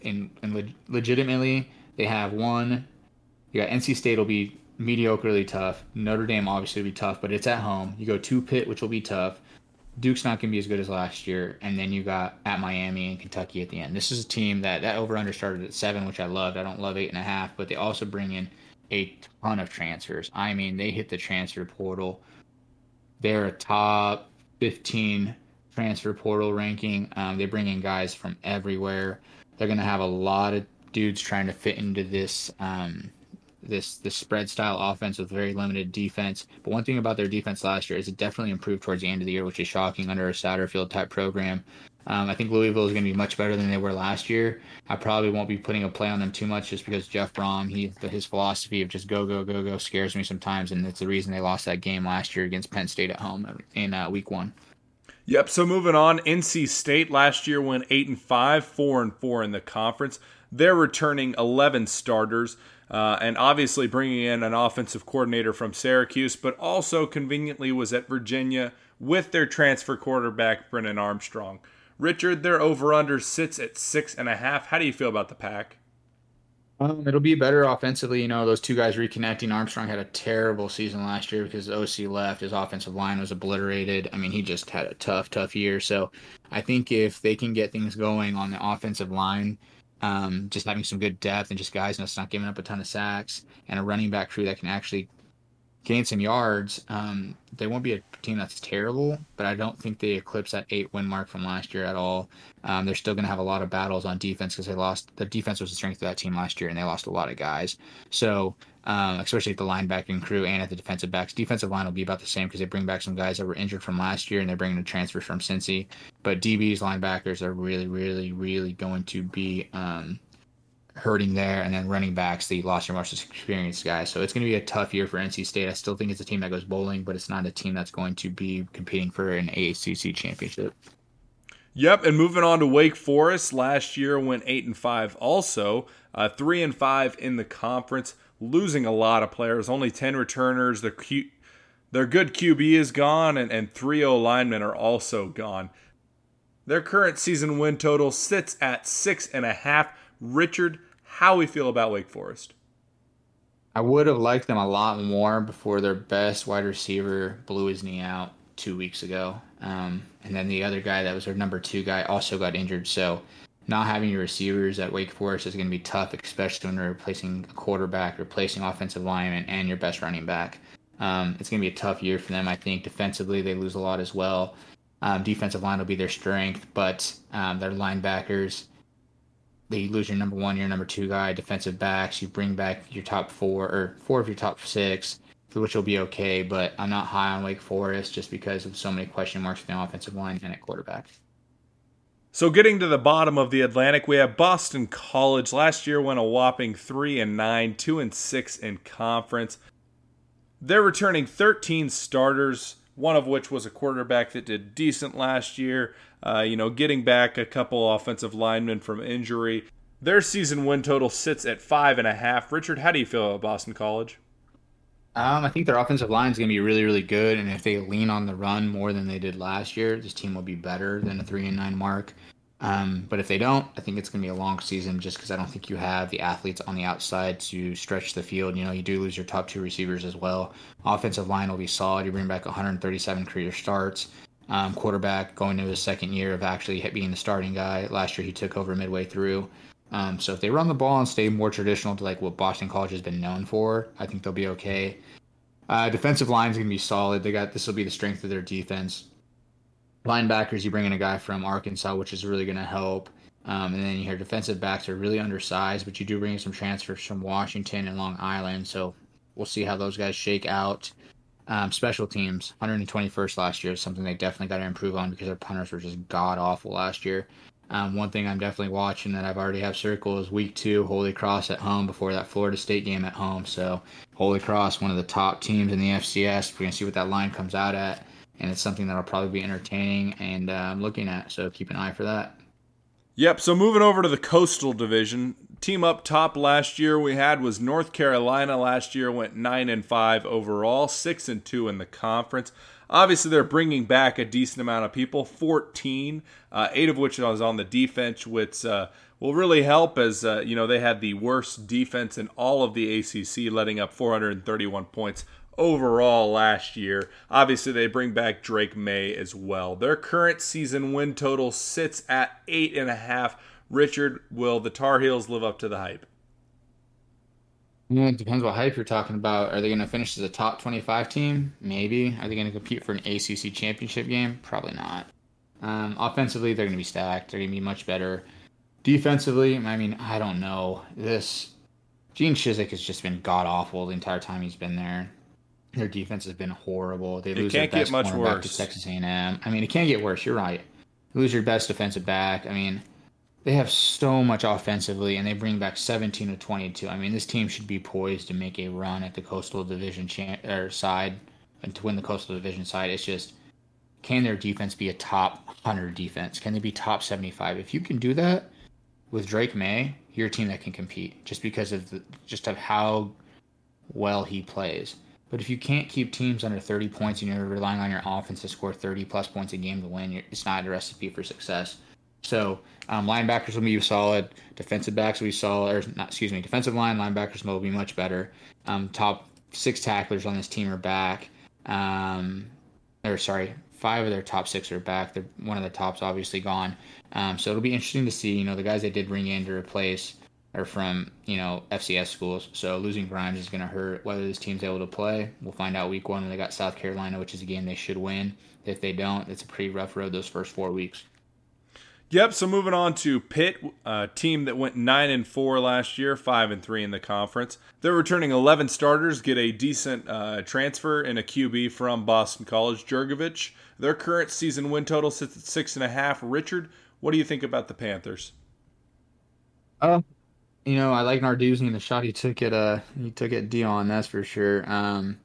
[0.00, 2.88] in, in leg- legitimately they have one.
[3.52, 5.84] You got NC State will be mediocrely tough.
[5.94, 7.94] Notre Dame obviously will be tough, but it's at home.
[7.98, 9.40] You go to Pitt, which will be tough.
[10.00, 12.58] Duke's not going to be as good as last year, and then you got at
[12.58, 13.94] Miami and Kentucky at the end.
[13.94, 16.56] This is a team that that over under started at seven, which I loved.
[16.56, 18.50] I don't love eight and a half, but they also bring in
[18.90, 20.32] a ton of transfers.
[20.34, 22.20] I mean, they hit the transfer portal.
[23.20, 25.36] They're a top fifteen
[25.72, 27.12] transfer portal ranking.
[27.14, 29.20] Um, they bring in guys from everywhere.
[29.56, 33.12] They're going to have a lot of dudes trying to fit into this um,
[33.68, 36.46] this this spread style offense with very limited defense.
[36.62, 39.22] But one thing about their defense last year is it definitely improved towards the end
[39.22, 41.64] of the year, which is shocking under a Satterfield type program.
[42.06, 44.60] Um, I think Louisville is going to be much better than they were last year.
[44.88, 47.70] I probably won't be putting a play on them too much just because Jeff Brohm,
[47.70, 51.06] he his philosophy of just go go go go scares me sometimes, and it's the
[51.06, 54.30] reason they lost that game last year against Penn State at home in uh, week
[54.30, 54.52] one.
[55.26, 55.48] Yep.
[55.48, 59.52] So moving on, NC State last year went eight and five, four and four in
[59.52, 60.20] the conference.
[60.52, 62.58] They're returning eleven starters.
[62.94, 68.06] Uh, and obviously bringing in an offensive coordinator from Syracuse, but also conveniently was at
[68.06, 71.58] Virginia with their transfer quarterback, Brennan Armstrong.
[71.98, 74.66] Richard, their over under sits at six and a half.
[74.66, 75.78] How do you feel about the pack?
[76.78, 78.22] Um, it'll be better offensively.
[78.22, 79.52] You know, those two guys reconnecting.
[79.52, 82.42] Armstrong had a terrible season last year because OC left.
[82.42, 84.08] His offensive line was obliterated.
[84.12, 85.80] I mean, he just had a tough, tough year.
[85.80, 86.12] So
[86.52, 89.58] I think if they can get things going on the offensive line,
[90.04, 92.80] um, just having some good depth and just guys that's not giving up a ton
[92.80, 95.08] of sacks and a running back crew that can actually
[95.84, 96.84] gain some yards.
[96.88, 100.66] Um, they won't be a team that's terrible, but I don't think they eclipse that
[100.70, 102.28] eight win mark from last year at all.
[102.64, 105.14] Um, they're still going to have a lot of battles on defense because they lost.
[105.16, 107.30] The defense was the strength of that team last year, and they lost a lot
[107.30, 107.76] of guys.
[108.10, 108.56] So
[108.86, 111.32] um, especially at the linebacking crew and at the defensive backs.
[111.32, 113.54] Defensive line will be about the same because they bring back some guys that were
[113.54, 115.86] injured from last year and they're bringing the transfers from Cincy.
[116.22, 120.20] But DBs, linebackers are really, really, really going to be um,
[120.94, 121.62] hurting there.
[121.62, 124.10] And then running backs, the lost your most experienced guys.
[124.10, 125.68] So it's going to be a tough year for NC State.
[125.68, 127.90] I still think it's a team that goes bowling, but it's not a team that's
[127.90, 130.74] going to be competing for an AACC championship.
[131.76, 135.16] Yep, and moving on to Wake Forest, last year went eight and five.
[135.16, 139.68] Also, uh, three and five in the conference losing a lot of players.
[139.68, 140.82] Only 10 returners.
[140.82, 141.24] Their, Q,
[141.90, 145.70] their good QB is gone, and, and three O linemen are also gone.
[146.66, 149.88] Their current season win total sits at six and a half.
[150.24, 152.54] Richard, how we feel about Wake Forest?
[153.76, 157.82] I would have liked them a lot more before their best wide receiver blew his
[157.82, 159.40] knee out two weeks ago.
[159.60, 162.86] Um, and then the other guy that was their number two guy also got injured.
[162.86, 163.20] So
[163.66, 166.88] not having your receivers at Wake Forest is going to be tough, especially when you're
[166.88, 170.58] replacing a quarterback, replacing offensive lineman, and your best running back.
[171.00, 172.48] Um, it's going to be a tough year for them.
[172.48, 174.54] I think defensively they lose a lot as well.
[175.02, 178.64] Um, defensive line will be their strength, but um, their linebackers,
[179.74, 182.22] they lose your number one, your number two guy, defensive backs.
[182.22, 185.18] You bring back your top four or four of your top six,
[185.52, 186.42] which will be okay.
[186.42, 189.74] But I'm not high on Wake Forest just because of so many question marks in
[189.74, 191.06] the offensive line and at quarterback.
[192.30, 195.52] So getting to the bottom of the Atlantic, we have Boston College.
[195.52, 199.58] Last year went a whopping three and nine, two and six in conference.
[200.60, 205.94] They're returning 13 starters, one of which was a quarterback that did decent last year.
[206.22, 209.64] Uh, you know, getting back a couple offensive linemen from injury.
[210.00, 212.52] Their season win total sits at five and a half.
[212.52, 214.18] Richard, how do you feel about Boston College?
[215.16, 217.62] Um, I think their offensive line is going to be really, really good, and if
[217.62, 220.56] they lean on the run more than they did last year, this team will be
[220.56, 222.12] better than a three and nine mark.
[222.64, 225.18] Um, but if they don't, I think it's going to be a long season just
[225.18, 228.56] because I don't think you have the athletes on the outside to stretch the field.
[228.56, 230.54] You know, you do lose your top two receivers as well.
[230.86, 232.06] Offensive line will be solid.
[232.06, 234.08] You bring back 137 career starts.
[234.48, 237.86] Um, quarterback going into his second year of actually being the starting guy.
[237.90, 239.46] Last year he took over midway through.
[239.92, 242.70] Um, so if they run the ball and stay more traditional to like what Boston
[242.70, 244.96] College has been known for, I think they'll be okay.
[245.68, 247.22] Uh, defensive line is going to be solid.
[247.22, 249.04] They got this will be the strength of their defense.
[250.06, 253.08] Linebackers, you bring in a guy from Arkansas, which is really going to help.
[253.46, 256.52] Um, and then your defensive backs are really undersized, but you do bring in some
[256.52, 258.66] transfers from Washington and Long Island.
[258.66, 258.94] So
[259.34, 260.90] we'll see how those guys shake out.
[261.46, 265.26] Um, special teams, 121st last year is something they definitely got to improve on because
[265.26, 267.26] their punters were just god awful last year.
[267.70, 271.12] Um, one thing I'm definitely watching that I've already have circled is week two, Holy
[271.12, 273.44] Cross at home before that Florida State game at home.
[273.46, 273.82] So
[274.14, 276.52] Holy Cross, one of the top teams in the FCS.
[276.54, 278.06] We're gonna see what that line comes out at,
[278.40, 281.30] and it's something that'll probably be entertaining and uh, looking at.
[281.30, 282.38] So keep an eye for that.
[283.16, 283.40] Yep.
[283.40, 287.60] So moving over to the Coastal Division, team up top last year we had was
[287.60, 288.56] North Carolina.
[288.56, 292.50] Last year went nine and five overall, six and two in the conference.
[292.90, 296.22] Obviously, they're bringing back a decent amount of people 14,
[296.52, 298.88] uh, eight of which was on the defense, which uh,
[299.20, 302.74] will really help as, uh, you know, they had the worst defense in all of
[302.74, 305.24] the ACC, letting up 431 points
[305.58, 307.08] overall last year.
[307.30, 309.76] Obviously, they bring back Drake Maye as well.
[309.76, 313.36] Their current season win total sits at eight and a half.
[313.70, 316.06] Richard, will the Tar Heels live up to the hype?
[317.88, 319.52] Yeah, it depends what hype you're talking about.
[319.52, 321.54] Are they going to finish as a top 25 team?
[321.60, 322.16] Maybe.
[322.20, 324.40] Are they going to compete for an ACC championship game?
[324.42, 325.06] Probably not.
[325.62, 327.30] Um, offensively, they're going to be stacked.
[327.30, 328.24] They're going to be much better.
[328.82, 330.82] Defensively, I mean, I don't know.
[330.96, 331.50] This
[332.14, 335.10] Gene Chizik has just been god awful the entire time he's been there.
[335.76, 337.20] Their defense has been horrible.
[337.20, 339.40] They lose can't their best get much cornerback to Texas A&M.
[339.44, 340.24] I mean, it can't get worse.
[340.24, 340.60] You're right.
[341.14, 342.46] Lose your best defensive back.
[342.46, 342.82] I mean,
[343.44, 346.88] they have so much offensively, and they bring back 17 to 22.
[346.88, 350.08] I mean, this team should be poised to make a run at the Coastal Division
[350.08, 351.20] cha- or side
[351.62, 352.90] and to win the Coastal Division side.
[352.90, 353.34] It's just,
[354.02, 356.40] can their defense be a top 100 defense?
[356.40, 357.58] Can they be top 75?
[357.58, 358.50] If you can do that
[359.10, 362.56] with Drake Maye, you're a team that can compete just because of the, just of
[362.56, 363.10] how
[363.92, 364.96] well he plays.
[365.34, 368.42] But if you can't keep teams under 30 points and you're relying on your offense
[368.42, 371.78] to score 30 plus points a game to win, it's not a recipe for success.
[372.22, 374.28] So um, linebackers will be solid.
[374.54, 375.74] Defensive backs will be solid.
[375.74, 378.30] Or not, excuse me, defensive line linebackers will be much better.
[378.66, 381.30] Um, top six tacklers on this team are back.
[381.66, 382.46] Um,
[383.04, 385.14] or sorry, five of their top six are back.
[385.14, 386.76] They're one of the tops obviously gone.
[387.10, 388.38] Um, so it'll be interesting to see.
[388.38, 390.14] You know, the guys they did bring in to replace
[390.54, 392.48] are from you know FCS schools.
[392.52, 394.04] So losing Grimes is going to hurt.
[394.04, 396.76] Whether this team's able to play, we'll find out week one when they got South
[396.76, 398.36] Carolina, which is a game they should win.
[398.64, 401.04] If they don't, it's a pretty rough road those first four weeks.
[402.10, 402.32] Yep.
[402.34, 406.50] So moving on to Pitt, a team that went nine and four last year, five
[406.50, 407.58] and three in the conference.
[407.80, 412.86] They're returning 11 starters, get a decent uh, transfer in a QB from Boston College,
[412.86, 413.50] Jurkovec.
[413.78, 416.20] Their current season win total sits at six and a half.
[416.22, 418.32] Richard, what do you think about the Panthers?
[419.80, 420.02] Uh,
[420.64, 423.50] you know, I like Narduzzi and the shot he took at uh he took at
[423.50, 424.70] Dion, that's for sure.
[424.70, 425.18] Um,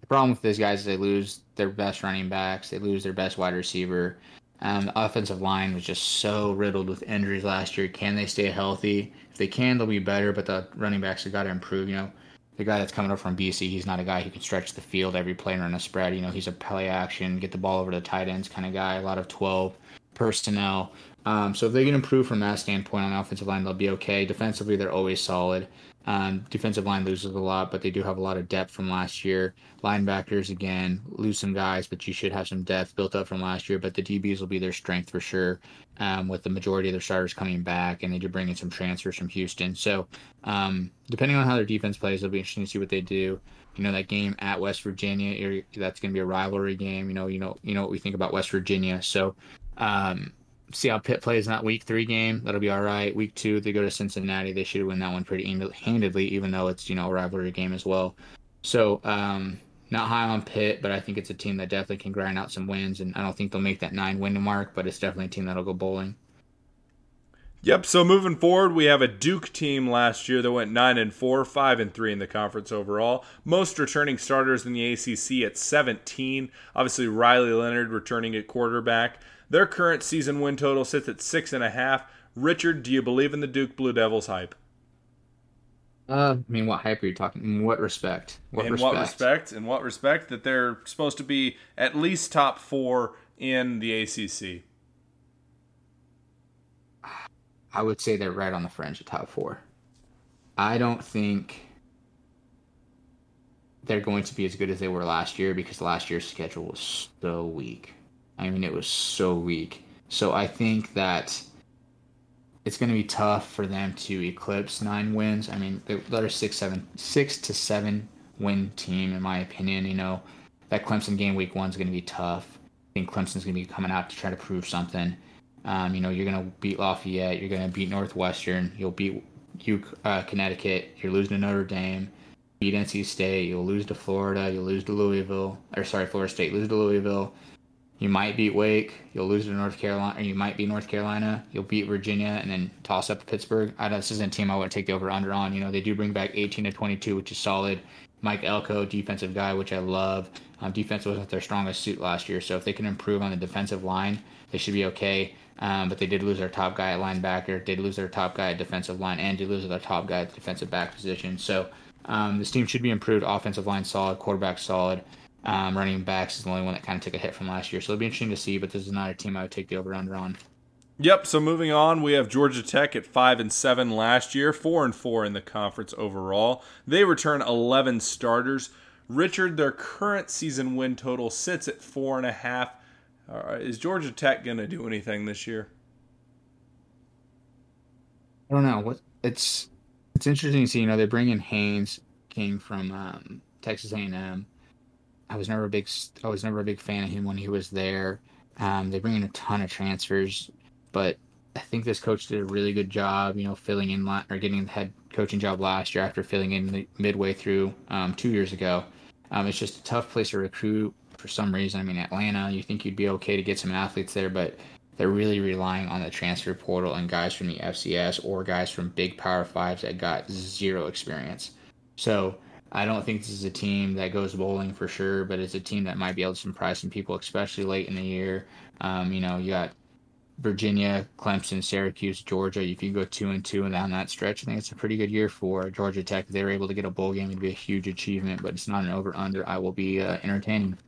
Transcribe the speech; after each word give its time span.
the 0.00 0.06
problem 0.06 0.30
with 0.30 0.42
these 0.42 0.58
guys 0.58 0.80
is 0.80 0.86
they 0.86 0.96
lose 0.96 1.40
their 1.56 1.68
best 1.68 2.02
running 2.02 2.28
backs, 2.28 2.70
they 2.70 2.78
lose 2.78 3.02
their 3.02 3.12
best 3.12 3.38
wide 3.38 3.54
receiver. 3.54 4.18
Um, 4.60 4.86
the 4.86 5.04
offensive 5.04 5.40
line 5.40 5.74
was 5.74 5.84
just 5.84 6.02
so 6.02 6.52
riddled 6.52 6.88
with 6.88 7.02
injuries 7.02 7.42
last 7.42 7.76
year. 7.76 7.88
Can 7.88 8.14
they 8.14 8.26
stay 8.26 8.44
healthy? 8.44 9.12
If 9.30 9.36
they 9.36 9.48
can, 9.48 9.76
they'll 9.76 9.88
be 9.88 9.98
better. 9.98 10.32
But 10.32 10.46
the 10.46 10.68
running 10.76 11.00
backs 11.00 11.24
have 11.24 11.32
got 11.32 11.42
to 11.44 11.50
improve. 11.50 11.88
You 11.88 11.96
know, 11.96 12.12
the 12.56 12.64
guy 12.64 12.78
that's 12.78 12.92
coming 12.92 13.10
up 13.10 13.18
from 13.18 13.36
BC, 13.36 13.68
he's 13.68 13.86
not 13.86 13.98
a 13.98 14.04
guy 14.04 14.22
who 14.22 14.30
can 14.30 14.40
stretch 14.40 14.74
the 14.74 14.80
field 14.80 15.16
every 15.16 15.34
play 15.34 15.58
run 15.58 15.74
a 15.74 15.80
spread. 15.80 16.14
You 16.14 16.20
know, 16.20 16.30
he's 16.30 16.46
a 16.46 16.52
play 16.52 16.88
action, 16.88 17.40
get 17.40 17.50
the 17.50 17.58
ball 17.58 17.80
over 17.80 17.90
to 17.90 17.96
the 17.98 18.04
tight 18.06 18.28
ends 18.28 18.48
kind 18.48 18.64
of 18.64 18.72
guy. 18.72 18.96
A 18.96 19.02
lot 19.02 19.18
of 19.18 19.26
twelve 19.26 19.76
personnel. 20.14 20.92
Um, 21.24 21.54
so 21.54 21.66
if 21.66 21.72
they 21.72 21.84
can 21.84 21.94
improve 21.94 22.26
from 22.26 22.40
that 22.40 22.58
standpoint 22.58 23.04
on 23.04 23.12
the 23.12 23.20
offensive 23.20 23.46
line, 23.46 23.64
they'll 23.64 23.74
be 23.74 23.90
okay. 23.90 24.24
Defensively, 24.24 24.76
they're 24.76 24.92
always 24.92 25.20
solid. 25.20 25.68
Um, 26.06 26.44
defensive 26.50 26.84
line 26.84 27.04
loses 27.04 27.32
a 27.32 27.38
lot, 27.38 27.70
but 27.70 27.80
they 27.80 27.90
do 27.90 28.02
have 28.02 28.18
a 28.18 28.20
lot 28.20 28.36
of 28.36 28.48
depth 28.48 28.72
from 28.72 28.90
last 28.90 29.24
year. 29.24 29.54
Linebackers, 29.84 30.50
again, 30.50 31.00
lose 31.06 31.38
some 31.38 31.52
guys, 31.52 31.86
but 31.86 32.06
you 32.06 32.12
should 32.12 32.32
have 32.32 32.48
some 32.48 32.64
depth 32.64 32.96
built 32.96 33.14
up 33.14 33.28
from 33.28 33.40
last 33.40 33.68
year. 33.68 33.78
But 33.78 33.94
the 33.94 34.02
DBs 34.02 34.40
will 34.40 34.48
be 34.48 34.58
their 34.58 34.72
strength 34.72 35.10
for 35.10 35.20
sure, 35.20 35.60
um, 35.98 36.26
with 36.26 36.42
the 36.42 36.50
majority 36.50 36.88
of 36.88 36.92
their 36.92 37.00
starters 37.00 37.34
coming 37.34 37.62
back, 37.62 38.02
and 38.02 38.12
they 38.12 38.18
do 38.18 38.28
bring 38.28 38.48
in 38.48 38.56
some 38.56 38.70
transfers 38.70 39.16
from 39.16 39.28
Houston. 39.28 39.74
So, 39.76 40.08
um, 40.44 40.90
depending 41.08 41.36
on 41.36 41.46
how 41.46 41.54
their 41.54 41.64
defense 41.64 41.96
plays, 41.96 42.22
it'll 42.22 42.32
be 42.32 42.38
interesting 42.38 42.64
to 42.64 42.70
see 42.70 42.78
what 42.78 42.88
they 42.88 43.00
do. 43.00 43.40
You 43.76 43.84
know 43.84 43.92
that 43.92 44.08
game 44.08 44.34
at 44.40 44.60
West 44.60 44.82
Virginia, 44.82 45.62
that's 45.76 45.98
going 45.98 46.10
to 46.10 46.14
be 46.14 46.20
a 46.20 46.26
rivalry 46.26 46.76
game. 46.76 47.08
You 47.08 47.14
know, 47.14 47.28
you 47.28 47.38
know, 47.38 47.56
you 47.62 47.74
know 47.74 47.80
what 47.80 47.90
we 47.90 47.98
think 47.98 48.14
about 48.14 48.32
West 48.32 48.50
Virginia. 48.50 49.00
So, 49.00 49.34
um, 49.78 50.32
see 50.72 50.88
how 50.88 50.98
Pitt 50.98 51.22
plays 51.22 51.46
in 51.46 51.52
that 51.52 51.64
week 51.64 51.84
three 51.84 52.04
game. 52.04 52.42
That'll 52.44 52.60
be 52.60 52.70
all 52.70 52.82
right. 52.82 53.14
Week 53.14 53.34
two, 53.34 53.60
they 53.60 53.72
go 53.72 53.82
to 53.82 53.90
Cincinnati. 53.90 54.52
They 54.52 54.64
should 54.64 54.84
win 54.84 54.98
that 55.00 55.12
one 55.12 55.24
pretty 55.24 55.44
handedly, 55.72 56.28
even 56.28 56.50
though 56.50 56.68
it's 56.68 56.88
you 56.88 56.96
know 56.96 57.08
a 57.08 57.12
rivalry 57.12 57.50
game 57.50 57.72
as 57.72 57.86
well. 57.86 58.14
So 58.62 59.00
um, 59.04 59.60
not 59.90 60.08
high 60.08 60.28
on 60.28 60.42
Pitt, 60.42 60.80
but 60.80 60.90
I 60.90 61.00
think 61.00 61.18
it's 61.18 61.30
a 61.30 61.34
team 61.34 61.56
that 61.58 61.68
definitely 61.68 61.98
can 61.98 62.12
grind 62.12 62.38
out 62.38 62.50
some 62.50 62.66
wins. 62.66 63.00
And 63.00 63.14
I 63.14 63.22
don't 63.22 63.36
think 63.36 63.52
they'll 63.52 63.60
make 63.60 63.80
that 63.80 63.92
nine 63.92 64.18
win 64.18 64.40
mark, 64.40 64.74
but 64.74 64.86
it's 64.86 64.98
definitely 64.98 65.26
a 65.26 65.28
team 65.28 65.44
that'll 65.44 65.64
go 65.64 65.74
bowling. 65.74 66.16
Yep. 67.64 67.86
So 67.86 68.02
moving 68.02 68.34
forward, 68.34 68.72
we 68.72 68.86
have 68.86 69.02
a 69.02 69.06
Duke 69.06 69.52
team 69.52 69.88
last 69.88 70.28
year 70.28 70.42
that 70.42 70.50
went 70.50 70.72
nine 70.72 70.98
and 70.98 71.14
four, 71.14 71.44
five 71.44 71.78
and 71.78 71.94
three 71.94 72.12
in 72.12 72.18
the 72.18 72.26
conference 72.26 72.72
overall. 72.72 73.24
Most 73.44 73.78
returning 73.78 74.18
starters 74.18 74.66
in 74.66 74.72
the 74.72 74.92
ACC 74.92 75.46
at 75.46 75.56
17. 75.56 76.50
Obviously, 76.74 77.06
Riley 77.06 77.52
Leonard 77.52 77.90
returning 77.90 78.34
at 78.34 78.48
quarterback. 78.48 79.20
Their 79.52 79.66
current 79.66 80.02
season 80.02 80.40
win 80.40 80.56
total 80.56 80.82
sits 80.82 81.10
at 81.10 81.20
six 81.20 81.52
and 81.52 81.62
a 81.62 81.68
half. 81.68 82.06
Richard, 82.34 82.82
do 82.82 82.90
you 82.90 83.02
believe 83.02 83.34
in 83.34 83.40
the 83.40 83.46
Duke 83.46 83.76
Blue 83.76 83.92
Devils 83.92 84.26
hype? 84.26 84.54
Uh, 86.08 86.36
I 86.38 86.50
mean, 86.50 86.64
what 86.64 86.80
hype 86.80 87.02
are 87.02 87.06
you 87.06 87.14
talking? 87.14 87.44
In 87.44 87.62
what 87.62 87.78
respect? 87.78 88.38
What 88.50 88.64
in 88.64 88.72
respect? 88.72 88.94
what 88.94 89.02
respect? 89.02 89.52
In 89.52 89.66
what 89.66 89.82
respect 89.82 90.30
that 90.30 90.42
they're 90.42 90.78
supposed 90.84 91.18
to 91.18 91.22
be 91.22 91.58
at 91.76 91.94
least 91.94 92.32
top 92.32 92.58
four 92.58 93.16
in 93.36 93.80
the 93.80 93.92
ACC? 93.92 94.62
I 97.74 97.82
would 97.82 98.00
say 98.00 98.16
they're 98.16 98.32
right 98.32 98.54
on 98.54 98.62
the 98.62 98.70
fringe 98.70 99.00
of 99.00 99.06
top 99.06 99.28
four. 99.28 99.60
I 100.56 100.78
don't 100.78 101.04
think 101.04 101.60
they're 103.84 104.00
going 104.00 104.24
to 104.24 104.34
be 104.34 104.46
as 104.46 104.56
good 104.56 104.70
as 104.70 104.80
they 104.80 104.88
were 104.88 105.04
last 105.04 105.38
year 105.38 105.52
because 105.52 105.82
last 105.82 106.08
year's 106.08 106.26
schedule 106.26 106.64
was 106.64 107.10
so 107.20 107.44
weak. 107.44 107.92
I 108.42 108.50
mean, 108.50 108.64
it 108.64 108.72
was 108.72 108.86
so 108.86 109.34
weak. 109.34 109.84
So 110.08 110.32
I 110.32 110.46
think 110.46 110.94
that 110.94 111.40
it's 112.64 112.76
going 112.76 112.90
to 112.90 112.94
be 112.94 113.04
tough 113.04 113.50
for 113.50 113.66
them 113.66 113.92
to 113.94 114.26
eclipse 114.26 114.82
nine 114.82 115.14
wins. 115.14 115.48
I 115.48 115.56
mean, 115.56 115.82
they're 115.86 116.28
six, 116.28 116.56
seven, 116.56 116.86
six 116.96 117.38
to 117.38 117.54
seven 117.54 118.08
win 118.38 118.70
team, 118.76 119.12
in 119.12 119.22
my 119.22 119.38
opinion. 119.38 119.86
You 119.86 119.94
know, 119.94 120.22
that 120.68 120.84
Clemson 120.84 121.16
game 121.16 121.34
week 121.34 121.54
one 121.54 121.70
is 121.70 121.76
going 121.76 121.88
to 121.88 121.92
be 121.92 122.02
tough. 122.02 122.58
I 122.90 122.92
think 122.94 123.10
Clemson's 123.10 123.44
going 123.44 123.54
to 123.54 123.60
be 123.60 123.64
coming 123.64 123.90
out 123.90 124.10
to 124.10 124.16
try 124.16 124.30
to 124.30 124.36
prove 124.36 124.68
something. 124.68 125.16
Um, 125.64 125.94
you 125.94 126.00
know, 126.00 126.10
you're 126.10 126.30
going 126.30 126.44
to 126.44 126.50
beat 126.60 126.78
Lafayette. 126.78 127.40
You're 127.40 127.48
going 127.48 127.62
to 127.62 127.68
beat 127.68 127.88
Northwestern. 127.88 128.72
You'll 128.76 128.90
beat 128.90 129.24
you, 129.60 129.82
uh, 130.04 130.22
Connecticut. 130.22 130.96
You're 130.98 131.12
losing 131.12 131.40
to 131.40 131.46
Notre 131.46 131.64
Dame. 131.64 132.10
Beat 132.60 132.74
NC 132.74 133.04
State. 133.06 133.48
You'll 133.48 133.64
lose 133.64 133.86
to 133.86 133.94
Florida. 133.94 134.50
You'll 134.52 134.64
lose 134.64 134.84
to 134.84 134.92
Louisville. 134.92 135.58
Or 135.76 135.84
sorry, 135.84 136.06
Florida 136.06 136.32
State. 136.32 136.52
Lose 136.52 136.68
to 136.68 136.74
Louisville. 136.74 137.32
You 138.02 138.08
might 138.08 138.36
beat 138.36 138.52
Wake. 138.52 138.94
You'll 139.14 139.28
lose 139.28 139.44
to 139.44 139.52
North 139.52 139.78
Carolina. 139.78 140.18
Or 140.18 140.22
you 140.22 140.34
might 140.34 140.56
beat 140.56 140.68
North 140.68 140.88
Carolina. 140.88 141.44
You'll 141.52 141.62
beat 141.62 141.86
Virginia 141.86 142.40
and 142.42 142.50
then 142.50 142.68
toss 142.82 143.10
up 143.10 143.24
Pittsburgh. 143.26 143.72
I 143.78 143.88
this 143.88 144.10
isn't 144.10 144.34
a 144.34 144.36
team 144.36 144.50
I 144.50 144.56
would 144.56 144.72
take 144.72 144.86
the 144.86 144.92
over 144.92 145.08
under 145.08 145.32
on. 145.32 145.54
You 145.54 145.60
know, 145.60 145.70
they 145.70 145.80
do 145.80 145.94
bring 145.94 146.12
back 146.12 146.32
18 146.34 146.64
to 146.64 146.72
22, 146.72 147.14
which 147.14 147.30
is 147.30 147.38
solid. 147.38 147.78
Mike 148.20 148.42
Elko, 148.42 148.84
defensive 148.84 149.34
guy, 149.34 149.54
which 149.54 149.72
I 149.72 149.78
love. 149.78 150.28
Um, 150.60 150.72
defense 150.72 151.06
wasn't 151.06 151.28
their 151.28 151.40
strongest 151.40 151.80
suit 151.80 152.00
last 152.00 152.28
year, 152.28 152.40
so 152.40 152.56
if 152.56 152.64
they 152.64 152.72
can 152.72 152.86
improve 152.86 153.22
on 153.22 153.30
the 153.30 153.36
defensive 153.36 153.84
line, 153.84 154.20
they 154.50 154.58
should 154.58 154.74
be 154.74 154.84
okay. 154.86 155.36
Um, 155.60 155.88
but 155.88 155.98
they 155.98 156.06
did 156.08 156.24
lose 156.24 156.38
their 156.38 156.48
top 156.48 156.76
guy 156.76 156.90
at 156.90 156.98
linebacker, 156.98 157.64
did 157.64 157.78
lose 157.78 157.94
their 157.94 158.08
top 158.08 158.34
guy 158.34 158.50
at 158.50 158.58
defensive 158.58 158.98
line, 158.98 159.20
and 159.20 159.38
did 159.38 159.48
lose 159.48 159.68
their 159.68 159.78
top 159.78 160.08
guy 160.08 160.22
at 160.22 160.34
defensive 160.34 160.68
back 160.68 160.92
position. 160.92 161.38
So 161.38 161.68
um, 162.06 162.40
this 162.40 162.50
team 162.50 162.66
should 162.66 162.82
be 162.82 162.90
improved. 162.90 163.24
Offensive 163.24 163.68
line 163.68 163.84
solid, 163.84 164.18
quarterback 164.18 164.58
solid. 164.58 165.04
Um, 165.44 165.76
running 165.76 166.02
backs 166.02 166.38
is 166.38 166.44
the 166.44 166.50
only 166.50 166.62
one 166.62 166.74
that 166.74 166.84
kind 166.84 166.96
of 166.96 167.02
took 167.02 167.14
a 167.14 167.18
hit 167.18 167.34
from 167.34 167.48
last 167.48 167.72
year, 167.72 167.80
so 167.80 167.92
it'll 167.92 168.00
be 168.00 168.06
interesting 168.06 168.30
to 168.30 168.36
see. 168.36 168.58
But 168.58 168.70
this 168.70 168.86
is 168.86 168.92
not 168.92 169.10
a 169.10 169.14
team 169.14 169.36
I 169.36 169.42
would 169.42 169.50
take 169.50 169.68
the 169.68 169.76
over 169.76 169.92
under 169.92 170.14
on. 170.14 170.36
Yep. 170.98 171.26
So 171.26 171.40
moving 171.40 171.72
on, 171.72 172.00
we 172.02 172.12
have 172.12 172.28
Georgia 172.28 172.62
Tech 172.62 172.94
at 172.94 173.04
five 173.04 173.40
and 173.40 173.52
seven 173.52 173.90
last 173.90 174.34
year, 174.36 174.52
four 174.52 174.84
and 174.84 174.94
four 174.94 175.24
in 175.24 175.32
the 175.32 175.40
conference 175.40 175.92
overall. 175.98 176.62
They 176.86 177.04
return 177.04 177.42
eleven 177.42 177.98
starters. 177.98 178.70
Richard, 179.08 179.56
their 179.56 179.72
current 179.72 180.30
season 180.30 180.76
win 180.76 180.94
total 180.94 181.28
sits 181.28 181.66
at 181.66 181.82
four 181.82 182.18
and 182.18 182.26
a 182.26 182.32
half. 182.32 182.74
Uh, 183.28 183.56
is 183.60 183.78
Georgia 183.78 184.12
Tech 184.12 184.44
going 184.44 184.58
to 184.58 184.68
do 184.68 184.86
anything 184.86 185.24
this 185.24 185.46
year? 185.46 185.68
I 188.48 188.54
don't 188.54 188.64
know. 188.64 188.80
What 188.80 189.00
it's 189.24 189.68
it's 190.14 190.26
interesting 190.26 190.64
to 190.64 190.70
see. 190.70 190.80
You 190.80 190.86
know, 190.86 190.96
they 190.96 191.06
bring 191.06 191.30
in 191.30 191.40
Haynes, 191.40 192.00
came 192.28 192.58
from 192.58 192.92
um, 192.92 193.42
Texas 193.60 193.92
A&M. 193.92 194.46
I 195.32 195.36
was 195.36 195.48
never 195.48 195.64
a 195.64 195.70
big 195.70 195.88
I 196.22 196.28
was 196.28 196.44
never 196.44 196.60
a 196.60 196.64
big 196.64 196.78
fan 196.78 197.04
of 197.04 197.10
him 197.10 197.24
when 197.24 197.38
he 197.38 197.48
was 197.48 197.70
there. 197.70 198.20
Um, 198.58 198.90
they 198.90 198.98
bring 198.98 199.16
in 199.16 199.22
a 199.22 199.28
ton 199.28 199.62
of 199.62 199.70
transfers, 199.70 200.50
but 200.92 201.16
I 201.56 201.60
think 201.60 201.84
this 201.84 202.00
coach 202.00 202.26
did 202.26 202.40
a 202.40 202.44
really 202.44 202.74
good 202.74 202.90
job, 202.90 203.36
you 203.36 203.44
know, 203.44 203.54
filling 203.54 203.90
in 203.90 204.06
or 204.06 204.36
getting 204.36 204.64
the 204.64 204.70
head 204.70 204.92
coaching 205.10 205.40
job 205.40 205.58
last 205.58 205.94
year 205.94 206.04
after 206.04 206.22
filling 206.22 206.52
in 206.52 206.86
midway 206.98 207.32
through 207.32 207.72
um, 207.88 208.14
two 208.14 208.28
years 208.28 208.52
ago. 208.52 208.84
Um, 209.30 209.46
it's 209.46 209.58
just 209.58 209.78
a 209.78 209.84
tough 209.84 210.10
place 210.10 210.30
to 210.30 210.38
recruit 210.38 210.94
for 211.16 211.28
some 211.28 211.54
reason. 211.54 211.80
I 211.80 211.82
mean, 211.82 211.96
Atlanta, 211.96 212.50
you 212.50 212.62
think 212.62 212.84
you'd 212.84 212.96
be 212.96 213.08
okay 213.08 213.36
to 213.36 213.42
get 213.42 213.58
some 213.58 213.72
athletes 213.72 214.12
there, 214.12 214.28
but 214.28 214.58
they're 214.98 215.08
really 215.08 215.40
relying 215.40 215.88
on 215.88 216.02
the 216.02 216.10
transfer 216.10 216.52
portal 216.52 216.94
and 216.94 217.08
guys 217.08 217.32
from 217.32 217.46
the 217.46 217.56
FCS 217.56 218.22
or 218.22 218.44
guys 218.44 218.70
from 218.70 218.90
big 218.90 219.16
Power 219.16 219.46
Fives 219.46 219.80
that 219.80 219.96
got 219.96 220.30
zero 220.30 220.88
experience. 220.88 221.52
So 221.96 222.36
I 222.72 222.86
don't 222.86 223.04
think 223.04 223.20
this 223.20 223.30
is 223.30 223.44
a 223.44 223.50
team 223.50 223.94
that 223.94 224.12
goes 224.12 224.34
bowling 224.34 224.72
for 224.72 224.88
sure, 224.88 225.24
but 225.24 225.38
it's 225.38 225.54
a 225.54 225.60
team 225.60 225.84
that 225.84 225.98
might 225.98 226.16
be 226.16 226.22
able 226.22 226.32
to 226.32 226.40
surprise 226.40 226.78
some 226.78 226.88
people, 226.88 227.14
especially 227.14 227.64
late 227.64 227.86
in 227.86 227.94
the 227.94 228.02
year. 228.02 228.46
Um, 228.80 229.12
you 229.12 229.20
know, 229.20 229.36
you 229.36 229.50
got 229.50 229.72
Virginia, 230.38 231.06
Clemson, 231.18 231.62
Syracuse, 231.62 232.22
Georgia. 232.22 232.62
If 232.62 232.82
you 232.82 232.90
go 232.90 233.04
two 233.04 233.30
and 233.30 233.44
two 233.44 233.64
and 233.64 233.72
down 233.72 233.90
that 233.90 234.08
stretch, 234.08 234.42
I 234.42 234.46
think 234.46 234.58
it's 234.58 234.72
a 234.72 234.74
pretty 234.74 234.96
good 234.96 235.10
year 235.10 235.28
for 235.28 235.68
Georgia 235.68 236.02
Tech. 236.02 236.24
If 236.26 236.32
they 236.32 236.42
were 236.42 236.50
able 236.50 236.66
to 236.66 236.74
get 236.74 236.86
a 236.86 236.90
bowl 236.90 237.12
game, 237.12 237.28
it'd 237.28 237.40
be 237.40 237.50
a 237.50 237.52
huge 237.52 237.88
achievement, 237.88 238.42
but 238.42 238.54
it's 238.54 238.68
not 238.68 238.84
an 238.84 238.90
over 238.90 239.14
under. 239.14 239.46
I 239.46 239.58
will 239.58 239.72
be 239.72 240.00
uh, 240.00 240.16
entertaining. 240.22 240.78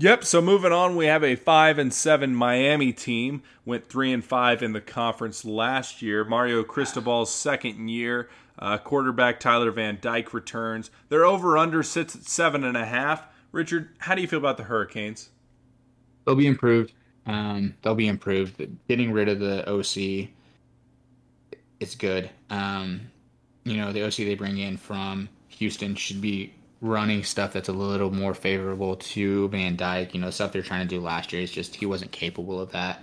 Yep. 0.00 0.24
So 0.24 0.40
moving 0.40 0.70
on, 0.70 0.94
we 0.94 1.06
have 1.06 1.24
a 1.24 1.34
five 1.34 1.78
and 1.78 1.92
seven 1.92 2.34
Miami 2.34 2.92
team. 2.92 3.42
Went 3.64 3.88
three 3.88 4.12
and 4.12 4.24
five 4.24 4.62
in 4.62 4.72
the 4.72 4.80
conference 4.80 5.44
last 5.44 6.02
year. 6.02 6.24
Mario 6.24 6.62
Cristobal's 6.62 7.32
second 7.32 7.88
year. 7.88 8.28
Uh, 8.58 8.78
quarterback 8.78 9.40
Tyler 9.40 9.70
Van 9.70 9.98
Dyke 10.00 10.34
returns. 10.34 10.90
Their 11.08 11.24
over 11.24 11.56
under 11.56 11.82
sits 11.82 12.16
at 12.16 12.24
seven 12.24 12.64
and 12.64 12.76
a 12.76 12.84
half. 12.84 13.26
Richard, 13.52 13.90
how 13.98 14.14
do 14.14 14.22
you 14.22 14.28
feel 14.28 14.38
about 14.38 14.56
the 14.56 14.64
Hurricanes? 14.64 15.30
They'll 16.24 16.34
be 16.34 16.46
improved. 16.46 16.92
Um, 17.26 17.74
they'll 17.82 17.94
be 17.94 18.08
improved. 18.08 18.60
Getting 18.88 19.12
rid 19.12 19.28
of 19.28 19.38
the 19.38 19.68
OC, 19.68 20.30
it's 21.80 21.94
good. 21.94 22.30
Um, 22.50 23.10
you 23.64 23.76
know, 23.76 23.92
the 23.92 24.04
OC 24.04 24.16
they 24.16 24.34
bring 24.34 24.58
in 24.58 24.76
from 24.76 25.28
Houston 25.48 25.94
should 25.94 26.20
be 26.20 26.54
running 26.80 27.24
stuff 27.24 27.52
that's 27.52 27.68
a 27.68 27.72
little 27.72 28.10
more 28.10 28.34
favorable 28.34 28.96
to 28.96 29.48
Van 29.48 29.76
Dyke. 29.76 30.14
You 30.14 30.20
know, 30.20 30.30
stuff 30.30 30.52
they're 30.52 30.62
trying 30.62 30.86
to 30.86 30.94
do 30.94 31.00
last 31.00 31.32
year 31.32 31.42
is 31.42 31.50
just 31.50 31.76
he 31.76 31.86
wasn't 31.86 32.12
capable 32.12 32.60
of 32.60 32.72
that. 32.72 32.98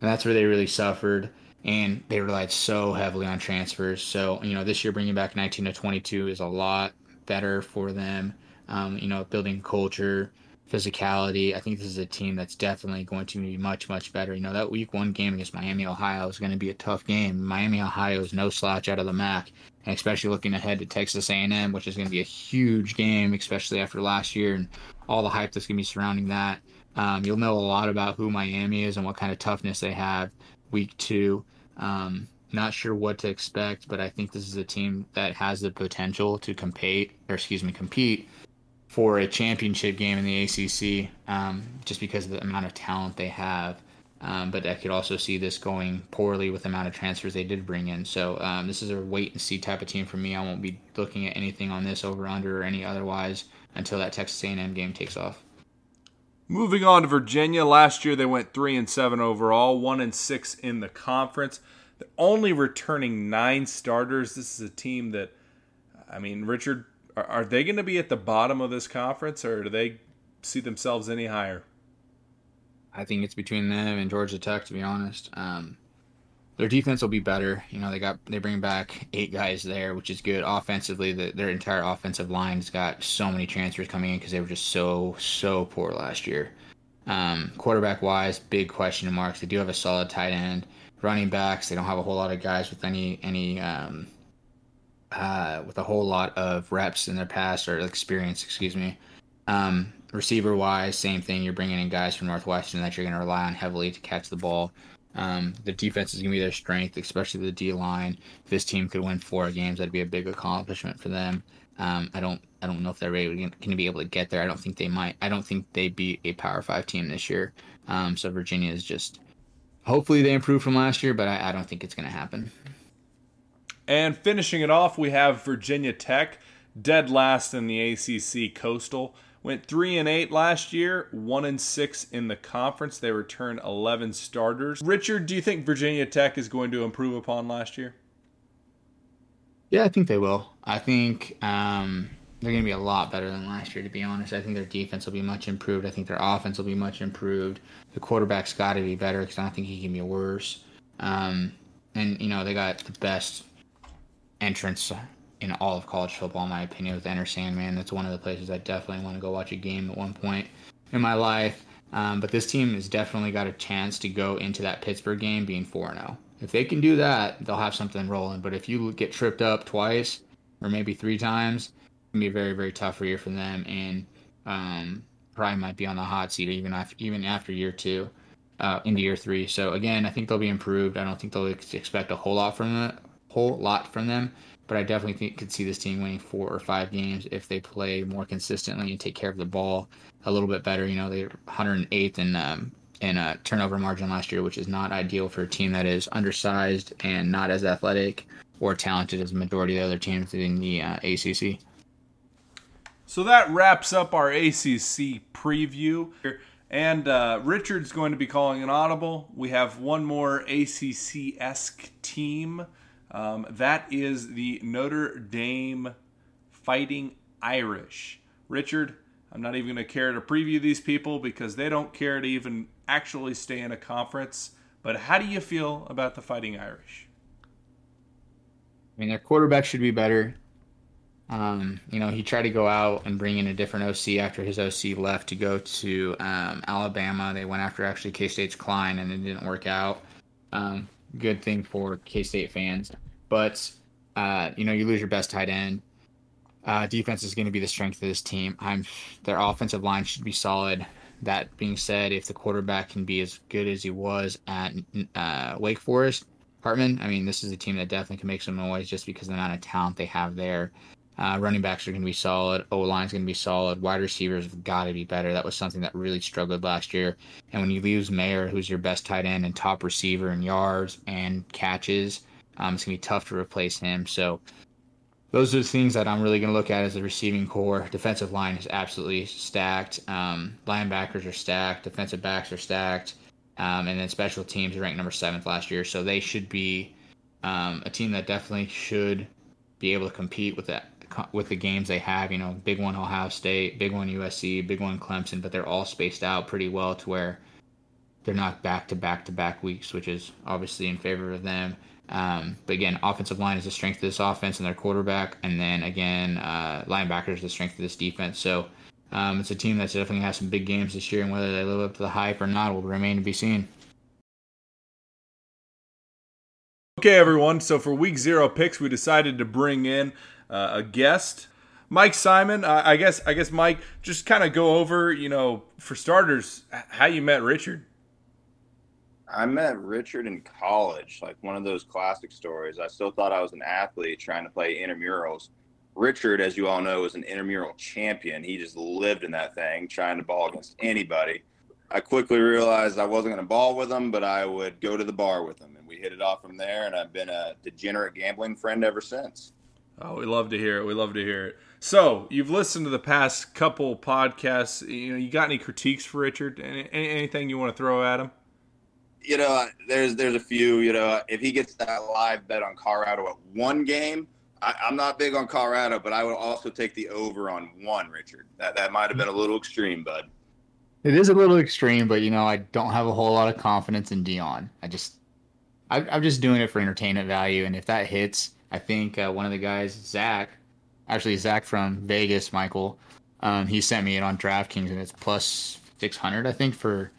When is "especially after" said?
23.34-24.00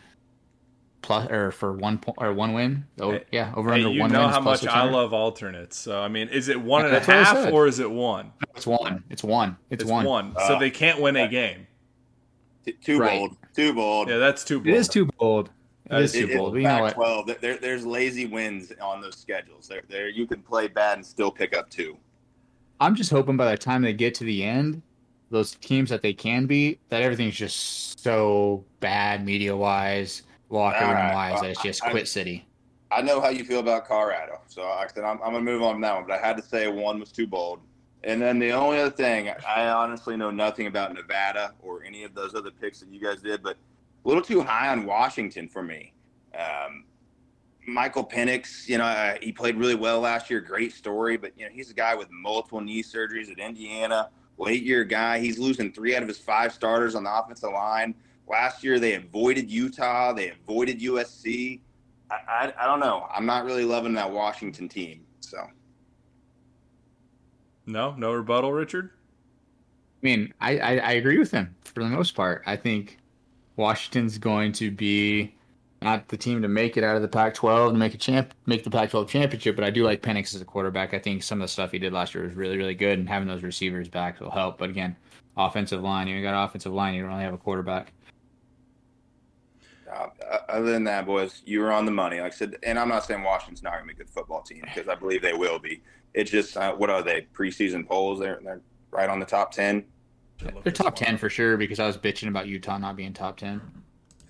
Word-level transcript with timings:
plus 1.06 1.30
or 1.30 1.52
for 1.52 1.74
one 1.74 2.00
point 2.00 2.18
or 2.20 2.34
one 2.34 2.54
win. 2.54 2.84
Oh, 3.00 3.12
hey, 3.12 3.24
yeah, 3.32 3.54
over 3.56 3.70
hey, 3.70 3.76
under 3.76 3.90
you 3.92 4.02
one. 4.02 4.10
You 4.10 4.18
know 4.18 4.24
win 4.24 4.32
how 4.32 4.40
much 4.40 4.66
I 4.66 4.90
love 4.90 5.14
alternates. 5.14 5.78
So 5.78 6.02
I 6.02 6.08
mean, 6.08 6.30
is 6.30 6.50
it 6.50 6.60
one 6.60 6.86
and 6.86 6.96
a 6.96 7.00
half 7.00 7.54
or 7.54 7.68
is 7.68 7.80
it 7.80 7.90
one? 7.90 8.32
It's 8.56 8.66
one. 8.66 9.04
It's 9.10 9.24
one. 9.24 9.56
It's, 9.70 9.84
it's 9.84 9.92
one. 9.92 10.06
one. 10.06 10.34
Uh, 10.36 10.48
so 10.48 10.60
they 10.60 10.72
can't 10.72 11.00
win 11.00 11.16
a 11.16 11.28
game. 11.28 11.68
Too 12.82 13.00
right. 13.00 13.20
bold. 13.20 13.38
Too 13.56 13.74
bold. 13.74 14.10
Yeah, 14.10 14.18
that's 14.18 14.44
too 14.44 14.58
bold. 14.58 14.68
It 14.68 14.74
is 14.74 14.88
too 14.88 15.06
bold. 15.20 15.52
It 15.92 16.02
is 16.02 16.14
too 16.14 16.28
it, 16.28 16.36
bold. 16.36 16.56
You 16.56 16.64
know 16.64 16.82
what? 16.82 16.94
Twelve. 16.96 17.30
There, 17.40 17.58
there's 17.58 17.86
lazy 17.86 18.26
wins 18.26 18.74
on 18.82 19.02
those 19.02 19.18
schedules. 19.18 19.68
There, 19.68 19.84
there. 19.88 20.10
You 20.10 20.26
can 20.26 20.42
play 20.42 20.68
bad 20.68 20.98
and 20.98 21.06
still 21.06 21.30
pick 21.30 21.56
up 21.56 21.70
two. 21.70 21.98
I'm 22.80 22.96
just 22.96 23.12
hoping 23.12 23.38
by 23.38 23.52
the 23.52 23.58
time 23.58 23.84
they 23.84 23.94
get 23.94 24.16
to 24.16 24.24
the 24.24 24.44
end, 24.44 24.82
those 25.30 25.56
teams 25.56 25.90
that 25.92 26.02
they 26.02 26.14
can 26.14 26.48
beat, 26.48 26.80
that 26.90 27.04
everything's 27.04 27.36
just 27.36 28.00
so 28.02 28.66
bad 28.80 29.24
media 29.24 29.56
wise, 29.56 30.24
locker 30.50 30.86
room 30.86 31.14
wise, 31.14 31.42
that 31.42 31.52
it's 31.52 31.62
just 31.62 31.84
I, 31.84 31.92
quit 31.92 32.08
city. 32.08 32.46
I 32.92 33.02
know 33.02 33.20
how 33.20 33.30
you 33.30 33.44
feel 33.44 33.60
about 33.60 33.88
Colorado, 33.88 34.40
so 34.48 34.64
I 34.64 34.88
said 34.94 35.04
I'm, 35.04 35.20
I'm 35.22 35.34
gonna 35.34 35.42
move 35.42 35.62
on 35.62 35.76
from 35.76 35.82
that 35.82 35.96
one. 35.96 36.06
But 36.08 36.20
I 36.20 36.26
had 36.26 36.38
to 36.38 36.44
say 36.44 36.68
one 36.68 37.00
was 37.00 37.12
too 37.12 37.28
bold. 37.28 37.60
And 38.04 38.22
then 38.22 38.38
the 38.38 38.52
only 38.52 38.80
other 38.80 38.92
thing, 38.92 39.32
I 39.48 39.68
honestly 39.70 40.16
know 40.16 40.30
nothing 40.30 40.68
about 40.68 40.94
Nevada 40.94 41.54
or 41.60 41.84
any 41.84 42.04
of 42.04 42.14
those 42.14 42.36
other 42.36 42.52
picks 42.52 42.80
that 42.82 42.90
you 42.90 43.02
guys 43.02 43.22
did, 43.22 43.42
but 43.42 43.58
a 44.06 44.08
little 44.08 44.22
too 44.22 44.42
high 44.42 44.70
on 44.70 44.86
Washington 44.86 45.50
for 45.50 45.64
me. 45.64 45.92
Um, 46.38 46.86
Michael 47.68 48.06
Penix, 48.06 48.68
you 48.68 48.78
know, 48.78 48.84
uh, 48.84 49.16
he 49.22 49.32
played 49.32 49.58
really 49.58 49.74
well 49.74 50.00
last 50.00 50.30
year. 50.30 50.40
Great 50.40 50.72
story, 50.72 51.18
but 51.18 51.32
you 51.36 51.46
know, 51.46 51.52
he's 51.52 51.72
a 51.72 51.74
guy 51.74 51.96
with 51.96 52.12
multiple 52.12 52.62
knee 52.62 52.84
surgeries 52.84 53.32
at 53.32 53.40
Indiana, 53.40 54.10
late 54.38 54.62
year 54.62 54.84
guy. 54.84 55.20
He's 55.20 55.40
losing 55.40 55.72
three 55.72 55.96
out 55.96 56.04
of 56.04 56.08
his 56.08 56.20
five 56.20 56.54
starters 56.54 56.94
on 56.94 57.04
the 57.04 57.12
offensive 57.12 57.52
line. 57.52 57.96
Last 58.28 58.64
year, 58.64 58.80
they 58.80 58.96
avoided 58.96 59.50
Utah, 59.52 60.14
they 60.14 60.32
avoided 60.32 60.80
USC. 60.80 61.62
I, 62.10 62.16
I, 62.28 62.54
I 62.60 62.66
don't 62.66 62.80
know. 62.80 63.08
I'm 63.14 63.26
not 63.26 63.46
really 63.46 63.66
loving 63.66 63.94
that 63.94 64.12
Washington 64.12 64.68
team. 64.68 65.02
So, 65.20 65.48
no, 67.66 67.96
no 67.98 68.14
rebuttal, 68.14 68.54
Richard. 68.54 68.92
I 70.04 70.06
mean, 70.06 70.34
I, 70.40 70.58
I, 70.58 70.78
I 70.78 70.92
agree 70.94 71.18
with 71.18 71.32
him 71.32 71.56
for 71.64 71.84
the 71.84 71.90
most 71.90 72.16
part. 72.16 72.44
I 72.46 72.56
think 72.56 72.98
Washington's 73.56 74.18
going 74.18 74.52
to 74.54 74.70
be 74.72 75.36
not 75.82 76.08
the 76.08 76.18
team 76.18 76.42
to 76.42 76.48
make 76.48 76.78
it 76.78 76.84
out 76.84 76.96
of 76.96 77.02
the 77.02 77.08
Pac-12 77.08 77.72
to 77.72 77.78
make 77.78 77.94
a 77.94 77.98
champ, 77.98 78.34
make 78.46 78.64
the 78.64 78.70
Pac-12 78.70 79.08
championship. 79.08 79.56
But 79.56 79.66
I 79.66 79.70
do 79.70 79.84
like 79.84 80.02
Penix 80.02 80.34
as 80.36 80.42
a 80.42 80.46
quarterback. 80.46 80.94
I 80.94 81.00
think 81.00 81.24
some 81.24 81.40
of 81.42 81.44
the 81.44 81.52
stuff 81.52 81.72
he 81.72 81.80
did 81.80 81.94
last 81.94 82.14
year 82.14 82.24
was 82.24 82.34
really, 82.34 82.58
really 82.58 82.76
good, 82.76 83.00
and 83.00 83.08
having 83.08 83.28
those 83.28 83.44
receivers 83.44 83.88
back 83.88 84.20
will 84.20 84.32
help. 84.32 84.58
But 84.58 84.70
again, 84.70 84.96
offensive 85.38 85.82
line, 85.82 86.08
you 86.08 86.22
got 86.22 86.44
offensive 86.44 86.74
line, 86.74 86.94
you 86.94 87.02
don't 87.02 87.12
really 87.12 87.24
have 87.24 87.34
a 87.34 87.38
quarterback. 87.38 87.94
Uh, 89.96 90.10
other 90.50 90.72
than 90.72 90.84
that, 90.84 91.06
boys, 91.06 91.42
you 91.46 91.62
were 91.62 91.72
on 91.72 91.86
the 91.86 91.92
money. 91.92 92.20
Like 92.20 92.34
I 92.34 92.36
said, 92.36 92.58
and 92.64 92.78
I'm 92.78 92.90
not 92.90 93.06
saying 93.06 93.24
Washington's 93.24 93.64
not 93.64 93.74
going 93.74 93.88
to 93.88 93.88
be 93.88 93.94
a 93.94 94.04
good 94.04 94.10
football 94.10 94.42
team 94.42 94.62
because 94.62 94.90
I 94.90 94.96
believe 94.96 95.22
they 95.22 95.34
will 95.34 95.58
be. 95.58 95.82
It's 96.14 96.30
just 96.30 96.58
uh, 96.58 96.74
what 96.74 96.90
are 96.90 97.02
they 97.02 97.28
preseason 97.34 97.88
polls? 97.88 98.20
They're 98.20 98.40
they're 98.44 98.62
right 98.92 99.10
on 99.10 99.20
the 99.20 99.26
top 99.26 99.52
ten. 99.52 99.86
They're 100.64 100.74
top 100.74 100.96
ten 100.96 101.18
for 101.18 101.30
sure 101.30 101.56
because 101.56 101.80
I 101.80 101.88
was 101.88 101.98
bitching 101.98 102.28
about 102.28 102.48
Utah 102.48 102.78
not 102.78 102.98
being 102.98 103.14
top 103.14 103.38
ten. 103.38 103.62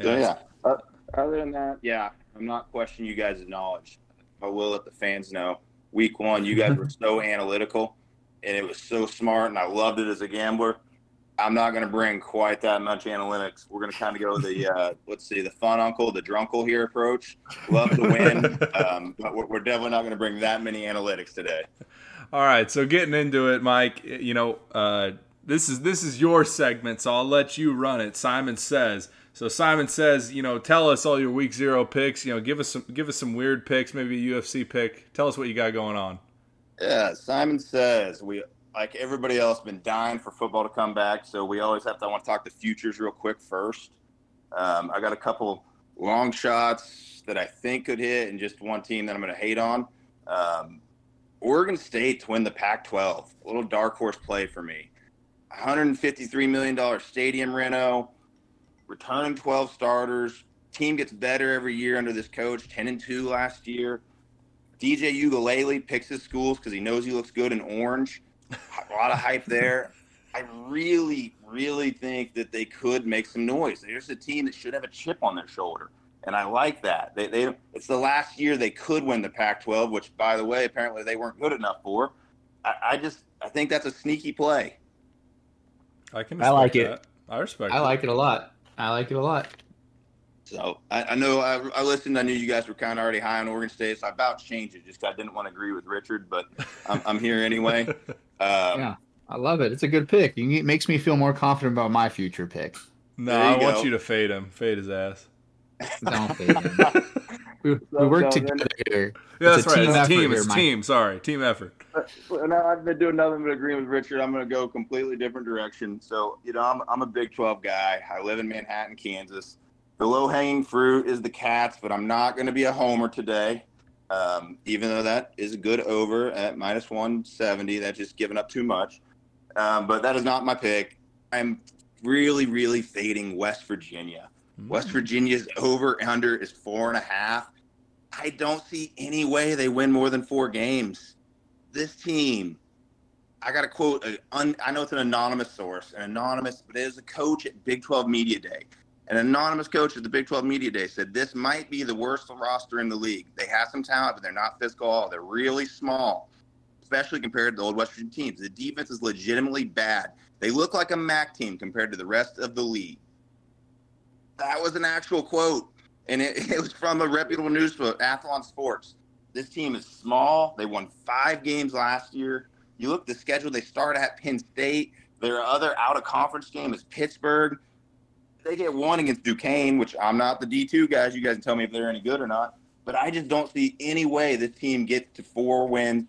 So, 0.01 0.15
yeah. 0.15 0.37
Uh, 0.63 0.75
other 1.15 1.37
than 1.37 1.51
that, 1.51 1.77
yeah, 1.81 2.09
I'm 2.35 2.45
not 2.45 2.71
questioning 2.71 3.09
you 3.09 3.15
guys' 3.15 3.43
knowledge. 3.47 3.99
I 4.41 4.47
will 4.47 4.69
let 4.69 4.85
the 4.85 4.91
fans 4.91 5.31
know. 5.31 5.59
Week 5.91 6.19
one, 6.19 6.45
you 6.45 6.55
guys 6.55 6.77
were 6.77 6.89
so 6.89 7.21
analytical, 7.23 7.95
and 8.43 8.55
it 8.55 8.67
was 8.67 8.77
so 8.77 9.05
smart, 9.05 9.49
and 9.49 9.57
I 9.57 9.65
loved 9.65 9.99
it 9.99 10.07
as 10.07 10.21
a 10.21 10.27
gambler. 10.27 10.77
I'm 11.37 11.53
not 11.53 11.71
going 11.71 11.83
to 11.83 11.89
bring 11.89 12.19
quite 12.19 12.61
that 12.61 12.81
much 12.81 13.05
analytics. 13.05 13.65
We're 13.69 13.81
going 13.81 13.91
to 13.91 13.97
kind 13.97 14.15
of 14.15 14.21
go 14.21 14.37
the 14.37 14.67
uh, 14.67 14.93
let's 15.07 15.27
see, 15.27 15.41
the 15.41 15.49
fun 15.49 15.79
uncle, 15.79 16.11
the 16.11 16.21
drunkle 16.21 16.65
here 16.65 16.83
approach. 16.83 17.37
Love 17.69 17.89
to 17.91 18.01
win, 18.01 18.45
um, 18.73 19.15
but 19.19 19.35
we're, 19.35 19.45
we're 19.45 19.59
definitely 19.59 19.91
not 19.91 20.01
going 20.01 20.11
to 20.11 20.17
bring 20.17 20.39
that 20.39 20.63
many 20.63 20.83
analytics 20.83 21.33
today. 21.33 21.63
All 22.31 22.41
right, 22.41 22.69
so 22.71 22.85
getting 22.85 23.13
into 23.13 23.49
it, 23.49 23.61
Mike. 23.61 24.03
You 24.03 24.33
know, 24.33 24.59
uh, 24.73 25.11
this 25.45 25.69
is 25.69 25.81
this 25.81 26.03
is 26.03 26.21
your 26.21 26.45
segment, 26.45 27.01
so 27.01 27.13
I'll 27.13 27.25
let 27.25 27.57
you 27.57 27.73
run 27.73 28.01
it. 28.01 28.15
Simon 28.15 28.57
says. 28.57 29.09
So 29.33 29.49
Simon 29.49 29.89
says, 29.89 30.31
you 30.31 30.41
know, 30.41 30.59
tell 30.59 30.89
us 30.89 31.05
all 31.05 31.19
your 31.19 31.29
week 31.29 31.53
zero 31.53 31.83
picks. 31.83 32.25
You 32.25 32.33
know, 32.33 32.39
give 32.39 32.57
us 32.61 32.69
some 32.69 32.85
give 32.93 33.09
us 33.09 33.17
some 33.17 33.33
weird 33.33 33.65
picks, 33.65 33.93
maybe 33.93 34.31
a 34.31 34.35
UFC 34.35 34.67
pick. 34.67 35.11
Tell 35.13 35.27
us 35.27 35.37
what 35.37 35.49
you 35.49 35.53
got 35.53 35.73
going 35.73 35.97
on. 35.97 36.19
Yeah, 36.79 37.13
Simon 37.13 37.59
says 37.59 38.23
we 38.23 38.43
like 38.75 38.95
everybody 38.95 39.39
else 39.39 39.61
been 39.61 39.81
dying 39.83 40.19
for 40.19 40.31
football 40.31 40.63
to 40.63 40.69
come 40.69 40.93
back, 40.93 41.25
so 41.25 41.45
we 41.45 41.61
always 41.61 41.85
have 41.85 41.97
to. 41.99 42.05
I 42.05 42.09
want 42.09 42.23
to 42.25 42.29
talk 42.29 42.43
the 42.43 42.51
futures 42.51 42.99
real 42.99 43.11
quick 43.11 43.39
first. 43.39 43.91
Um, 44.51 44.91
I 44.93 44.99
got 44.99 45.13
a 45.13 45.17
couple 45.17 45.63
long 45.97 46.31
shots 46.31 47.23
that 47.25 47.37
I 47.37 47.45
think 47.45 47.85
could 47.85 47.99
hit, 47.99 48.29
and 48.29 48.37
just 48.37 48.61
one 48.61 48.81
team 48.81 49.05
that 49.05 49.15
I'm 49.15 49.21
going 49.21 49.33
to 49.33 49.39
hate 49.39 49.57
on. 49.57 49.87
Um, 50.27 50.81
Oregon 51.39 51.77
State 51.77 52.21
to 52.21 52.31
win 52.31 52.43
the 52.43 52.51
Pac-12, 52.51 53.29
a 53.43 53.47
little 53.47 53.63
dark 53.63 53.95
horse 53.95 54.17
play 54.17 54.45
for 54.45 54.61
me. 54.61 54.91
153 55.49 56.47
million 56.47 56.75
dollar 56.75 56.99
stadium 56.99 57.55
reno, 57.55 58.11
returning 58.87 59.35
12 59.35 59.71
starters. 59.71 60.43
Team 60.73 60.97
gets 60.97 61.13
better 61.13 61.53
every 61.53 61.73
year 61.73 61.97
under 61.97 62.11
this 62.11 62.27
coach. 62.27 62.67
10 62.67 62.89
and 62.89 62.99
two 62.99 63.29
last 63.29 63.65
year. 63.65 64.01
DJ 64.81 65.17
Uiagalelei 65.17 65.87
picks 65.87 66.09
his 66.09 66.21
schools 66.21 66.57
because 66.57 66.73
he 66.73 66.81
knows 66.81 67.05
he 67.05 67.11
looks 67.11 67.31
good 67.31 67.53
in 67.53 67.61
orange 67.61 68.21
a 68.51 68.93
lot 68.93 69.11
of 69.11 69.19
hype 69.19 69.45
there. 69.45 69.91
I 70.33 70.43
really, 70.67 71.33
really 71.45 71.91
think 71.91 72.33
that 72.33 72.51
they 72.51 72.65
could 72.65 73.07
make 73.07 73.25
some 73.25 73.45
noise. 73.45 73.81
There's 73.81 74.09
a 74.09 74.15
team 74.15 74.45
that 74.45 74.55
should 74.55 74.73
have 74.73 74.83
a 74.83 74.89
chip 74.89 75.19
on 75.21 75.35
their 75.35 75.47
shoulder, 75.47 75.91
and 76.25 76.35
I 76.35 76.43
like 76.43 76.81
that. 76.81 77.15
They, 77.15 77.27
they, 77.27 77.55
it's 77.73 77.87
the 77.87 77.97
last 77.97 78.37
year 78.37 78.57
they 78.57 78.69
could 78.69 79.03
win 79.03 79.21
the 79.21 79.29
Pac-12, 79.29 79.91
which, 79.91 80.15
by 80.17 80.35
the 80.35 80.43
way, 80.43 80.65
apparently 80.65 81.03
they 81.03 81.15
weren't 81.15 81.39
good 81.39 81.53
enough 81.53 81.77
for. 81.83 82.11
I, 82.65 82.73
I 82.83 82.97
just, 82.97 83.19
I 83.41 83.47
think 83.47 83.69
that's 83.69 83.85
a 83.85 83.91
sneaky 83.91 84.33
play. 84.33 84.77
I 86.13 86.23
can. 86.23 86.41
I 86.41 86.49
like 86.49 86.73
that. 86.73 86.91
it. 86.91 87.07
I 87.29 87.37
respect. 87.37 87.73
I 87.73 87.77
it. 87.77 87.81
like 87.81 88.03
it 88.03 88.09
a 88.09 88.13
lot. 88.13 88.53
I 88.77 88.89
like 88.89 89.11
it 89.11 89.15
a 89.15 89.21
lot. 89.21 89.47
So 90.45 90.79
I, 90.91 91.03
I 91.03 91.15
know 91.15 91.39
I, 91.39 91.55
I, 91.69 91.81
listened. 91.81 92.19
I 92.19 92.21
knew 92.21 92.33
you 92.33 92.47
guys 92.47 92.67
were 92.67 92.75
kind 92.75 92.99
of 92.99 93.03
already 93.03 93.19
high 93.19 93.39
on 93.39 93.47
Oregon 93.47 93.69
State, 93.69 93.99
so 93.99 94.07
I 94.07 94.11
about 94.11 94.37
changed 94.37 94.75
it 94.75 94.85
just 94.85 94.99
because 94.99 95.13
I 95.13 95.17
didn't 95.17 95.33
want 95.33 95.47
to 95.47 95.51
agree 95.51 95.71
with 95.71 95.85
Richard, 95.85 96.29
but 96.29 96.45
I'm, 96.87 97.01
I'm 97.05 97.19
here 97.19 97.39
anyway. 97.39 97.87
Um, 98.39 98.79
yeah, 98.79 98.95
I 99.29 99.37
love 99.37 99.61
it. 99.61 99.71
It's 99.71 99.83
a 99.83 99.87
good 99.87 100.07
pick. 100.07 100.37
It 100.37 100.65
makes 100.65 100.87
me 100.87 100.97
feel 100.97 101.17
more 101.17 101.33
confident 101.33 101.73
about 101.73 101.91
my 101.91 102.09
future 102.09 102.47
pick. 102.47 102.75
No, 103.17 103.39
I 103.39 103.59
go. 103.59 103.65
want 103.65 103.83
you 103.83 103.91
to 103.91 103.99
fade 103.99 104.29
him. 104.29 104.49
Fade 104.49 104.77
his 104.77 104.89
ass. 104.89 105.27
Don't 106.03 106.35
fade 106.35 106.55
him. 106.55 107.03
we, 107.63 107.73
we 107.91 108.07
work 108.07 108.29
together 108.29 108.67
here. 108.89 109.13
Yeah, 109.39 109.55
that's 109.55 109.67
right. 109.67 109.79
It's 109.79 109.95
a 109.95 110.07
team. 110.07 110.31
It's 110.31 110.53
team. 110.53 110.83
Sorry, 110.83 111.19
team 111.19 111.43
effort. 111.43 111.73
Now 112.29 112.67
I've 112.67 112.85
been 112.85 112.99
doing 112.99 113.15
nothing 113.15 113.43
but 113.43 113.51
agreeing 113.51 113.79
with 113.79 113.89
Richard. 113.89 114.21
I'm 114.21 114.31
going 114.31 114.47
to 114.47 114.53
go 114.53 114.67
completely 114.67 115.15
different 115.15 115.45
direction. 115.45 115.99
So 116.01 116.39
you 116.43 116.53
know, 116.53 116.61
I'm 116.61 116.81
I'm 116.87 117.01
a 117.01 117.07
Big 117.07 117.33
12 117.33 117.61
guy. 117.61 118.01
I 118.09 118.21
live 118.21 118.39
in 118.39 118.47
Manhattan, 118.47 118.95
Kansas. 118.95 119.57
The 119.97 120.05
low 120.05 120.27
hanging 120.27 120.63
fruit 120.63 121.07
is 121.07 121.21
the 121.21 121.29
Cats, 121.29 121.77
but 121.81 121.91
I'm 121.91 122.05
not 122.05 122.35
going 122.35 122.47
to 122.47 122.51
be 122.51 122.65
a 122.65 122.71
homer 122.71 123.07
today. 123.07 123.63
Um, 124.09 124.57
even 124.65 124.89
though 124.89 125.03
that 125.03 125.33
is 125.37 125.53
a 125.53 125.57
good 125.57 125.81
over 125.81 126.31
at 126.31 126.57
minus 126.57 126.89
170, 126.89 127.79
that's 127.79 127.97
just 127.97 128.17
giving 128.17 128.37
up 128.37 128.49
too 128.49 128.63
much. 128.63 129.01
Um, 129.55 129.87
but 129.87 130.01
that 130.03 130.15
is 130.15 130.23
not 130.23 130.45
my 130.45 130.53
pick. 130.53 130.97
I'm 131.31 131.61
really, 132.03 132.45
really 132.45 132.81
fading 132.81 133.35
West 133.35 133.65
Virginia. 133.65 134.29
Mm. 134.61 134.67
West 134.67 134.89
Virginia's 134.89 135.47
over 135.57 136.01
under 136.03 136.35
is 136.35 136.51
four 136.51 136.89
and 136.89 136.97
a 136.97 137.01
half. 137.01 137.49
I 138.17 138.29
don't 138.29 138.63
see 138.63 138.93
any 138.97 139.25
way 139.25 139.55
they 139.55 139.69
win 139.69 139.91
more 139.91 140.09
than 140.09 140.23
four 140.23 140.49
games. 140.49 141.15
This 141.71 141.95
team, 141.95 142.57
I 143.41 143.51
got 143.51 143.63
to 143.63 143.67
quote, 143.67 144.05
a, 144.05 144.17
un, 144.31 144.55
I 144.63 144.71
know 144.71 144.83
it's 144.83 144.93
an 144.93 144.99
anonymous 144.99 145.51
source, 145.51 145.93
an 145.95 146.03
anonymous, 146.03 146.63
but 146.65 146.77
it 146.77 146.83
is 146.83 146.97
a 146.97 147.01
coach 147.01 147.45
at 147.45 147.61
Big 147.65 147.81
12 147.81 148.07
Media 148.07 148.39
Day. 148.39 148.61
An 149.07 149.17
anonymous 149.17 149.67
coach 149.67 149.95
at 149.95 150.03
the 150.03 150.09
Big 150.09 150.25
12 150.25 150.43
Media 150.43 150.71
Day 150.71 150.87
said 150.87 151.13
this 151.13 151.35
might 151.35 151.69
be 151.69 151.83
the 151.83 151.93
worst 151.93 152.29
roster 152.29 152.79
in 152.79 152.89
the 152.89 152.95
league. 152.95 153.27
They 153.35 153.45
have 153.45 153.67
some 153.69 153.83
talent, 153.83 154.15
but 154.15 154.23
they're 154.23 154.31
not 154.31 154.59
physical. 154.59 154.87
all 154.87 155.09
They're 155.09 155.21
really 155.21 155.65
small, 155.65 156.29
especially 156.81 157.19
compared 157.19 157.55
to 157.55 157.61
the 157.61 157.65
old 157.65 157.75
West 157.75 157.91
Virginia 157.91 158.11
teams. 158.11 158.41
The 158.41 158.49
defense 158.49 158.89
is 158.89 159.03
legitimately 159.03 159.65
bad. 159.65 160.13
They 160.39 160.49
look 160.49 160.73
like 160.73 160.89
a 160.91 160.97
MAC 160.97 161.35
team 161.35 161.57
compared 161.57 161.91
to 161.91 161.97
the 161.97 162.05
rest 162.05 162.39
of 162.39 162.55
the 162.55 162.63
league. 162.63 162.97
That 164.37 164.59
was 164.59 164.75
an 164.75 164.83
actual 164.83 165.21
quote, 165.21 165.71
and 166.07 166.21
it, 166.21 166.37
it 166.51 166.59
was 166.59 166.73
from 166.73 167.01
a 167.01 167.07
reputable 167.07 167.49
newspaper, 167.49 167.93
Athlon 167.99 168.43
Sports. 168.43 168.95
This 169.33 169.49
team 169.49 169.75
is 169.75 169.85
small. 169.85 170.55
They 170.57 170.65
won 170.65 170.87
five 171.05 171.43
games 171.43 171.73
last 171.73 172.13
year. 172.13 172.49
You 172.77 172.89
look 172.89 173.01
at 173.01 173.07
the 173.07 173.13
schedule, 173.13 173.51
they 173.51 173.61
start 173.61 173.97
at 173.97 174.17
Penn 174.17 174.39
State. 174.39 174.93
Their 175.21 175.41
other 175.41 175.77
out 175.77 175.95
of 175.95 176.03
conference 176.03 176.49
game 176.49 176.73
is 176.73 176.83
Pittsburgh. 176.85 177.59
They 178.45 178.55
get 178.55 178.71
one 178.71 178.99
against 178.99 179.23
Duquesne, 179.23 179.79
which 179.79 179.95
I'm 179.99 180.17
not 180.17 180.39
the 180.39 180.45
D2 180.45 180.89
guys. 180.89 181.15
You 181.15 181.21
guys 181.21 181.33
can 181.35 181.41
tell 181.41 181.55
me 181.55 181.63
if 181.63 181.71
they're 181.71 181.89
any 181.89 181.99
good 181.99 182.21
or 182.21 182.27
not. 182.27 182.55
But 182.85 182.95
I 182.95 183.09
just 183.09 183.27
don't 183.27 183.51
see 183.51 183.75
any 183.79 184.05
way 184.05 184.35
this 184.35 184.51
team 184.51 184.85
gets 184.85 185.07
to 185.15 185.23
four 185.23 185.67
wins. 185.67 186.05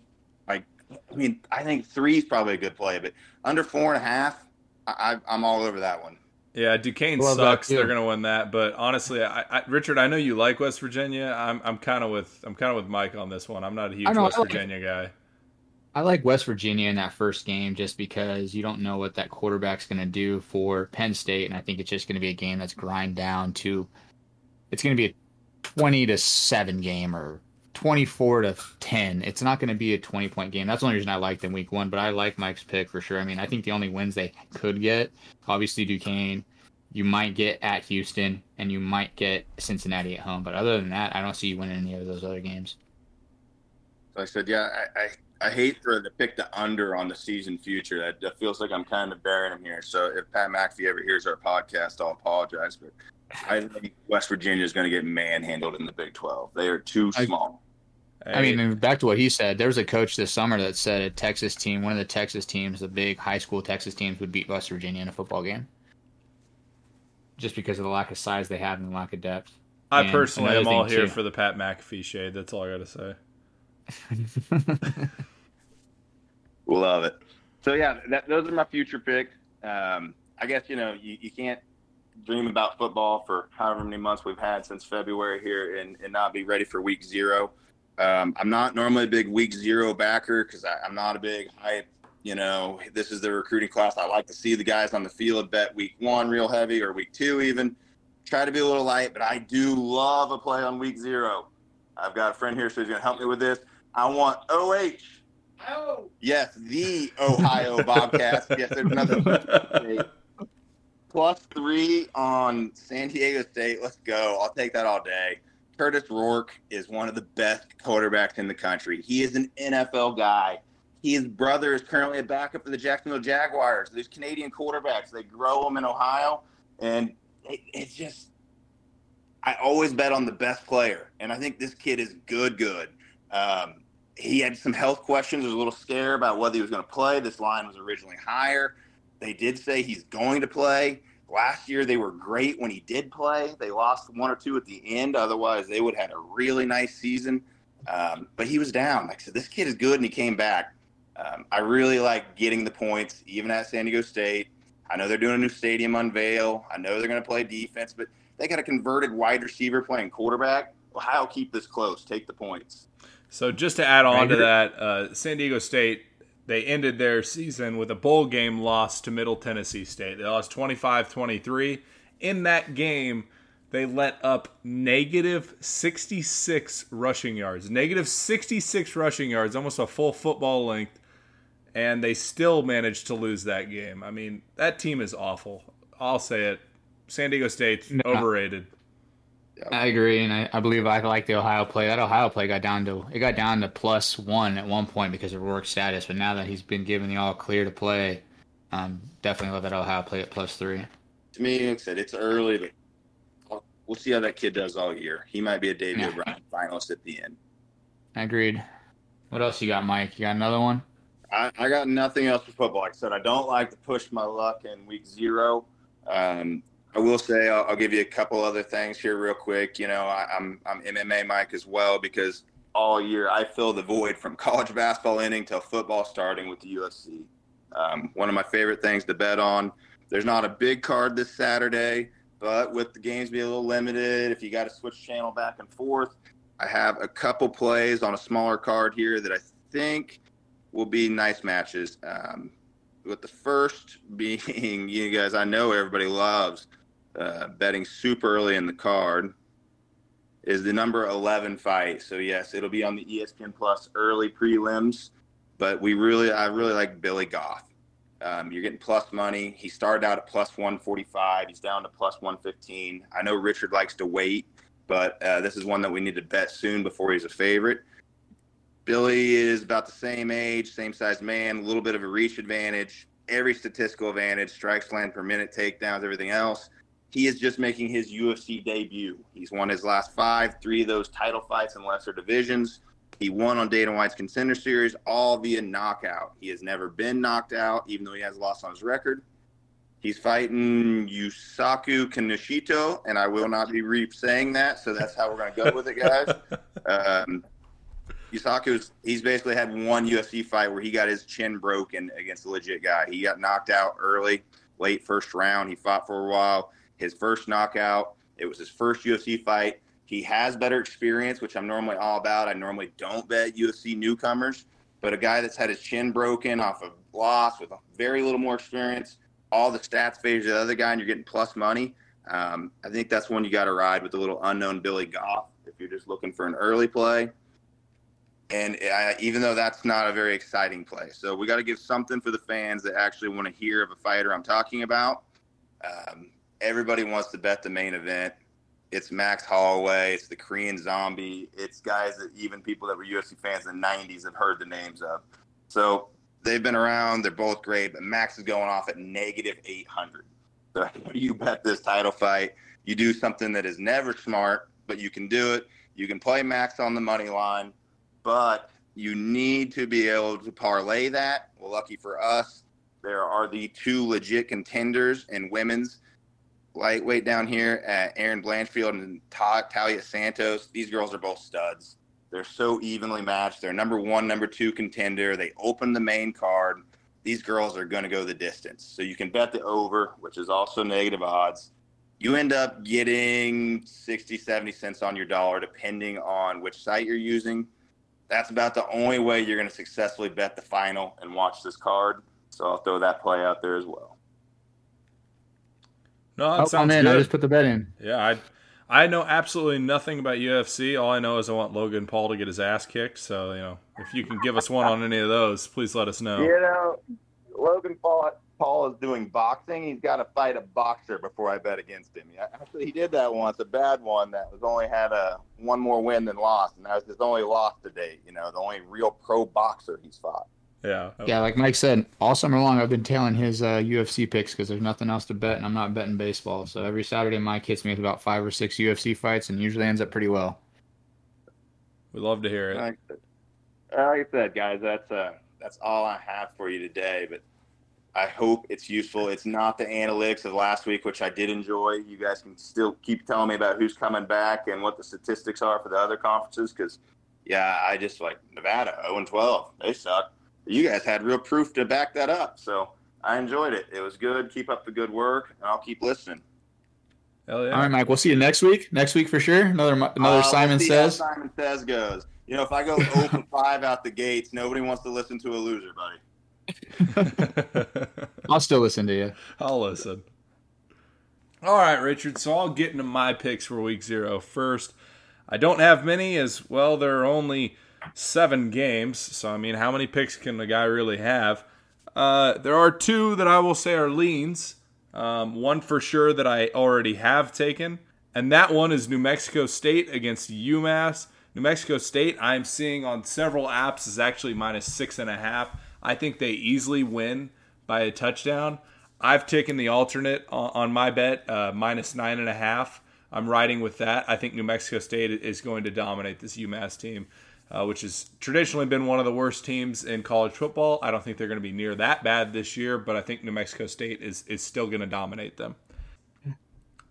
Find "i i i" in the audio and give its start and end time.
44.95-45.49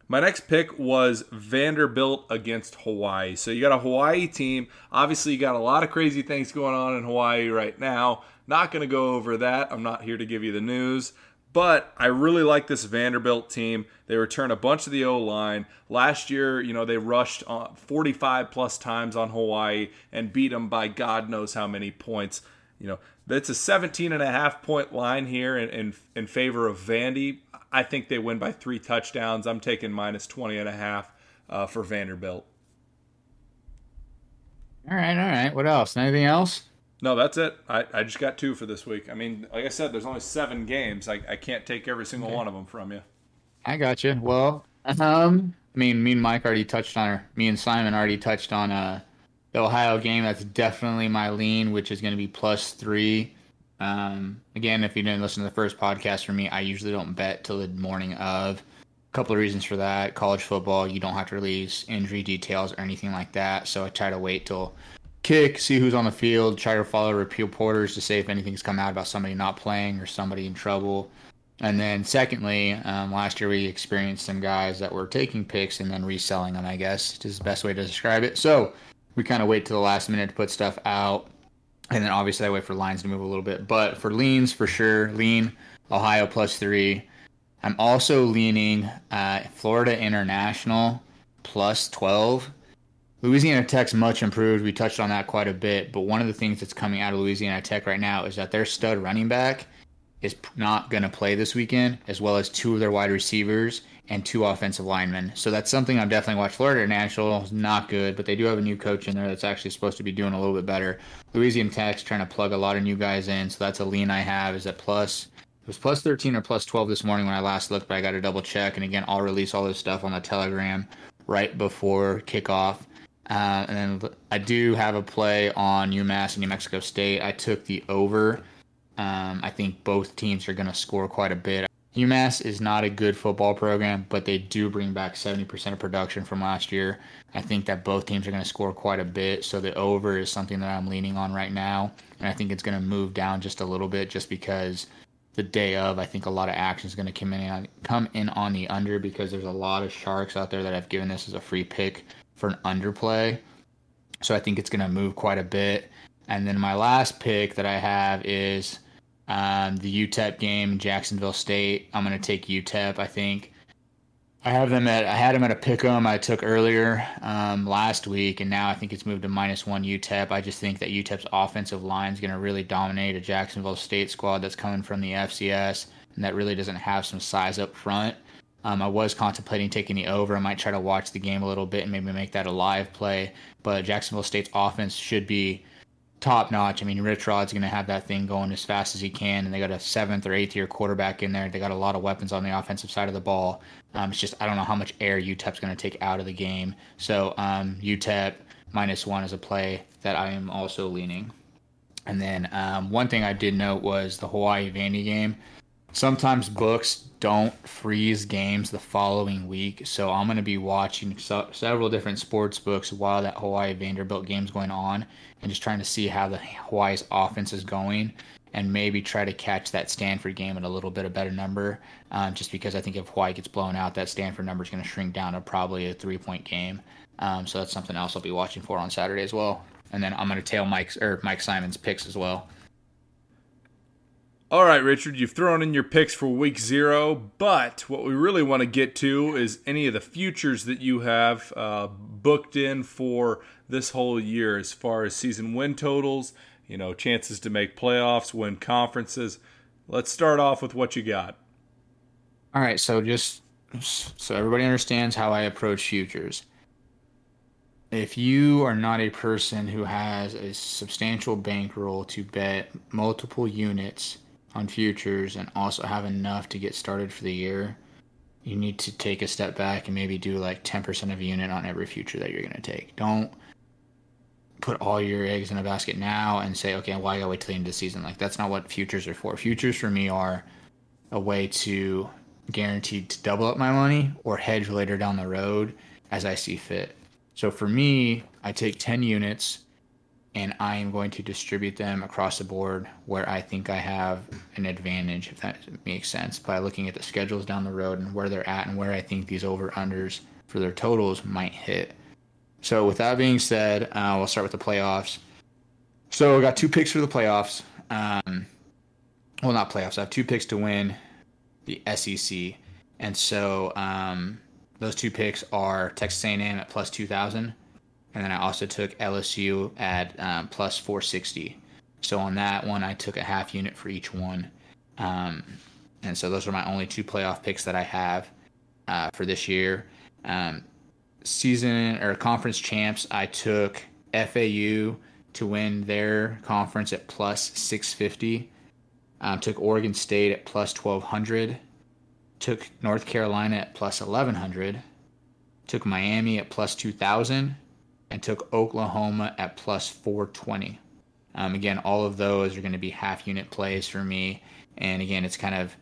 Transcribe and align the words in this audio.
My 0.09 0.21
next 0.21 0.47
pick 0.47 0.79
was 0.79 1.25
Vanderbilt 1.33 2.27
against 2.31 2.77
Hawaii. 2.77 3.35
So 3.35 3.51
you 3.51 3.61
got 3.61 3.73
a 3.73 3.79
Hawaii 3.79 4.29
team. 4.29 4.69
Obviously, 4.93 5.33
you 5.33 5.39
got 5.39 5.57
a 5.57 5.61
lot 5.61 5.83
of 5.83 5.91
crazy 5.91 6.23
things 6.23 6.53
going 6.53 6.77
on 6.77 6.97
in 6.97 7.03
Hawaii 7.03 7.49
right 7.49 7.77
now. 7.79 8.23
Not 8.47 8.71
going 8.71 8.83
to 8.83 8.87
go 8.87 9.17
over 9.17 9.39
that. 9.39 9.73
I'm 9.73 9.83
not 9.83 10.05
here 10.05 10.17
to 10.17 10.25
give 10.25 10.45
you 10.45 10.53
the 10.53 10.61
news. 10.61 11.13
But 11.57 11.95
I 11.97 12.05
really 12.09 12.43
like 12.43 12.67
this 12.67 12.85
Vanderbilt 12.85 13.49
team. 13.49 13.87
They 14.09 14.17
return 14.17 14.51
a 14.51 14.57
bunch 14.57 14.85
of 14.87 14.93
the 14.93 15.07
O 15.07 15.19
line. 15.19 15.65
Last 15.89 16.29
year, 16.29 16.61
you 16.61 16.75
know, 16.75 16.85
they 16.85 16.99
rushed 16.99 17.45
45 17.77 18.51
plus 18.51 18.77
times 18.77 19.17
on 19.17 19.31
Hawaii 19.31 19.89
and 20.13 20.35
beat 20.35 20.51
them 20.51 20.69
by 20.69 20.89
God 20.89 21.31
knows 21.31 21.55
how 21.55 21.67
many 21.67 21.91
points. 21.91 22.43
You 22.79 22.89
know, 22.89 22.99
it's 23.31 23.49
a 23.49 23.55
17 23.55 24.13
and 24.13 24.23
a 24.23 24.31
half 24.31 24.61
point 24.61 24.93
line 24.93 25.25
here 25.29 25.57
in, 25.57 25.71
in, 25.71 25.95
in 26.15 26.27
favor 26.27 26.67
of 26.67 26.77
Vandy. 26.77 27.39
I 27.73 27.85
think 27.85 28.11
they 28.11 28.19
win 28.19 28.39
by 28.39 28.53
three 28.53 28.79
touchdowns. 28.79 29.47
I'm 29.47 29.61
taking 29.61 29.91
minus 29.91 30.27
20 30.27 30.59
and 30.59 30.69
a 30.69 30.73
half 30.73 31.11
uh, 31.49 31.67
for 31.67 31.83
Vanderbilt. 31.83 32.45
All 34.91 34.95
right, 34.95 35.19
all 35.19 35.31
right. 35.31 35.55
What 35.55 35.67
else? 35.67 35.97
Anything 35.97 36.27
else? 36.27 36.65
No, 37.07 37.15
that's 37.15 37.37
it. 37.37 37.57
I, 37.69 37.85
I 37.95 38.03
just 38.03 38.19
got 38.19 38.37
two 38.37 38.57
for 38.57 38.67
this 38.67 38.85
week. 38.85 39.09
I 39.09 39.15
mean, 39.15 39.47
like 39.53 39.65
I 39.65 39.69
said, 39.69 39.93
there's 39.93 40.07
only 40.07 40.19
seven 40.19 40.67
games. 40.67 41.09
I, 41.09 41.21
I 41.29 41.37
can't 41.37 41.65
take 41.65 41.87
every 41.87 42.05
single 42.05 42.33
one 42.33 42.49
of 42.49 42.55
them 42.55 42.67
from 42.67 42.91
you. 42.91 43.01
I 43.65 43.77
got 43.77 44.03
you. 44.03 44.19
Well, 44.21 44.65
um, 44.99 45.55
I 45.77 45.79
mean, 45.79 46.03
me 46.03 46.11
and 46.11 46.21
Mike 46.21 46.45
already 46.45 46.65
touched 46.65 46.97
on, 46.97 47.09
or 47.09 47.25
me 47.37 47.47
and 47.47 47.57
Simon 47.57 47.95
already 47.95 48.19
touched 48.19 48.53
on 48.53 48.73
uh, 48.73 49.01
the 49.53 49.61
Ohio 49.61 49.99
game. 49.99 50.25
That's 50.25 50.43
definitely 50.43 51.07
my 51.07 51.31
lean, 51.31 51.71
which 51.71 51.93
is 51.93 52.01
going 52.01 52.11
to 52.11 52.17
be 52.17 52.27
plus 52.27 52.73
three. 52.73 53.37
Um, 53.79 54.41
again, 54.57 54.83
if 54.83 54.97
you 54.97 55.05
didn't 55.05 55.23
listen 55.23 55.45
to 55.45 55.49
the 55.49 55.55
first 55.55 55.79
podcast 55.79 56.25
for 56.25 56.33
me, 56.33 56.49
I 56.49 56.59
usually 56.59 56.91
don't 56.91 57.13
bet 57.13 57.45
till 57.45 57.61
the 57.61 57.69
morning 57.69 58.15
of. 58.15 58.59
A 58.59 59.13
couple 59.13 59.33
of 59.33 59.39
reasons 59.39 59.65
for 59.65 59.77
that. 59.77 60.17
College 60.17 60.43
football, 60.43 60.89
you 60.89 60.99
don't 60.99 61.15
have 61.15 61.29
to 61.29 61.37
release 61.37 61.85
injury 61.89 62.25
details 62.25 62.73
or 62.73 62.81
anything 62.81 63.13
like 63.13 63.31
that. 63.31 63.69
So 63.69 63.85
I 63.85 63.91
try 63.91 64.11
to 64.11 64.19
wait 64.19 64.45
till 64.47 64.75
kick, 65.27 65.59
see 65.59 65.81
who's 65.81 65.93
on 65.93 66.05
the 66.05 66.13
field, 66.13 66.57
try 66.57 66.77
to 66.77 66.85
follow 66.85 67.13
reporters 67.13 67.95
to 67.95 68.01
say 68.01 68.21
if 68.21 68.29
anything's 68.29 68.63
come 68.63 68.79
out 68.79 68.93
about 68.93 69.09
somebody 69.09 69.35
not 69.35 69.57
playing 69.57 69.99
or 69.99 70.07
somebody 70.07 70.47
in 70.47 70.55
trouble. 70.55 71.11
And 71.59 71.81
then, 71.81 72.05
secondly, 72.05 72.75
um, 72.75 73.13
last 73.13 73.41
year 73.41 73.49
we 73.49 73.65
experienced 73.65 74.25
some 74.25 74.39
guys 74.39 74.79
that 74.79 74.93
were 74.93 75.09
taking 75.09 75.45
picks 75.45 75.81
and 75.81 75.91
then 75.91 76.05
reselling 76.05 76.55
them, 76.55 76.65
I 76.65 76.77
guess, 76.77 77.19
is 77.25 77.39
the 77.39 77.45
best 77.45 77.65
way 77.65 77.75
to 77.75 77.85
describe 77.85 78.23
it. 78.23 78.39
So 78.39 78.73
we 79.17 79.25
kind 79.25 79.43
of 79.43 79.49
wait 79.49 79.67
to 79.67 79.73
the 79.73 79.81
last 79.81 80.09
minute 80.09 80.29
to 80.29 80.37
put 80.37 80.49
stuff 80.49 80.79
out. 80.85 81.27
And 81.91 82.05
then 82.05 82.13
obviously 82.13 82.47
I 82.47 82.51
wait 82.51 82.63
for 82.63 82.75
lines 82.75 83.03
to 83.03 83.09
move 83.09 83.21
a 83.21 83.27
little 83.27 83.43
bit. 83.43 83.67
But 83.67 83.99
for 83.99 84.13
leans, 84.13 84.53
for 84.53 84.69
sure, 84.69 85.11
lean 85.13 85.51
Ohio 85.91 86.29
plus 86.29 86.57
three. 86.57 87.03
I'm 87.65 87.75
also 87.81 88.23
leaning 88.23 88.89
uh, 89.11 89.41
Florida 89.55 89.99
International 89.99 91.03
plus 91.43 91.89
12. 91.89 92.49
Louisiana 93.23 93.65
Tech's 93.65 93.95
much 93.95 94.23
improved. 94.23 94.63
We 94.63 94.73
touched 94.73 95.01
on 95.01 95.09
that 95.09 95.27
quite 95.27 95.49
a 95.49 95.55
bit. 95.55 95.91
But 95.91 96.01
one 96.01 96.21
of 96.21 96.27
the 96.27 96.33
things 96.33 96.61
that's 96.61 96.73
coming 96.73 97.01
out 97.01 97.15
of 97.15 97.21
Louisiana 97.21 97.63
Tech 97.63 97.87
right 97.87 98.01
now 98.01 98.25
is 98.25 98.37
that 98.37 98.51
their 98.51 98.65
stud 98.65 98.99
running 98.99 99.29
back 99.29 99.67
is 100.23 100.37
not 100.57 100.91
going 100.91 101.03
to 101.03 101.09
play 101.09 101.35
this 101.35 101.55
weekend, 101.55 101.99
as 102.09 102.21
well 102.21 102.37
as 102.37 102.49
two 102.49 102.75
of 102.75 102.81
their 102.81 102.91
wide 102.91 103.11
receivers 103.11 103.83
and 104.09 104.25
two 104.25 104.45
offensive 104.45 104.87
linemen. 104.87 105.33
So 105.35 105.51
that's 105.51 105.71
something 105.71 105.99
I'm 105.99 106.09
definitely 106.09 106.41
watching. 106.41 106.57
Florida 106.57 106.83
International 106.83 107.43
is 107.43 107.53
not 107.53 107.89
good, 107.89 108.17
but 108.17 108.27
they 108.27 108.37
do 108.37 108.45
have 108.45 108.59
a 108.59 108.63
new 108.63 108.77
coach 108.77 109.09
in 109.09 109.15
there 109.15 109.27
that's 109.29 109.45
actually 109.45 109.71
supposed 109.71 109.97
to 109.97 110.03
be 110.03 110.13
doing 110.13 110.33
a 110.33 110.39
little 110.39 110.55
bit 110.55 110.67
better. 110.67 110.99
Louisiana 111.35 111.71
Tech's 111.71 112.03
trying 112.03 112.21
to 112.21 112.27
plug 112.27 112.53
a 112.53 112.57
lot 112.57 112.77
of 112.77 112.83
new 112.83 112.97
guys 112.97 113.29
in, 113.29 113.51
so 113.51 113.65
that's 113.65 113.81
a 113.81 113.85
lean 113.85 114.11
I 114.11 114.21
have. 114.21 114.55
Is 114.55 114.65
that 114.65 114.79
plus 114.79 115.27
it 115.67 115.67
was 115.67 115.79
plus 115.79 116.03
13 116.03 116.37
or 116.37 116.41
plus 116.41 116.65
12 116.65 116.89
this 116.89 117.03
morning 117.03 117.27
when 117.27 117.35
I 117.35 117.41
last 117.41 117.71
looked, 117.71 117.89
but 117.89 117.97
I 117.97 118.01
got 118.01 118.13
to 118.13 118.21
double 118.21 118.43
check. 118.43 118.77
And 118.77 118.85
again, 118.85 119.05
I'll 119.09 119.23
release 119.23 119.53
all 119.53 119.65
this 119.65 119.79
stuff 119.79 120.05
on 120.05 120.13
the 120.13 120.21
Telegram 120.21 120.87
right 121.27 121.59
before 121.59 122.23
kickoff. 122.27 122.79
Uh, 123.29 123.67
and 123.69 124.01
then 124.03 124.11
I 124.31 124.39
do 124.39 124.75
have 124.75 124.95
a 124.95 125.03
play 125.03 125.53
on 125.53 125.91
UMass 125.91 126.35
and 126.35 126.39
New 126.39 126.49
Mexico 126.49 126.81
State. 126.81 127.23
I 127.23 127.33
took 127.33 127.65
the 127.65 127.83
over. 127.89 128.43
Um, 128.99 129.41
I 129.43 129.51
think 129.51 129.83
both 129.85 130.15
teams 130.17 130.49
are 130.49 130.55
going 130.55 130.69
to 130.69 130.75
score 130.75 131.09
quite 131.09 131.33
a 131.33 131.37
bit. 131.37 131.69
UMass 131.97 132.45
is 132.45 132.61
not 132.61 132.85
a 132.85 132.91
good 132.91 133.17
football 133.17 133.55
program, 133.55 134.05
but 134.11 134.27
they 134.27 134.37
do 134.37 134.69
bring 134.69 134.93
back 134.93 135.15
70% 135.15 135.73
of 135.73 135.79
production 135.79 136.25
from 136.25 136.43
last 136.43 136.71
year. 136.71 136.99
I 137.35 137.41
think 137.41 137.65
that 137.67 137.85
both 137.85 138.05
teams 138.05 138.29
are 138.29 138.31
going 138.31 138.43
to 138.43 138.49
score 138.49 138.73
quite 138.73 139.01
a 139.01 139.05
bit. 139.05 139.45
So 139.45 139.61
the 139.61 139.75
over 139.75 140.19
is 140.19 140.31
something 140.31 140.61
that 140.61 140.77
I'm 140.77 140.87
leaning 140.87 141.17
on 141.17 141.33
right 141.33 141.53
now. 141.53 141.93
And 142.19 142.29
I 142.29 142.35
think 142.35 142.53
it's 142.53 142.63
going 142.63 142.79
to 142.79 142.87
move 142.87 143.15
down 143.15 143.41
just 143.41 143.63
a 143.63 143.65
little 143.65 143.89
bit 143.89 144.11
just 144.11 144.29
because 144.29 144.89
the 145.35 145.43
day 145.43 145.77
of, 145.77 145.99
I 145.99 146.05
think 146.05 146.27
a 146.27 146.31
lot 146.31 146.51
of 146.51 146.55
action 146.55 146.87
is 146.87 146.95
going 146.95 147.07
to 147.07 147.13
come 147.13 147.33
in 147.33 147.51
on, 147.51 147.69
come 147.83 148.09
in 148.13 148.29
on 148.31 148.53
the 148.53 148.69
under 148.69 148.99
because 148.99 149.31
there's 149.31 149.45
a 149.45 149.51
lot 149.51 149.83
of 149.83 149.91
sharks 149.91 150.37
out 150.37 150.51
there 150.51 150.63
that 150.63 150.75
have 150.75 150.91
given 150.91 151.09
this 151.09 151.29
as 151.29 151.35
a 151.35 151.41
free 151.41 151.65
pick 151.65 152.05
for 152.37 152.49
an 152.49 152.59
underplay. 152.65 153.39
So 154.23 154.35
I 154.35 154.41
think 154.41 154.59
it's 154.59 154.71
going 154.71 154.81
to 154.81 154.89
move 154.89 155.17
quite 155.17 155.39
a 155.39 155.45
bit. 155.45 155.91
And 156.29 156.47
then 156.47 156.59
my 156.59 156.75
last 156.75 157.21
pick 157.21 157.55
that 157.55 157.67
I 157.67 157.79
have 157.79 158.25
is 158.25 158.79
um, 159.29 159.77
the 159.77 160.07
UTEP 160.07 160.39
game, 160.39 160.79
Jacksonville 160.79 161.33
State. 161.33 161.89
I'm 161.93 162.05
going 162.05 162.19
to 162.19 162.25
take 162.25 162.47
UTEP. 162.47 162.99
I 162.99 163.07
think 163.07 163.53
I 164.45 164.51
have 164.51 164.71
them 164.71 164.87
at. 164.87 165.05
I 165.05 165.15
had 165.15 165.35
them 165.35 165.43
at 165.43 165.51
a 165.51 165.57
pick 165.57 165.85
'em 165.85 166.07
I 166.07 166.19
took 166.19 166.45
earlier 166.45 167.07
um, 167.21 167.67
last 167.67 168.07
week, 168.07 168.41
and 168.41 168.49
now 168.49 168.69
I 168.69 168.75
think 168.75 168.93
it's 168.93 169.05
moved 169.05 169.23
to 169.23 169.29
minus 169.29 169.67
one 169.67 169.83
UTEP. 169.83 170.31
I 170.31 170.41
just 170.41 170.61
think 170.61 170.79
that 170.79 170.91
UTEP's 170.91 171.27
offensive 171.33 171.83
line 171.83 172.13
is 172.13 172.21
going 172.21 172.31
to 172.31 172.39
really 172.39 172.63
dominate 172.63 173.17
a 173.17 173.21
Jacksonville 173.21 173.75
State 173.75 174.09
squad 174.09 174.39
that's 174.39 174.55
coming 174.55 174.85
from 174.85 175.01
the 175.01 175.13
FCS 175.13 175.87
and 176.15 176.25
that 176.25 176.35
really 176.35 176.55
doesn't 176.55 176.77
have 176.77 177.07
some 177.07 177.21
size 177.21 177.59
up 177.59 177.75
front. 177.75 178.17
Um, 178.65 178.83
I 178.83 178.89
was 178.89 179.15
contemplating 179.15 179.71
taking 179.71 179.97
the 179.97 180.07
over. 180.07 180.37
I 180.37 180.41
might 180.41 180.59
try 180.59 180.73
to 180.73 180.81
watch 180.81 181.13
the 181.13 181.21
game 181.21 181.43
a 181.43 181.47
little 181.47 181.67
bit 181.67 181.83
and 181.83 181.93
maybe 181.93 182.11
make 182.13 182.33
that 182.33 182.47
a 182.47 182.51
live 182.51 182.93
play. 182.93 183.33
But 183.63 183.85
Jacksonville 183.85 184.25
State's 184.25 184.51
offense 184.53 184.95
should 184.95 185.27
be 185.27 185.65
top 186.21 186.51
notch. 186.51 186.83
I 186.83 186.87
mean, 186.87 187.01
Rich 187.01 187.27
Rod's 187.27 187.53
going 187.53 187.63
to 187.63 187.69
have 187.69 187.87
that 187.87 188.07
thing 188.07 188.27
going 188.27 188.51
as 188.51 188.65
fast 188.65 188.95
as 188.95 189.01
he 189.01 189.11
can, 189.11 189.45
and 189.45 189.55
they 189.55 189.61
got 189.61 189.71
a 189.71 189.79
seventh 189.79 190.27
or 190.27 190.33
eighth 190.33 190.57
year 190.57 190.67
quarterback 190.67 191.23
in 191.23 191.33
there. 191.33 191.49
They 191.49 191.59
got 191.59 191.71
a 191.71 191.77
lot 191.77 191.95
of 191.95 192.03
weapons 192.03 192.33
on 192.33 192.43
the 192.43 192.59
offensive 192.59 192.91
side 192.91 193.09
of 193.09 193.15
the 193.15 193.21
ball. 193.21 193.63
Um, 193.95 194.11
it's 194.11 194.21
just 194.21 194.35
I 194.41 194.47
don't 194.47 194.57
know 194.57 194.65
how 194.65 194.75
much 194.75 194.95
air 195.01 195.21
UTEP's 195.21 195.61
going 195.61 195.75
to 195.75 195.81
take 195.81 196.01
out 196.03 196.21
of 196.21 196.27
the 196.27 196.33
game. 196.33 196.75
So 196.97 197.35
um, 197.37 197.77
UTEP 197.81 198.35
minus 198.73 199.07
one 199.07 199.25
is 199.25 199.33
a 199.33 199.39
play 199.39 199.85
that 200.03 200.17
I 200.17 200.31
am 200.31 200.51
also 200.51 200.89
leaning. 200.89 201.31
And 202.07 202.21
then 202.21 202.49
um, 202.53 202.91
one 202.91 203.09
thing 203.09 203.25
I 203.25 203.33
did 203.33 203.55
note 203.55 203.83
was 203.83 204.19
the 204.19 204.29
Hawaii 204.29 204.71
Vandy 204.71 205.05
game. 205.05 205.37
Sometimes 205.93 206.49
books 206.49 207.05
don't 207.21 207.55
freeze 207.67 208.27
games 208.27 208.71
the 208.71 208.79
following 208.79 209.49
week, 209.49 209.87
so 209.87 210.11
I'm 210.11 210.27
going 210.27 210.37
to 210.37 210.43
be 210.43 210.59
watching 210.59 211.17
so- 211.17 211.49
several 211.53 211.89
different 211.89 212.19
sports 212.19 212.59
books 212.59 212.93
while 212.93 213.23
that 213.23 213.39
Hawaii 213.39 213.73
Vanderbilt 213.73 214.27
game's 214.27 214.51
going 214.51 214.71
on 214.71 215.07
and 215.41 215.51
just 215.51 215.63
trying 215.63 215.79
to 215.79 215.85
see 215.85 216.07
how 216.09 216.29
the 216.29 216.37
Hawaii's 216.39 217.05
offense 217.11 217.53
is 217.53 217.65
going 217.65 218.13
and 218.53 218.73
maybe 218.73 219.03
try 219.03 219.25
to 219.25 219.33
catch 219.33 219.71
that 219.73 219.91
Stanford 219.91 220.35
game 220.35 220.57
at 220.57 220.65
a 220.65 220.69
little 220.69 220.91
bit 220.91 221.05
of 221.05 221.15
better 221.15 221.31
number. 221.31 221.79
Um, 222.11 222.35
just 222.35 222.53
because 222.53 222.75
I 222.75 222.81
think 222.81 222.97
if 222.97 223.09
Hawaii 223.09 223.33
gets 223.33 223.49
blown 223.49 223.77
out, 223.77 223.95
that 223.95 224.09
Stanford 224.09 224.47
number 224.47 224.65
is 224.65 224.71
going 224.71 224.83
to 224.83 224.89
shrink 224.89 225.13
down 225.13 225.33
to 225.33 225.41
probably 225.41 225.91
a 225.91 225.95
three 225.95 226.19
point 226.19 226.45
game. 226.45 226.81
Um, 227.19 227.47
so 227.47 227.59
that's 227.59 227.73
something 227.73 227.97
else 227.97 228.15
I'll 228.17 228.23
be 228.23 228.31
watching 228.31 228.63
for 228.63 228.79
on 228.79 228.91
Saturday 228.91 229.23
as 229.23 229.33
well. 229.33 229.65
And 229.93 230.03
then 230.03 230.15
I'm 230.15 230.29
going 230.29 230.41
to 230.41 230.45
tail 230.45 230.65
Mike's 230.65 230.97
or 230.97 231.21
Mike 231.23 231.41
Simon's 231.41 231.77
picks 231.77 232.07
as 232.07 232.17
well. 232.17 232.49
All 234.49 234.65
right, 234.65 234.77
Richard, 234.77 235.19
you've 235.19 235.33
thrown 235.33 235.61
in 235.61 235.75
your 235.75 235.83
picks 235.83 236.15
for 236.15 236.29
week 236.29 236.61
zero, 236.61 237.17
but 237.37 237.81
what 237.89 238.05
we 238.05 238.15
really 238.15 238.45
want 238.45 238.61
to 238.61 238.67
get 238.67 238.95
to 238.97 239.35
is 239.35 239.59
any 239.67 239.89
of 239.89 239.93
the 239.93 240.01
futures 240.01 240.67
that 240.67 240.81
you 240.81 241.01
have 241.01 241.53
uh, 241.57 241.89
booked 241.89 242.55
in 242.55 242.85
for 242.85 243.41
this 243.69 243.91
whole 243.91 244.21
year 244.21 244.57
as 244.57 244.73
far 244.73 245.03
as 245.03 245.17
season 245.17 245.53
win 245.53 245.75
totals, 245.75 246.33
you 246.69 246.79
know, 246.79 246.95
chances 246.95 247.41
to 247.41 247.51
make 247.51 247.77
playoffs, 247.77 248.33
win 248.33 248.55
conferences. 248.55 249.41
Let's 249.89 250.13
start 250.13 250.39
off 250.39 250.63
with 250.63 250.77
what 250.77 250.95
you 250.95 251.03
got. 251.03 251.37
All 252.55 252.63
right, 252.63 252.79
so 252.79 253.03
just 253.03 253.43
so 253.83 254.37
everybody 254.37 254.63
understands 254.63 255.17
how 255.17 255.33
I 255.33 255.41
approach 255.41 255.89
futures. 255.89 256.45
If 257.91 258.17
you 258.17 258.63
are 258.63 258.77
not 258.77 259.01
a 259.01 259.11
person 259.11 259.67
who 259.67 259.83
has 259.83 260.35
a 260.35 260.55
substantial 260.55 261.35
bankroll 261.35 262.05
to 262.05 262.23
bet 262.23 262.71
multiple 262.93 263.49
units 263.49 264.19
on 264.57 264.67
futures 264.69 265.37
and 265.37 265.51
also 265.55 265.83
have 265.87 266.05
enough 266.05 266.49
to 266.49 266.59
get 266.59 266.75
started 266.75 267.13
for 267.13 267.23
the 267.25 267.33
year, 267.33 267.77
you 268.43 268.57
need 268.57 268.79
to 268.79 268.97
take 268.97 269.23
a 269.23 269.29
step 269.29 269.57
back 269.57 269.87
and 269.87 269.95
maybe 269.95 270.19
do 270.19 270.39
like 270.39 270.65
10% 270.65 271.13
of 271.13 271.21
a 271.21 271.25
unit 271.25 271.51
on 271.51 271.67
every 271.67 271.87
future 271.87 272.19
that 272.19 272.31
you're 272.31 272.43
going 272.43 272.55
to 272.55 272.61
take. 272.61 272.97
Don't 272.97 273.33
put 274.61 274.81
all 274.81 275.01
your 275.01 275.27
eggs 275.27 275.51
in 275.51 275.59
a 275.59 275.63
basket 275.63 275.99
now 275.99 276.39
and 276.39 276.57
say, 276.57 276.75
okay, 276.77 276.97
well, 276.97 277.09
I 277.09 277.19
gotta 277.19 277.29
wait 277.29 277.41
till 277.41 277.49
the 277.49 277.55
end 277.55 277.63
of 277.63 277.67
the 277.67 277.73
season. 277.73 278.03
Like, 278.03 278.19
that's 278.19 278.39
not 278.39 278.51
what 278.51 278.71
futures 278.71 279.07
are 279.07 279.15
for. 279.15 279.37
Futures 279.37 279.77
for 279.77 279.91
me 279.91 280.09
are 280.09 280.45
a 281.13 281.21
way 281.21 281.47
to 281.49 282.09
guarantee 282.53 283.03
to 283.03 283.23
double 283.23 283.47
up 283.47 283.59
my 283.59 283.71
money 283.71 284.13
or 284.25 284.37
hedge 284.37 284.69
later 284.69 284.97
down 284.97 285.17
the 285.17 285.27
road 285.27 285.75
as 286.11 286.25
I 286.25 286.35
see 286.35 286.57
fit. 286.57 286.97
So 287.35 287.51
for 287.51 287.69
me, 287.69 288.23
I 288.43 288.53
take 288.53 288.79
10 288.79 289.03
units 289.03 289.59
and 290.37 290.55
I 290.61 290.77
am 290.77 290.91
going 290.91 291.11
to 291.13 291.23
distribute 291.23 291.77
them 291.77 292.03
across 292.03 292.37
the 292.37 292.45
board 292.45 292.87
where 293.07 293.27
I 293.27 293.41
think 293.41 293.71
I 293.71 293.77
have 293.77 294.21
an 294.57 294.67
advantage, 294.67 295.29
if 295.33 295.41
that 295.41 295.57
makes 295.87 296.11
sense, 296.11 296.39
by 296.39 296.59
looking 296.59 296.89
at 296.89 296.95
the 296.95 297.03
schedules 297.03 297.47
down 297.47 297.65
the 297.65 297.73
road 297.73 297.99
and 297.99 298.13
where 298.13 298.29
they're 298.29 298.47
at 298.47 298.67
and 298.67 298.77
where 298.77 298.93
I 298.93 299.01
think 299.01 299.27
these 299.27 299.45
over 299.45 299.71
unders 299.71 300.21
for 300.47 300.61
their 300.61 300.73
totals 300.73 301.25
might 301.25 301.53
hit. 301.53 301.95
So, 302.61 302.85
with 302.85 302.99
that 302.99 303.17
being 303.17 303.39
said, 303.39 303.89
uh, 303.93 304.17
we'll 304.19 304.27
start 304.27 304.43
with 304.43 304.53
the 304.53 304.59
playoffs. 304.59 305.19
So, 306.11 306.37
I 306.37 306.43
got 306.43 306.55
two 306.55 306.69
picks 306.69 306.93
for 306.93 307.01
the 307.01 307.09
playoffs. 307.09 307.63
Um, 307.89 308.47
well, 309.43 309.53
not 309.53 309.71
playoffs. 309.71 309.97
I 309.97 310.03
have 310.03 310.11
two 310.11 310.25
picks 310.25 310.45
to 310.47 310.59
win 310.59 310.95
the 311.65 311.81
SEC, 311.95 312.57
and 312.99 313.17
so 313.17 313.73
um, 313.75 314.39
those 314.81 314.95
two 314.95 315.11
picks 315.11 315.45
are 315.51 315.91
Texas 315.91 316.23
A&M 316.25 316.43
at 316.43 316.69
plus 316.69 316.91
two 316.91 317.07
thousand 317.07 317.55
and 318.17 318.25
then 318.25 318.33
I 318.33 318.39
also 318.39 318.65
took 318.65 318.99
LSU 318.99 319.71
at 319.79 320.19
um, 320.19 320.49
plus 320.49 320.79
460. 320.79 321.55
So 322.01 322.19
on 322.19 322.35
that 322.37 322.67
one, 322.67 322.83
I 322.83 322.95
took 322.95 323.19
a 323.19 323.23
half 323.23 323.55
unit 323.55 323.77
for 323.77 323.91
each 323.91 324.15
one. 324.15 324.51
Um, 324.97 325.45
and 326.03 326.17
so 326.17 326.31
those 326.31 326.47
are 326.49 326.53
my 326.53 326.65
only 326.65 326.87
two 326.87 327.05
playoff 327.05 327.43
picks 327.43 327.65
that 327.65 327.75
I 327.75 327.83
have 327.83 328.31
uh, 328.89 329.11
for 329.13 329.27
this 329.27 329.49
year. 329.49 329.85
Um, 330.25 330.65
season 331.25 332.03
or 332.03 332.15
conference 332.15 332.59
champs, 332.59 333.07
I 333.11 333.27
took 333.27 333.83
FAU 334.15 334.97
to 335.35 335.47
win 335.47 335.85
their 335.85 336.41
conference 336.43 336.95
at 336.95 337.09
plus 337.09 337.51
650. 337.59 338.51
Um, 339.21 339.41
took 339.41 339.61
Oregon 339.61 339.93
State 339.93 340.33
at 340.33 340.47
plus 340.47 340.73
1200. 340.75 341.59
Took 342.39 342.67
North 342.83 343.05
Carolina 343.05 343.57
at 343.57 343.75
plus 343.75 344.01
1100. 344.01 344.83
Took 345.67 345.85
Miami 345.85 346.39
at 346.39 346.49
plus 346.49 346.75
2000. 346.75 347.57
And 348.11 348.23
took 348.23 348.53
Oklahoma 348.53 349.35
at 349.39 349.57
plus 349.57 349.89
420. 349.89 350.79
Um, 351.35 351.55
again, 351.55 351.79
all 351.79 352.07
of 352.07 352.17
those 352.17 352.57
are 352.57 352.61
going 352.61 352.73
to 352.73 352.79
be 352.79 352.91
half 352.91 353.27
unit 353.27 353.51
plays 353.51 353.89
for 353.89 354.03
me. 354.03 354.43
And 354.79 355.03
again, 355.03 355.25
it's 355.25 355.37
kind 355.37 355.55
of 355.55 355.75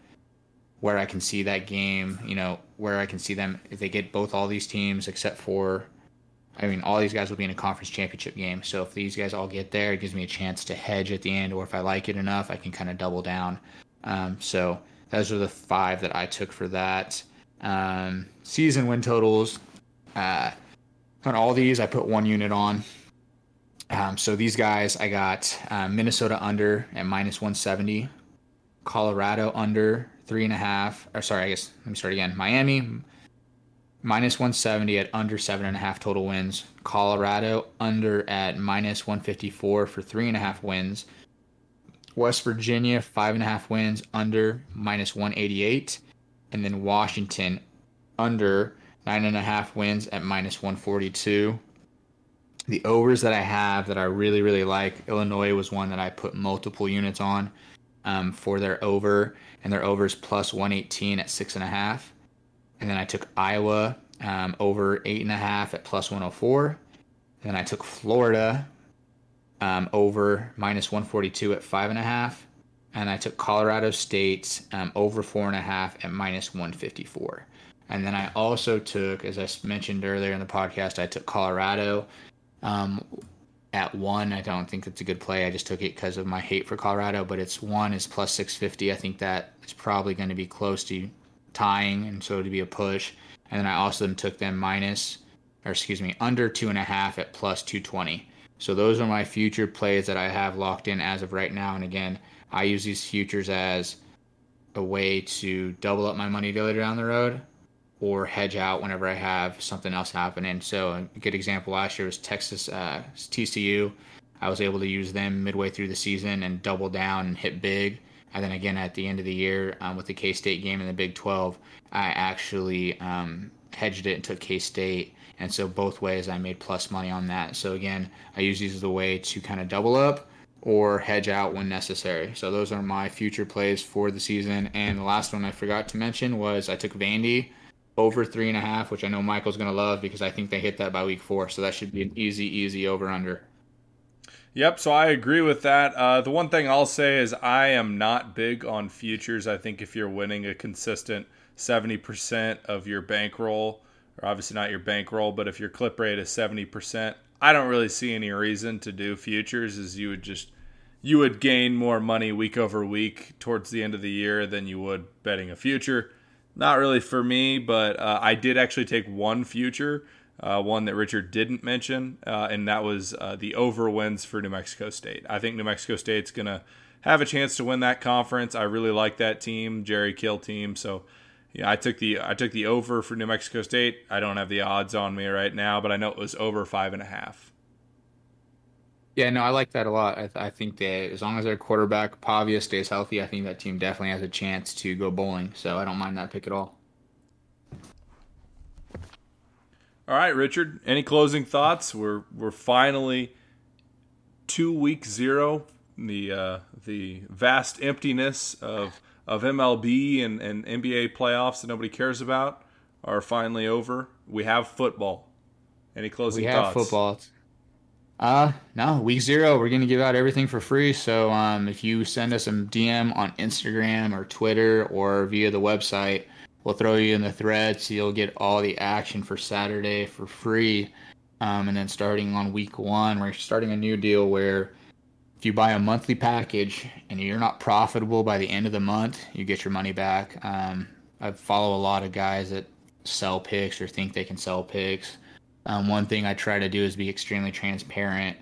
where 0.80 0.98
I 0.98 1.04
can 1.04 1.20
see 1.20 1.42
that 1.44 1.66
game, 1.66 2.18
you 2.24 2.34
know, 2.34 2.58
where 2.76 2.98
I 2.98 3.06
can 3.06 3.18
see 3.18 3.34
them 3.34 3.60
if 3.70 3.78
they 3.78 3.88
get 3.88 4.12
both 4.12 4.34
all 4.34 4.48
these 4.48 4.66
teams 4.66 5.06
except 5.08 5.38
for 5.38 5.86
I 6.58 6.66
mean, 6.66 6.82
all 6.82 7.00
these 7.00 7.12
guys 7.12 7.30
will 7.30 7.36
be 7.36 7.44
in 7.44 7.50
a 7.50 7.54
conference 7.54 7.90
championship 7.90 8.36
game. 8.36 8.62
So 8.62 8.82
if 8.82 8.94
these 8.94 9.16
guys 9.16 9.34
all 9.34 9.48
get 9.48 9.70
there, 9.70 9.92
it 9.92 10.00
gives 10.00 10.14
me 10.14 10.22
a 10.22 10.26
chance 10.26 10.64
to 10.66 10.74
hedge 10.74 11.10
at 11.10 11.22
the 11.22 11.34
end, 11.34 11.52
or 11.52 11.64
if 11.64 11.74
I 11.74 11.80
like 11.80 12.08
it 12.08 12.16
enough, 12.16 12.50
I 12.50 12.56
can 12.56 12.70
kind 12.70 12.88
of 12.88 12.96
double 12.96 13.22
down. 13.22 13.58
Um, 14.04 14.36
so 14.40 14.78
those 15.10 15.32
are 15.32 15.38
the 15.38 15.48
five 15.48 16.00
that 16.02 16.14
I 16.14 16.26
took 16.26 16.52
for 16.52 16.68
that. 16.68 17.22
Um, 17.60 18.26
season 18.44 18.86
win 18.86 19.02
totals. 19.02 19.58
Uh, 20.14 20.52
on 21.26 21.34
all 21.34 21.54
these, 21.54 21.80
I 21.80 21.86
put 21.86 22.06
one 22.06 22.26
unit 22.26 22.52
on. 22.52 22.84
Um, 23.90 24.16
so 24.16 24.34
these 24.34 24.56
guys, 24.56 24.96
I 24.96 25.08
got 25.08 25.58
uh, 25.70 25.88
Minnesota 25.88 26.42
under 26.42 26.86
at 26.94 27.06
minus 27.06 27.40
170, 27.40 28.08
Colorado 28.84 29.52
under 29.54 30.10
three 30.26 30.44
and 30.44 30.52
a 30.52 30.56
half. 30.56 31.08
Or 31.14 31.22
sorry, 31.22 31.44
I 31.44 31.48
guess 31.50 31.70
let 31.80 31.86
me 31.86 31.94
start 31.94 32.12
again. 32.12 32.34
Miami 32.36 32.88
minus 34.02 34.38
170 34.38 34.98
at 34.98 35.10
under 35.12 35.38
seven 35.38 35.66
and 35.66 35.76
a 35.76 35.80
half 35.80 36.00
total 36.00 36.26
wins. 36.26 36.64
Colorado 36.82 37.66
under 37.80 38.28
at 38.28 38.58
minus 38.58 39.06
154 39.06 39.86
for 39.86 40.02
three 40.02 40.28
and 40.28 40.36
a 40.36 40.40
half 40.40 40.62
wins. 40.62 41.06
West 42.16 42.42
Virginia 42.42 43.02
five 43.02 43.34
and 43.34 43.42
a 43.42 43.46
half 43.46 43.68
wins 43.68 44.02
under 44.12 44.62
minus 44.72 45.16
188, 45.16 45.98
and 46.52 46.64
then 46.64 46.82
Washington 46.82 47.60
under 48.18 48.76
nine 49.06 49.24
and 49.24 49.36
a 49.36 49.40
half 49.40 49.74
wins 49.76 50.06
at 50.08 50.22
minus 50.22 50.62
142. 50.62 51.58
The 52.66 52.84
overs 52.84 53.20
that 53.20 53.32
I 53.32 53.40
have 53.40 53.86
that 53.88 53.98
I 53.98 54.04
really 54.04 54.42
really 54.42 54.64
like, 54.64 55.08
Illinois 55.08 55.54
was 55.54 55.70
one 55.70 55.90
that 55.90 55.98
I 55.98 56.10
put 56.10 56.34
multiple 56.34 56.88
units 56.88 57.20
on 57.20 57.50
um, 58.04 58.32
for 58.32 58.60
their 58.60 58.82
over, 58.82 59.36
and 59.62 59.72
their 59.72 59.84
overs 59.84 60.14
plus 60.14 60.52
118 60.52 61.18
at 61.18 61.30
six 61.30 61.54
and 61.54 61.64
a 61.64 61.66
half. 61.66 62.12
And 62.80 62.88
then 62.90 62.96
I 62.96 63.04
took 63.04 63.28
Iowa 63.36 63.96
um, 64.20 64.56
over 64.60 65.02
eight 65.04 65.22
and 65.22 65.32
a 65.32 65.36
half 65.36 65.74
at 65.74 65.84
plus 65.84 66.10
104. 66.10 66.78
Then 67.42 67.56
I 67.56 67.62
took 67.62 67.84
Florida 67.84 68.66
um, 69.60 69.88
over 69.92 70.52
minus 70.56 70.90
142 70.90 71.52
at 71.54 71.62
five 71.62 71.90
and 71.90 71.98
a 71.98 72.02
half. 72.02 72.46
And 72.94 73.10
I 73.10 73.16
took 73.16 73.36
Colorado 73.36 73.90
State 73.90 74.62
um, 74.72 74.92
over 74.94 75.22
four 75.22 75.46
and 75.48 75.56
a 75.56 75.60
half 75.60 76.02
at 76.04 76.12
minus 76.12 76.54
154. 76.54 77.46
And 77.88 78.06
then 78.06 78.14
I 78.14 78.30
also 78.34 78.78
took, 78.78 79.24
as 79.24 79.38
I 79.38 79.48
mentioned 79.66 80.04
earlier 80.04 80.32
in 80.32 80.40
the 80.40 80.46
podcast, 80.46 80.98
I 80.98 81.06
took 81.06 81.26
Colorado 81.26 82.06
um, 82.62 83.04
at 83.72 83.94
one. 83.94 84.32
I 84.32 84.40
don't 84.40 84.68
think 84.68 84.86
it's 84.86 85.00
a 85.00 85.04
good 85.04 85.20
play. 85.20 85.44
I 85.44 85.50
just 85.50 85.66
took 85.66 85.82
it 85.82 85.94
because 85.94 86.16
of 86.16 86.26
my 86.26 86.40
hate 86.40 86.66
for 86.66 86.76
Colorado, 86.76 87.24
but 87.24 87.38
it's 87.38 87.62
one 87.62 87.92
is 87.92 88.06
plus 88.06 88.32
650. 88.32 88.90
I 88.90 88.96
think 88.96 89.18
that 89.18 89.52
is 89.64 89.72
probably 89.72 90.14
going 90.14 90.30
to 90.30 90.34
be 90.34 90.46
close 90.46 90.82
to 90.84 91.08
tying, 91.52 92.06
and 92.06 92.22
so 92.22 92.42
to 92.42 92.50
be 92.50 92.60
a 92.60 92.66
push. 92.66 93.12
And 93.50 93.60
then 93.60 93.66
I 93.66 93.74
also 93.74 94.12
took 94.14 94.38
them 94.38 94.58
minus, 94.58 95.18
or 95.64 95.72
excuse 95.72 96.00
me, 96.00 96.14
under 96.20 96.48
two 96.48 96.70
and 96.70 96.78
a 96.78 96.84
half 96.84 97.18
at 97.18 97.32
plus 97.34 97.62
220. 97.62 98.28
So 98.58 98.74
those 98.74 98.98
are 99.00 99.06
my 99.06 99.24
future 99.24 99.66
plays 99.66 100.06
that 100.06 100.16
I 100.16 100.28
have 100.28 100.56
locked 100.56 100.88
in 100.88 101.00
as 101.00 101.20
of 101.20 101.34
right 101.34 101.52
now. 101.52 101.74
And 101.74 101.84
again, 101.84 102.18
I 102.50 102.62
use 102.62 102.82
these 102.82 103.04
futures 103.04 103.50
as 103.50 103.96
a 104.74 104.82
way 104.82 105.20
to 105.20 105.72
double 105.72 106.06
up 106.06 106.16
my 106.16 106.28
money 106.28 106.52
later 106.52 106.80
down 106.80 106.96
the 106.96 107.04
road 107.04 107.40
or 108.04 108.26
hedge 108.26 108.54
out 108.54 108.82
whenever 108.82 109.08
I 109.08 109.14
have 109.14 109.62
something 109.62 109.94
else 109.94 110.10
happening. 110.10 110.60
So 110.60 111.06
a 111.16 111.18
good 111.20 111.34
example 111.34 111.72
last 111.72 111.98
year 111.98 112.04
was 112.04 112.18
Texas 112.18 112.68
uh, 112.68 113.02
TCU. 113.16 113.90
I 114.42 114.50
was 114.50 114.60
able 114.60 114.78
to 114.80 114.86
use 114.86 115.10
them 115.10 115.42
midway 115.42 115.70
through 115.70 115.88
the 115.88 115.96
season 115.96 116.42
and 116.42 116.60
double 116.60 116.90
down 116.90 117.28
and 117.28 117.38
hit 117.38 117.62
big. 117.62 117.98
And 118.34 118.44
then 118.44 118.52
again 118.52 118.76
at 118.76 118.92
the 118.92 119.08
end 119.08 119.20
of 119.20 119.24
the 119.24 119.32
year 119.32 119.78
um, 119.80 119.96
with 119.96 120.04
the 120.04 120.12
K 120.12 120.34
State 120.34 120.62
game 120.62 120.82
in 120.82 120.86
the 120.86 120.92
Big 120.92 121.14
12, 121.14 121.56
I 121.92 122.08
actually 122.08 123.00
um, 123.00 123.50
hedged 123.72 124.04
it 124.04 124.16
and 124.16 124.22
took 124.22 124.38
K 124.38 124.58
State. 124.58 125.14
And 125.38 125.50
so 125.50 125.66
both 125.66 126.02
ways 126.02 126.28
I 126.28 126.36
made 126.36 126.60
plus 126.60 126.90
money 126.90 127.10
on 127.10 127.26
that. 127.28 127.56
So 127.56 127.72
again, 127.72 128.10
I 128.36 128.42
use 128.42 128.58
these 128.58 128.74
as 128.74 128.82
a 128.82 128.90
way 128.90 129.18
to 129.18 129.40
kind 129.40 129.60
of 129.60 129.68
double 129.68 129.96
up 129.96 130.28
or 130.60 130.98
hedge 130.98 131.28
out 131.28 131.54
when 131.54 131.70
necessary. 131.70 132.32
So 132.34 132.50
those 132.50 132.70
are 132.70 132.82
my 132.82 133.08
future 133.08 133.46
plays 133.46 133.82
for 133.82 134.10
the 134.10 134.20
season. 134.20 134.68
And 134.74 134.98
the 134.98 135.04
last 135.04 135.32
one 135.32 135.46
I 135.46 135.52
forgot 135.52 135.88
to 135.88 135.96
mention 135.96 136.36
was 136.36 136.68
I 136.68 136.76
took 136.76 136.92
Vandy 136.92 137.48
over 137.96 138.24
three 138.24 138.48
and 138.48 138.56
a 138.56 138.60
half, 138.60 138.90
which 138.90 139.04
I 139.04 139.08
know 139.08 139.22
Michael's 139.22 139.56
going 139.56 139.70
to 139.70 139.76
love 139.76 140.00
because 140.00 140.22
I 140.22 140.30
think 140.30 140.50
they 140.50 140.60
hit 140.60 140.78
that 140.78 140.92
by 140.92 141.04
week 141.04 141.22
four. 141.22 141.48
So 141.48 141.62
that 141.62 141.74
should 141.74 141.92
be 141.92 142.02
an 142.02 142.12
easy, 142.16 142.46
easy 142.46 142.88
over 142.88 143.08
under. 143.08 143.42
Yep, 144.54 144.78
so 144.78 144.92
I 144.92 145.06
agree 145.06 145.40
with 145.40 145.62
that. 145.62 145.94
Uh, 145.94 146.20
the 146.20 146.30
one 146.30 146.48
thing 146.48 146.68
I'll 146.68 146.86
say 146.86 147.18
is 147.18 147.34
I 147.34 147.68
am 147.68 147.98
not 147.98 148.36
big 148.36 148.64
on 148.64 148.88
futures. 148.88 149.48
I 149.48 149.58
think 149.58 149.82
if 149.82 149.96
you're 149.96 150.08
winning 150.08 150.46
a 150.46 150.54
consistent 150.54 151.26
70% 151.56 152.64
of 152.66 152.86
your 152.86 153.02
bankroll, 153.02 153.82
or 154.22 154.28
obviously 154.28 154.54
not 154.54 154.70
your 154.70 154.78
bankroll, 154.78 155.32
but 155.32 155.48
if 155.48 155.58
your 155.58 155.68
clip 155.68 155.98
rate 155.98 156.20
is 156.20 156.28
70%, 156.28 157.16
I 157.42 157.52
don't 157.52 157.68
really 157.68 157.88
see 157.88 158.14
any 158.14 158.30
reason 158.30 158.78
to 158.80 158.92
do 158.92 159.16
futures 159.16 159.76
as 159.76 159.98
you 159.98 160.10
would 160.10 160.22
just 160.22 160.50
you 161.02 161.18
would 161.18 161.38
gain 161.38 161.74
more 161.74 162.00
money 162.00 162.32
week 162.32 162.56
over 162.56 162.82
week 162.82 163.38
towards 163.38 163.68
the 163.68 163.82
end 163.82 163.94
of 163.94 164.00
the 164.00 164.10
year 164.10 164.46
than 164.46 164.66
you 164.66 164.80
would 164.80 165.04
betting 165.22 165.50
a 165.50 165.56
future. 165.56 166.10
Not 166.56 166.78
really 166.78 167.00
for 167.00 167.22
me, 167.22 167.58
but 167.58 167.98
uh, 167.98 168.18
I 168.22 168.34
did 168.34 168.56
actually 168.56 168.84
take 168.84 169.06
one 169.08 169.44
future, 169.44 170.04
uh, 170.38 170.62
one 170.62 170.84
that 170.84 170.94
Richard 170.94 171.30
didn't 171.30 171.64
mention, 171.64 172.18
uh, 172.26 172.48
and 172.50 172.68
that 172.68 172.84
was 172.84 173.14
uh, 173.20 173.36
the 173.36 173.54
over 173.54 173.90
wins 173.90 174.24
for 174.24 174.40
New 174.40 174.50
Mexico 174.50 174.90
State. 174.90 175.26
I 175.28 175.38
think 175.38 175.56
New 175.56 175.64
Mexico 175.64 175.96
State's 175.96 176.30
going 176.30 176.46
to 176.46 176.62
have 177.00 177.20
a 177.20 177.26
chance 177.26 177.56
to 177.56 177.64
win 177.64 177.80
that 177.80 178.00
conference. 178.00 178.54
I 178.54 178.62
really 178.62 178.90
like 178.90 179.16
that 179.16 179.40
team, 179.40 179.84
Jerry 179.84 180.14
Kill 180.14 180.38
team. 180.38 180.76
So 180.76 181.02
yeah, 181.52 181.70
I 181.70 181.76
took 181.76 181.98
the 181.98 182.18
I 182.22 182.34
took 182.34 182.52
the 182.52 182.66
over 182.66 183.02
for 183.02 183.14
New 183.14 183.26
Mexico 183.26 183.62
State. 183.62 183.98
I 184.08 184.20
don't 184.20 184.36
have 184.36 184.48
the 184.48 184.60
odds 184.60 184.94
on 184.94 185.14
me 185.14 185.26
right 185.26 185.54
now, 185.54 185.80
but 185.80 185.92
I 185.92 185.96
know 185.96 186.10
it 186.10 186.16
was 186.16 186.34
over 186.36 186.64
five 186.64 186.92
and 186.92 187.02
a 187.02 187.06
half. 187.06 187.43
Yeah, 189.16 189.30
no, 189.30 189.42
I 189.42 189.50
like 189.50 189.70
that 189.72 189.86
a 189.86 189.90
lot. 189.90 190.18
I, 190.18 190.28
I 190.34 190.50
think 190.50 190.76
that 190.78 191.12
as 191.12 191.22
long 191.22 191.38
as 191.38 191.44
their 191.44 191.56
quarterback 191.56 192.20
Pavia 192.20 192.60
stays 192.60 192.88
healthy, 192.88 193.22
I 193.22 193.26
think 193.26 193.44
that 193.44 193.60
team 193.60 193.78
definitely 193.78 194.10
has 194.10 194.22
a 194.22 194.28
chance 194.28 194.74
to 194.76 194.94
go 194.96 195.10
bowling. 195.10 195.52
So 195.54 195.78
I 195.78 195.84
don't 195.84 195.98
mind 195.98 196.18
that 196.18 196.32
pick 196.32 196.46
at 196.46 196.52
all. 196.52 196.76
All 200.06 200.16
right, 200.16 200.34
Richard. 200.34 200.80
Any 200.84 201.02
closing 201.02 201.44
thoughts? 201.44 201.94
We're 201.94 202.24
we're 202.34 202.50
finally 202.50 203.34
two 204.46 204.72
week 204.72 205.06
zero. 205.06 205.66
The 205.96 206.32
uh, 206.32 206.58
the 206.84 207.22
vast 207.30 207.82
emptiness 207.82 208.54
of 208.60 209.00
of 209.26 209.42
MLB 209.42 210.22
and, 210.22 210.42
and 210.42 210.66
NBA 210.66 211.16
playoffs 211.16 211.62
that 211.62 211.68
nobody 211.68 211.88
cares 211.88 212.20
about 212.20 212.62
are 213.02 213.20
finally 213.20 213.66
over. 213.66 214.08
We 214.26 214.44
have 214.44 214.68
football. 214.68 215.30
Any 215.96 216.10
closing 216.10 216.44
we 216.44 216.50
thoughts? 216.50 216.66
have 216.66 216.72
football. 216.74 217.20
Uh, 218.20 218.52
no, 218.74 219.00
week 219.00 219.20
zero, 219.20 219.58
we're 219.58 219.68
going 219.68 219.80
to 219.80 219.86
give 219.86 220.00
out 220.00 220.14
everything 220.14 220.46
for 220.46 220.60
free. 220.60 220.92
So, 220.92 221.30
um, 221.30 221.68
if 221.68 221.82
you 221.82 222.04
send 222.04 222.32
us 222.32 222.46
a 222.46 222.52
DM 222.52 223.16
on 223.16 223.32
Instagram 223.32 224.16
or 224.16 224.24
Twitter 224.24 224.86
or 224.86 225.26
via 225.26 225.50
the 225.50 225.60
website, 225.60 226.24
we'll 226.62 226.74
throw 226.74 226.94
you 226.94 227.14
in 227.14 227.22
the 227.22 227.32
thread 227.32 227.80
so 227.80 227.92
you'll 227.92 228.12
get 228.12 228.32
all 228.36 228.62
the 228.62 228.78
action 228.78 229.22
for 229.22 229.36
Saturday 229.36 230.06
for 230.06 230.26
free. 230.26 230.92
Um, 231.40 231.68
and 231.68 231.76
then 231.76 231.88
starting 231.88 232.34
on 232.34 232.52
week 232.52 232.78
one, 232.78 233.18
we're 233.18 233.32
starting 233.32 233.72
a 233.72 233.76
new 233.76 233.96
deal 233.96 234.28
where 234.28 234.72
if 235.36 235.44
you 235.44 235.52
buy 235.52 235.72
a 235.72 235.78
monthly 235.78 236.14
package 236.14 236.88
and 237.10 237.20
you're 237.20 237.38
not 237.38 237.60
profitable 237.60 238.22
by 238.22 238.38
the 238.38 238.48
end 238.48 238.64
of 238.64 238.72
the 238.72 238.80
month, 238.80 239.26
you 239.32 239.44
get 239.44 239.64
your 239.64 239.72
money 239.72 239.92
back. 239.92 240.42
Um, 240.44 240.88
I 241.20 241.32
follow 241.32 241.76
a 241.76 241.82
lot 241.82 242.02
of 242.02 242.12
guys 242.12 242.50
that 242.50 242.66
sell 243.04 243.40
picks 243.40 243.80
or 243.80 243.88
think 243.88 244.12
they 244.12 244.24
can 244.24 244.36
sell 244.36 244.62
picks. 244.62 245.18
Um, 245.66 245.88
one 245.88 246.06
thing 246.06 246.26
I 246.26 246.34
try 246.34 246.58
to 246.58 246.68
do 246.68 246.82
is 246.82 246.96
be 246.96 247.08
extremely 247.08 247.50
transparent, 247.50 248.36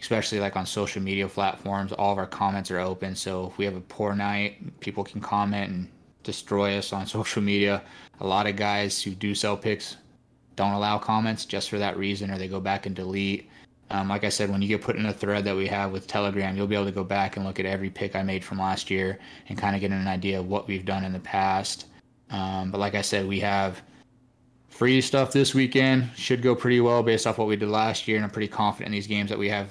especially 0.00 0.40
like 0.40 0.56
on 0.56 0.66
social 0.66 1.02
media 1.02 1.28
platforms. 1.28 1.92
All 1.92 2.12
of 2.12 2.18
our 2.18 2.26
comments 2.26 2.70
are 2.70 2.78
open, 2.78 3.14
so 3.14 3.46
if 3.46 3.58
we 3.58 3.64
have 3.64 3.76
a 3.76 3.80
poor 3.80 4.14
night, 4.14 4.80
people 4.80 5.04
can 5.04 5.20
comment 5.20 5.70
and 5.70 5.88
destroy 6.22 6.78
us 6.78 6.92
on 6.92 7.06
social 7.18 7.42
media. 7.42 7.82
A 8.20 8.26
lot 8.26 8.46
of 8.46 8.56
guys 8.56 9.02
who 9.02 9.10
do 9.12 9.34
sell 9.34 9.56
picks 9.56 9.96
don't 10.56 10.72
allow 10.72 10.98
comments 10.98 11.44
just 11.44 11.70
for 11.70 11.78
that 11.78 11.96
reason, 11.96 12.30
or 12.30 12.38
they 12.38 12.48
go 12.48 12.60
back 12.60 12.86
and 12.86 12.94
delete. 12.94 13.48
Um, 13.90 14.08
like 14.08 14.22
I 14.22 14.28
said, 14.28 14.50
when 14.50 14.62
you 14.62 14.68
get 14.68 14.82
put 14.82 14.94
in 14.94 15.06
a 15.06 15.12
thread 15.12 15.44
that 15.44 15.56
we 15.56 15.66
have 15.66 15.90
with 15.90 16.06
Telegram, 16.06 16.56
you'll 16.56 16.68
be 16.68 16.76
able 16.76 16.84
to 16.84 16.92
go 16.92 17.02
back 17.02 17.36
and 17.36 17.44
look 17.44 17.58
at 17.58 17.66
every 17.66 17.90
pick 17.90 18.14
I 18.14 18.22
made 18.22 18.44
from 18.44 18.58
last 18.58 18.88
year 18.88 19.18
and 19.48 19.58
kind 19.58 19.74
of 19.74 19.80
get 19.80 19.90
an 19.90 20.06
idea 20.06 20.38
of 20.38 20.46
what 20.46 20.68
we've 20.68 20.84
done 20.84 21.04
in 21.04 21.12
the 21.12 21.18
past. 21.20 21.86
Um, 22.30 22.70
but 22.70 22.78
like 22.78 22.94
I 22.94 23.00
said, 23.00 23.26
we 23.26 23.40
have 23.40 23.82
free 24.80 25.02
stuff 25.02 25.30
this 25.30 25.54
weekend. 25.54 26.08
Should 26.16 26.40
go 26.40 26.54
pretty 26.54 26.80
well 26.80 27.02
based 27.02 27.26
off 27.26 27.36
what 27.36 27.46
we 27.46 27.54
did 27.54 27.68
last 27.68 28.08
year, 28.08 28.16
and 28.16 28.24
I'm 28.24 28.30
pretty 28.30 28.48
confident 28.48 28.86
in 28.86 28.92
these 28.92 29.06
games 29.06 29.28
that 29.28 29.38
we 29.38 29.50
have 29.50 29.68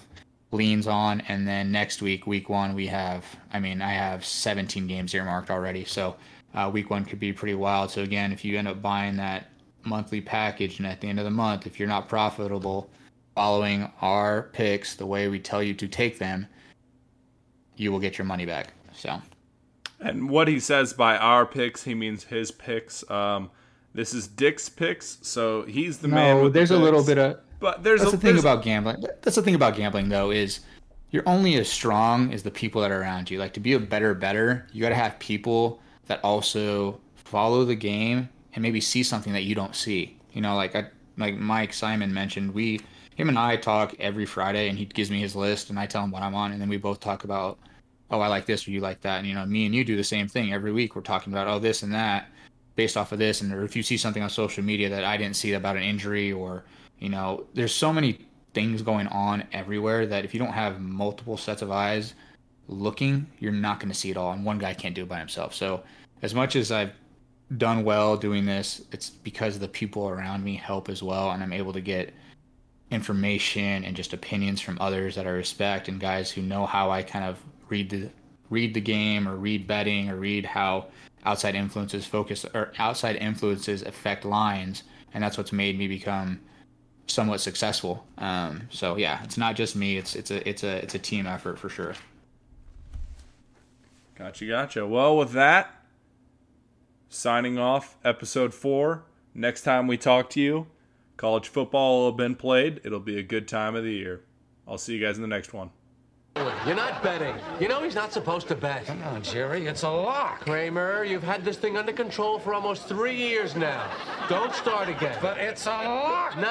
leans 0.52 0.86
on, 0.86 1.22
and 1.22 1.48
then 1.48 1.72
next 1.72 2.03
week, 2.03 2.27
week 2.27 2.48
one, 2.48 2.76
we 2.76 2.86
have. 2.86 3.26
I 3.52 3.60
mean, 3.60 3.81
I 3.81 3.90
have 3.90 4.23
17 4.23 4.86
games 4.86 5.15
earmarked 5.15 5.49
already, 5.49 5.84
so 5.84 6.15
uh, 6.53 6.69
week 6.72 6.91
one 6.91 7.06
could 7.06 7.19
be 7.19 7.34
pretty 7.34 7.56
wild. 7.56 7.90
So 7.90 8.03
again, 8.03 8.31
if 8.31 8.45
you 8.45 8.56
end 8.60 8.68
up 8.68 8.84
buying 8.84 9.15
that 9.15 9.49
monthly 9.84 10.22
package, 10.22 10.77
and 10.77 10.86
at 10.86 11.02
the 11.02 11.07
end 11.07 11.18
of 11.18 11.26
the 11.26 11.31
month, 11.31 11.65
if 11.65 11.80
you're 11.80 11.90
not 11.90 12.07
profitable, 12.07 12.88
following 13.34 13.91
our 14.02 14.44
picks 14.53 14.94
the 14.94 15.07
way 15.07 15.27
we 15.27 15.40
tell 15.40 15.64
you 15.64 15.73
to 15.73 15.88
take 15.88 16.19
them, 16.19 16.45
you 17.77 17.91
will 17.91 17.99
get 17.99 18.19
your 18.19 18.26
money 18.26 18.45
back. 18.45 18.73
So. 18.94 19.19
And 20.02 20.30
what 20.30 20.48
he 20.48 20.60
says 20.60 20.94
by 20.94 21.18
our 21.18 21.48
picks, 21.48 21.84
he 21.84 21.95
means 21.95 22.26
his 22.26 22.52
picks. 22.52 23.10
Um, 23.10 23.49
this 23.94 24.14
is 24.14 24.28
Dick's 24.28 24.70
picks, 24.70 25.18
so 25.22 25.64
he's 25.64 25.98
the 25.98 26.07
no, 26.07 26.16
man. 26.16 26.44
With 26.44 26.53
there's 26.53 26.70
the 26.70 26.78
a 26.78 26.80
little 26.80 27.03
bit 27.03 27.18
of. 27.18 27.40
But 27.60 27.84
there's 27.84 28.02
That's 28.02 28.14
a, 28.14 28.18
the 28.18 28.22
thing 28.22 28.40
about 28.40 28.64
gambling. 28.64 29.03
That's 29.22 29.36
the 29.36 29.41
thing 29.41 29.56
about 29.56 29.76
gambling, 29.76 30.10
though, 30.10 30.32
is 30.32 30.61
you're 31.11 31.28
only 31.28 31.56
as 31.56 31.68
strong 31.68 32.32
as 32.34 32.44
the 32.44 32.52
people 32.52 32.82
that 32.82 32.91
are 32.91 33.02
around 33.02 33.30
you. 33.30 33.40
Like 33.40 33.53
to 33.53 33.60
be 33.60 33.74
a 33.74 33.80
better 33.80 34.14
better, 34.14 34.68
you 34.72 34.82
got 34.82 34.90
to 34.90 34.95
have 34.95 35.20
people 35.20 35.82
that 36.07 36.24
also 36.24 37.02
follow 37.16 37.66
the 37.66 37.76
game 37.76 38.30
and 38.53 38.61
maybe 38.61 38.80
see 38.80 39.03
something 39.03 39.34
that 39.34 39.44
you 39.44 39.56
don't 39.56 39.76
see. 39.76 40.18
You 40.34 40.41
know, 40.41 40.56
like 40.56 40.76
I, 40.76 40.86
like 41.18 41.36
Mike 41.36 41.74
Simon 41.74 42.14
mentioned, 42.14 42.53
we 42.53 42.80
him 43.16 43.28
and 43.28 43.38
I 43.38 43.57
talk 43.57 43.94
every 43.99 44.26
Friday, 44.26 44.70
and 44.70 44.78
he 44.78 44.86
gives 44.86 45.11
me 45.11 45.20
his 45.20 45.36
list, 45.36 45.70
and 45.70 45.80
I 45.80 45.88
tell 45.88 46.03
him 46.03 46.11
what 46.11 46.22
I'm 46.22 46.36
on, 46.36 46.52
and 46.52 46.61
then 46.61 46.70
we 46.70 46.78
both 46.78 47.02
talk 47.02 47.26
about, 47.26 47.57
oh, 48.11 48.22
I 48.22 48.28
like 48.28 48.45
this 48.45 48.66
or 48.66 48.72
you 48.72 48.80
like 48.80 49.02
that, 49.02 49.18
and 49.18 49.28
you 49.28 49.34
know, 49.34 49.45
me 49.45 49.66
and 49.66 49.76
you 49.76 49.84
do 49.84 49.98
the 49.98 50.03
same 50.03 50.28
thing 50.28 50.53
every 50.53 50.72
week. 50.72 50.95
We're 50.95 51.02
talking 51.02 51.34
about 51.34 51.48
oh 51.48 51.60
this 51.60 51.84
and 51.84 51.94
that 51.94 52.30
based 52.80 52.96
off 52.96 53.12
of 53.12 53.20
this, 53.20 53.42
and 53.42 53.52
or 53.52 53.66
if 53.66 53.76
you 53.76 53.84
see 53.84 53.98
something 53.98 54.24
on 54.24 54.30
social 54.30 54.64
media 54.64 54.88
that 54.88 55.04
I 55.04 55.18
didn't 55.18 55.36
see 55.36 55.52
about 55.52 55.76
an 55.76 55.84
injury 55.84 56.32
or 56.32 56.64
you 57.00 57.10
know, 57.10 57.46
there's 57.54 57.74
so 57.74 57.92
many 57.92 58.20
things 58.54 58.82
going 58.82 59.08
on 59.08 59.44
everywhere 59.52 60.06
that 60.06 60.24
if 60.24 60.34
you 60.34 60.40
don't 60.40 60.54
have 60.54 60.80
multiple 60.80 61.36
sets 61.36 61.62
of 61.62 61.72
eyes 61.72 62.14
looking, 62.70 63.28
you're 63.40 63.52
not 63.52 63.82
going 63.82 63.92
to 63.92 63.98
see 63.98 64.12
it 64.12 64.16
all. 64.16 64.32
And 64.32 64.46
one 64.46 64.60
guy 64.60 64.74
can't 64.74 64.96
do 64.96 65.04
it 65.04 65.10
by 65.10 65.20
himself. 65.20 65.54
So, 65.54 65.84
as 66.22 66.34
much 66.34 66.56
as 66.56 66.72
I've 66.72 66.94
done 67.58 67.84
well 67.84 68.16
doing 68.16 68.46
this, 68.46 68.82
it's 68.94 69.10
because 69.10 69.60
the 69.60 69.68
people 69.68 70.08
around 70.08 70.46
me 70.46 70.56
help 70.56 70.88
as 70.88 71.04
well. 71.04 71.32
And 71.32 71.44
I'm 71.44 71.52
able 71.52 71.74
to 71.74 71.82
get 71.82 72.14
information 72.92 73.84
and 73.84 73.94
just 73.94 74.14
opinions 74.14 74.62
from 74.62 74.78
others 74.80 75.16
that 75.16 75.28
I 75.28 75.32
respect 75.32 75.90
and 75.90 76.00
guys 76.00 76.32
who 76.32 76.42
know 76.42 76.66
how 76.66 76.92
I 76.92 77.04
kind 77.04 77.26
of 77.26 77.38
read 77.68 77.90
the 77.90 78.10
read 78.50 78.74
the 78.74 78.82
game 78.82 79.28
or 79.28 79.36
read 79.36 79.68
betting 79.68 80.10
or 80.10 80.16
read 80.16 80.46
how 80.46 80.88
outside 81.26 81.56
influences 81.56 82.06
focus 82.06 82.46
or 82.54 82.72
outside 82.78 83.16
influences 83.16 83.82
affect 83.82 84.26
lines 84.26 84.84
and 85.14 85.24
that's 85.24 85.38
what's 85.38 85.52
made 85.52 85.78
me 85.78 85.88
become 85.88 86.40
somewhat 87.08 87.41
successful. 87.41 88.06
Um, 88.18 88.68
so 88.70 88.98
yeah, 88.98 89.24
it's 89.24 89.38
not 89.38 89.56
just 89.56 89.76
me. 89.76 89.98
It's 89.98 90.16
it's 90.16 90.32
a 90.32 90.48
it's 90.48 90.64
a 90.64 90.84
it's 90.84 90.96
a 90.96 91.00
team 91.00 91.28
effort 91.28 91.58
for 91.60 91.70
sure. 91.70 91.96
Gotcha, 94.16 94.46
gotcha. 94.46 94.86
Well, 94.86 95.18
with 95.18 95.32
that, 95.32 95.74
signing 97.08 97.58
off 97.58 97.98
episode 98.04 98.54
four. 98.54 99.04
Next 99.34 99.62
time 99.62 99.88
we 99.88 99.98
talk 99.98 100.30
to 100.32 100.41
you, 100.41 100.68
college 101.16 101.48
football 101.48 102.00
will 102.00 102.12
have 102.12 102.18
been 102.18 102.36
played. 102.36 102.82
It'll 102.84 103.00
be 103.00 103.18
a 103.18 103.24
good 103.24 103.48
time 103.48 103.76
of 103.76 103.84
the 103.84 103.94
year. 103.94 104.22
I'll 104.68 104.78
see 104.78 104.96
you 104.96 105.06
guys 105.06 105.16
in 105.16 105.22
the 105.22 105.28
next 105.28 105.54
one. 105.54 105.72
You're 106.66 106.76
not 106.76 107.03
betting. 107.03 107.36
You 107.60 107.68
know 107.68 107.84
he's 107.84 107.95
not 107.95 108.14
supposed 108.14 108.48
to 108.48 108.56
bet. 108.56 108.86
Come 108.86 109.03
on, 109.03 109.22
Jerry, 109.22 109.68
it's 109.68 109.84
a 109.84 109.90
lock. 109.90 110.41
Kramer, 110.41 111.03
you've 111.03 111.24
had 111.24 111.44
this 111.44 111.57
thing 111.57 111.78
under 111.78 111.91
control 111.91 112.40
for 112.40 112.53
almost 112.53 112.88
three 112.88 113.16
years 113.16 113.56
now. 113.56 113.90
Don't 114.30 114.53
start 114.53 114.90
again. 114.90 115.18
But 115.22 115.38
it's 115.38 115.66
a 115.66 115.70
lock. 115.70 116.38
No. 116.38 116.48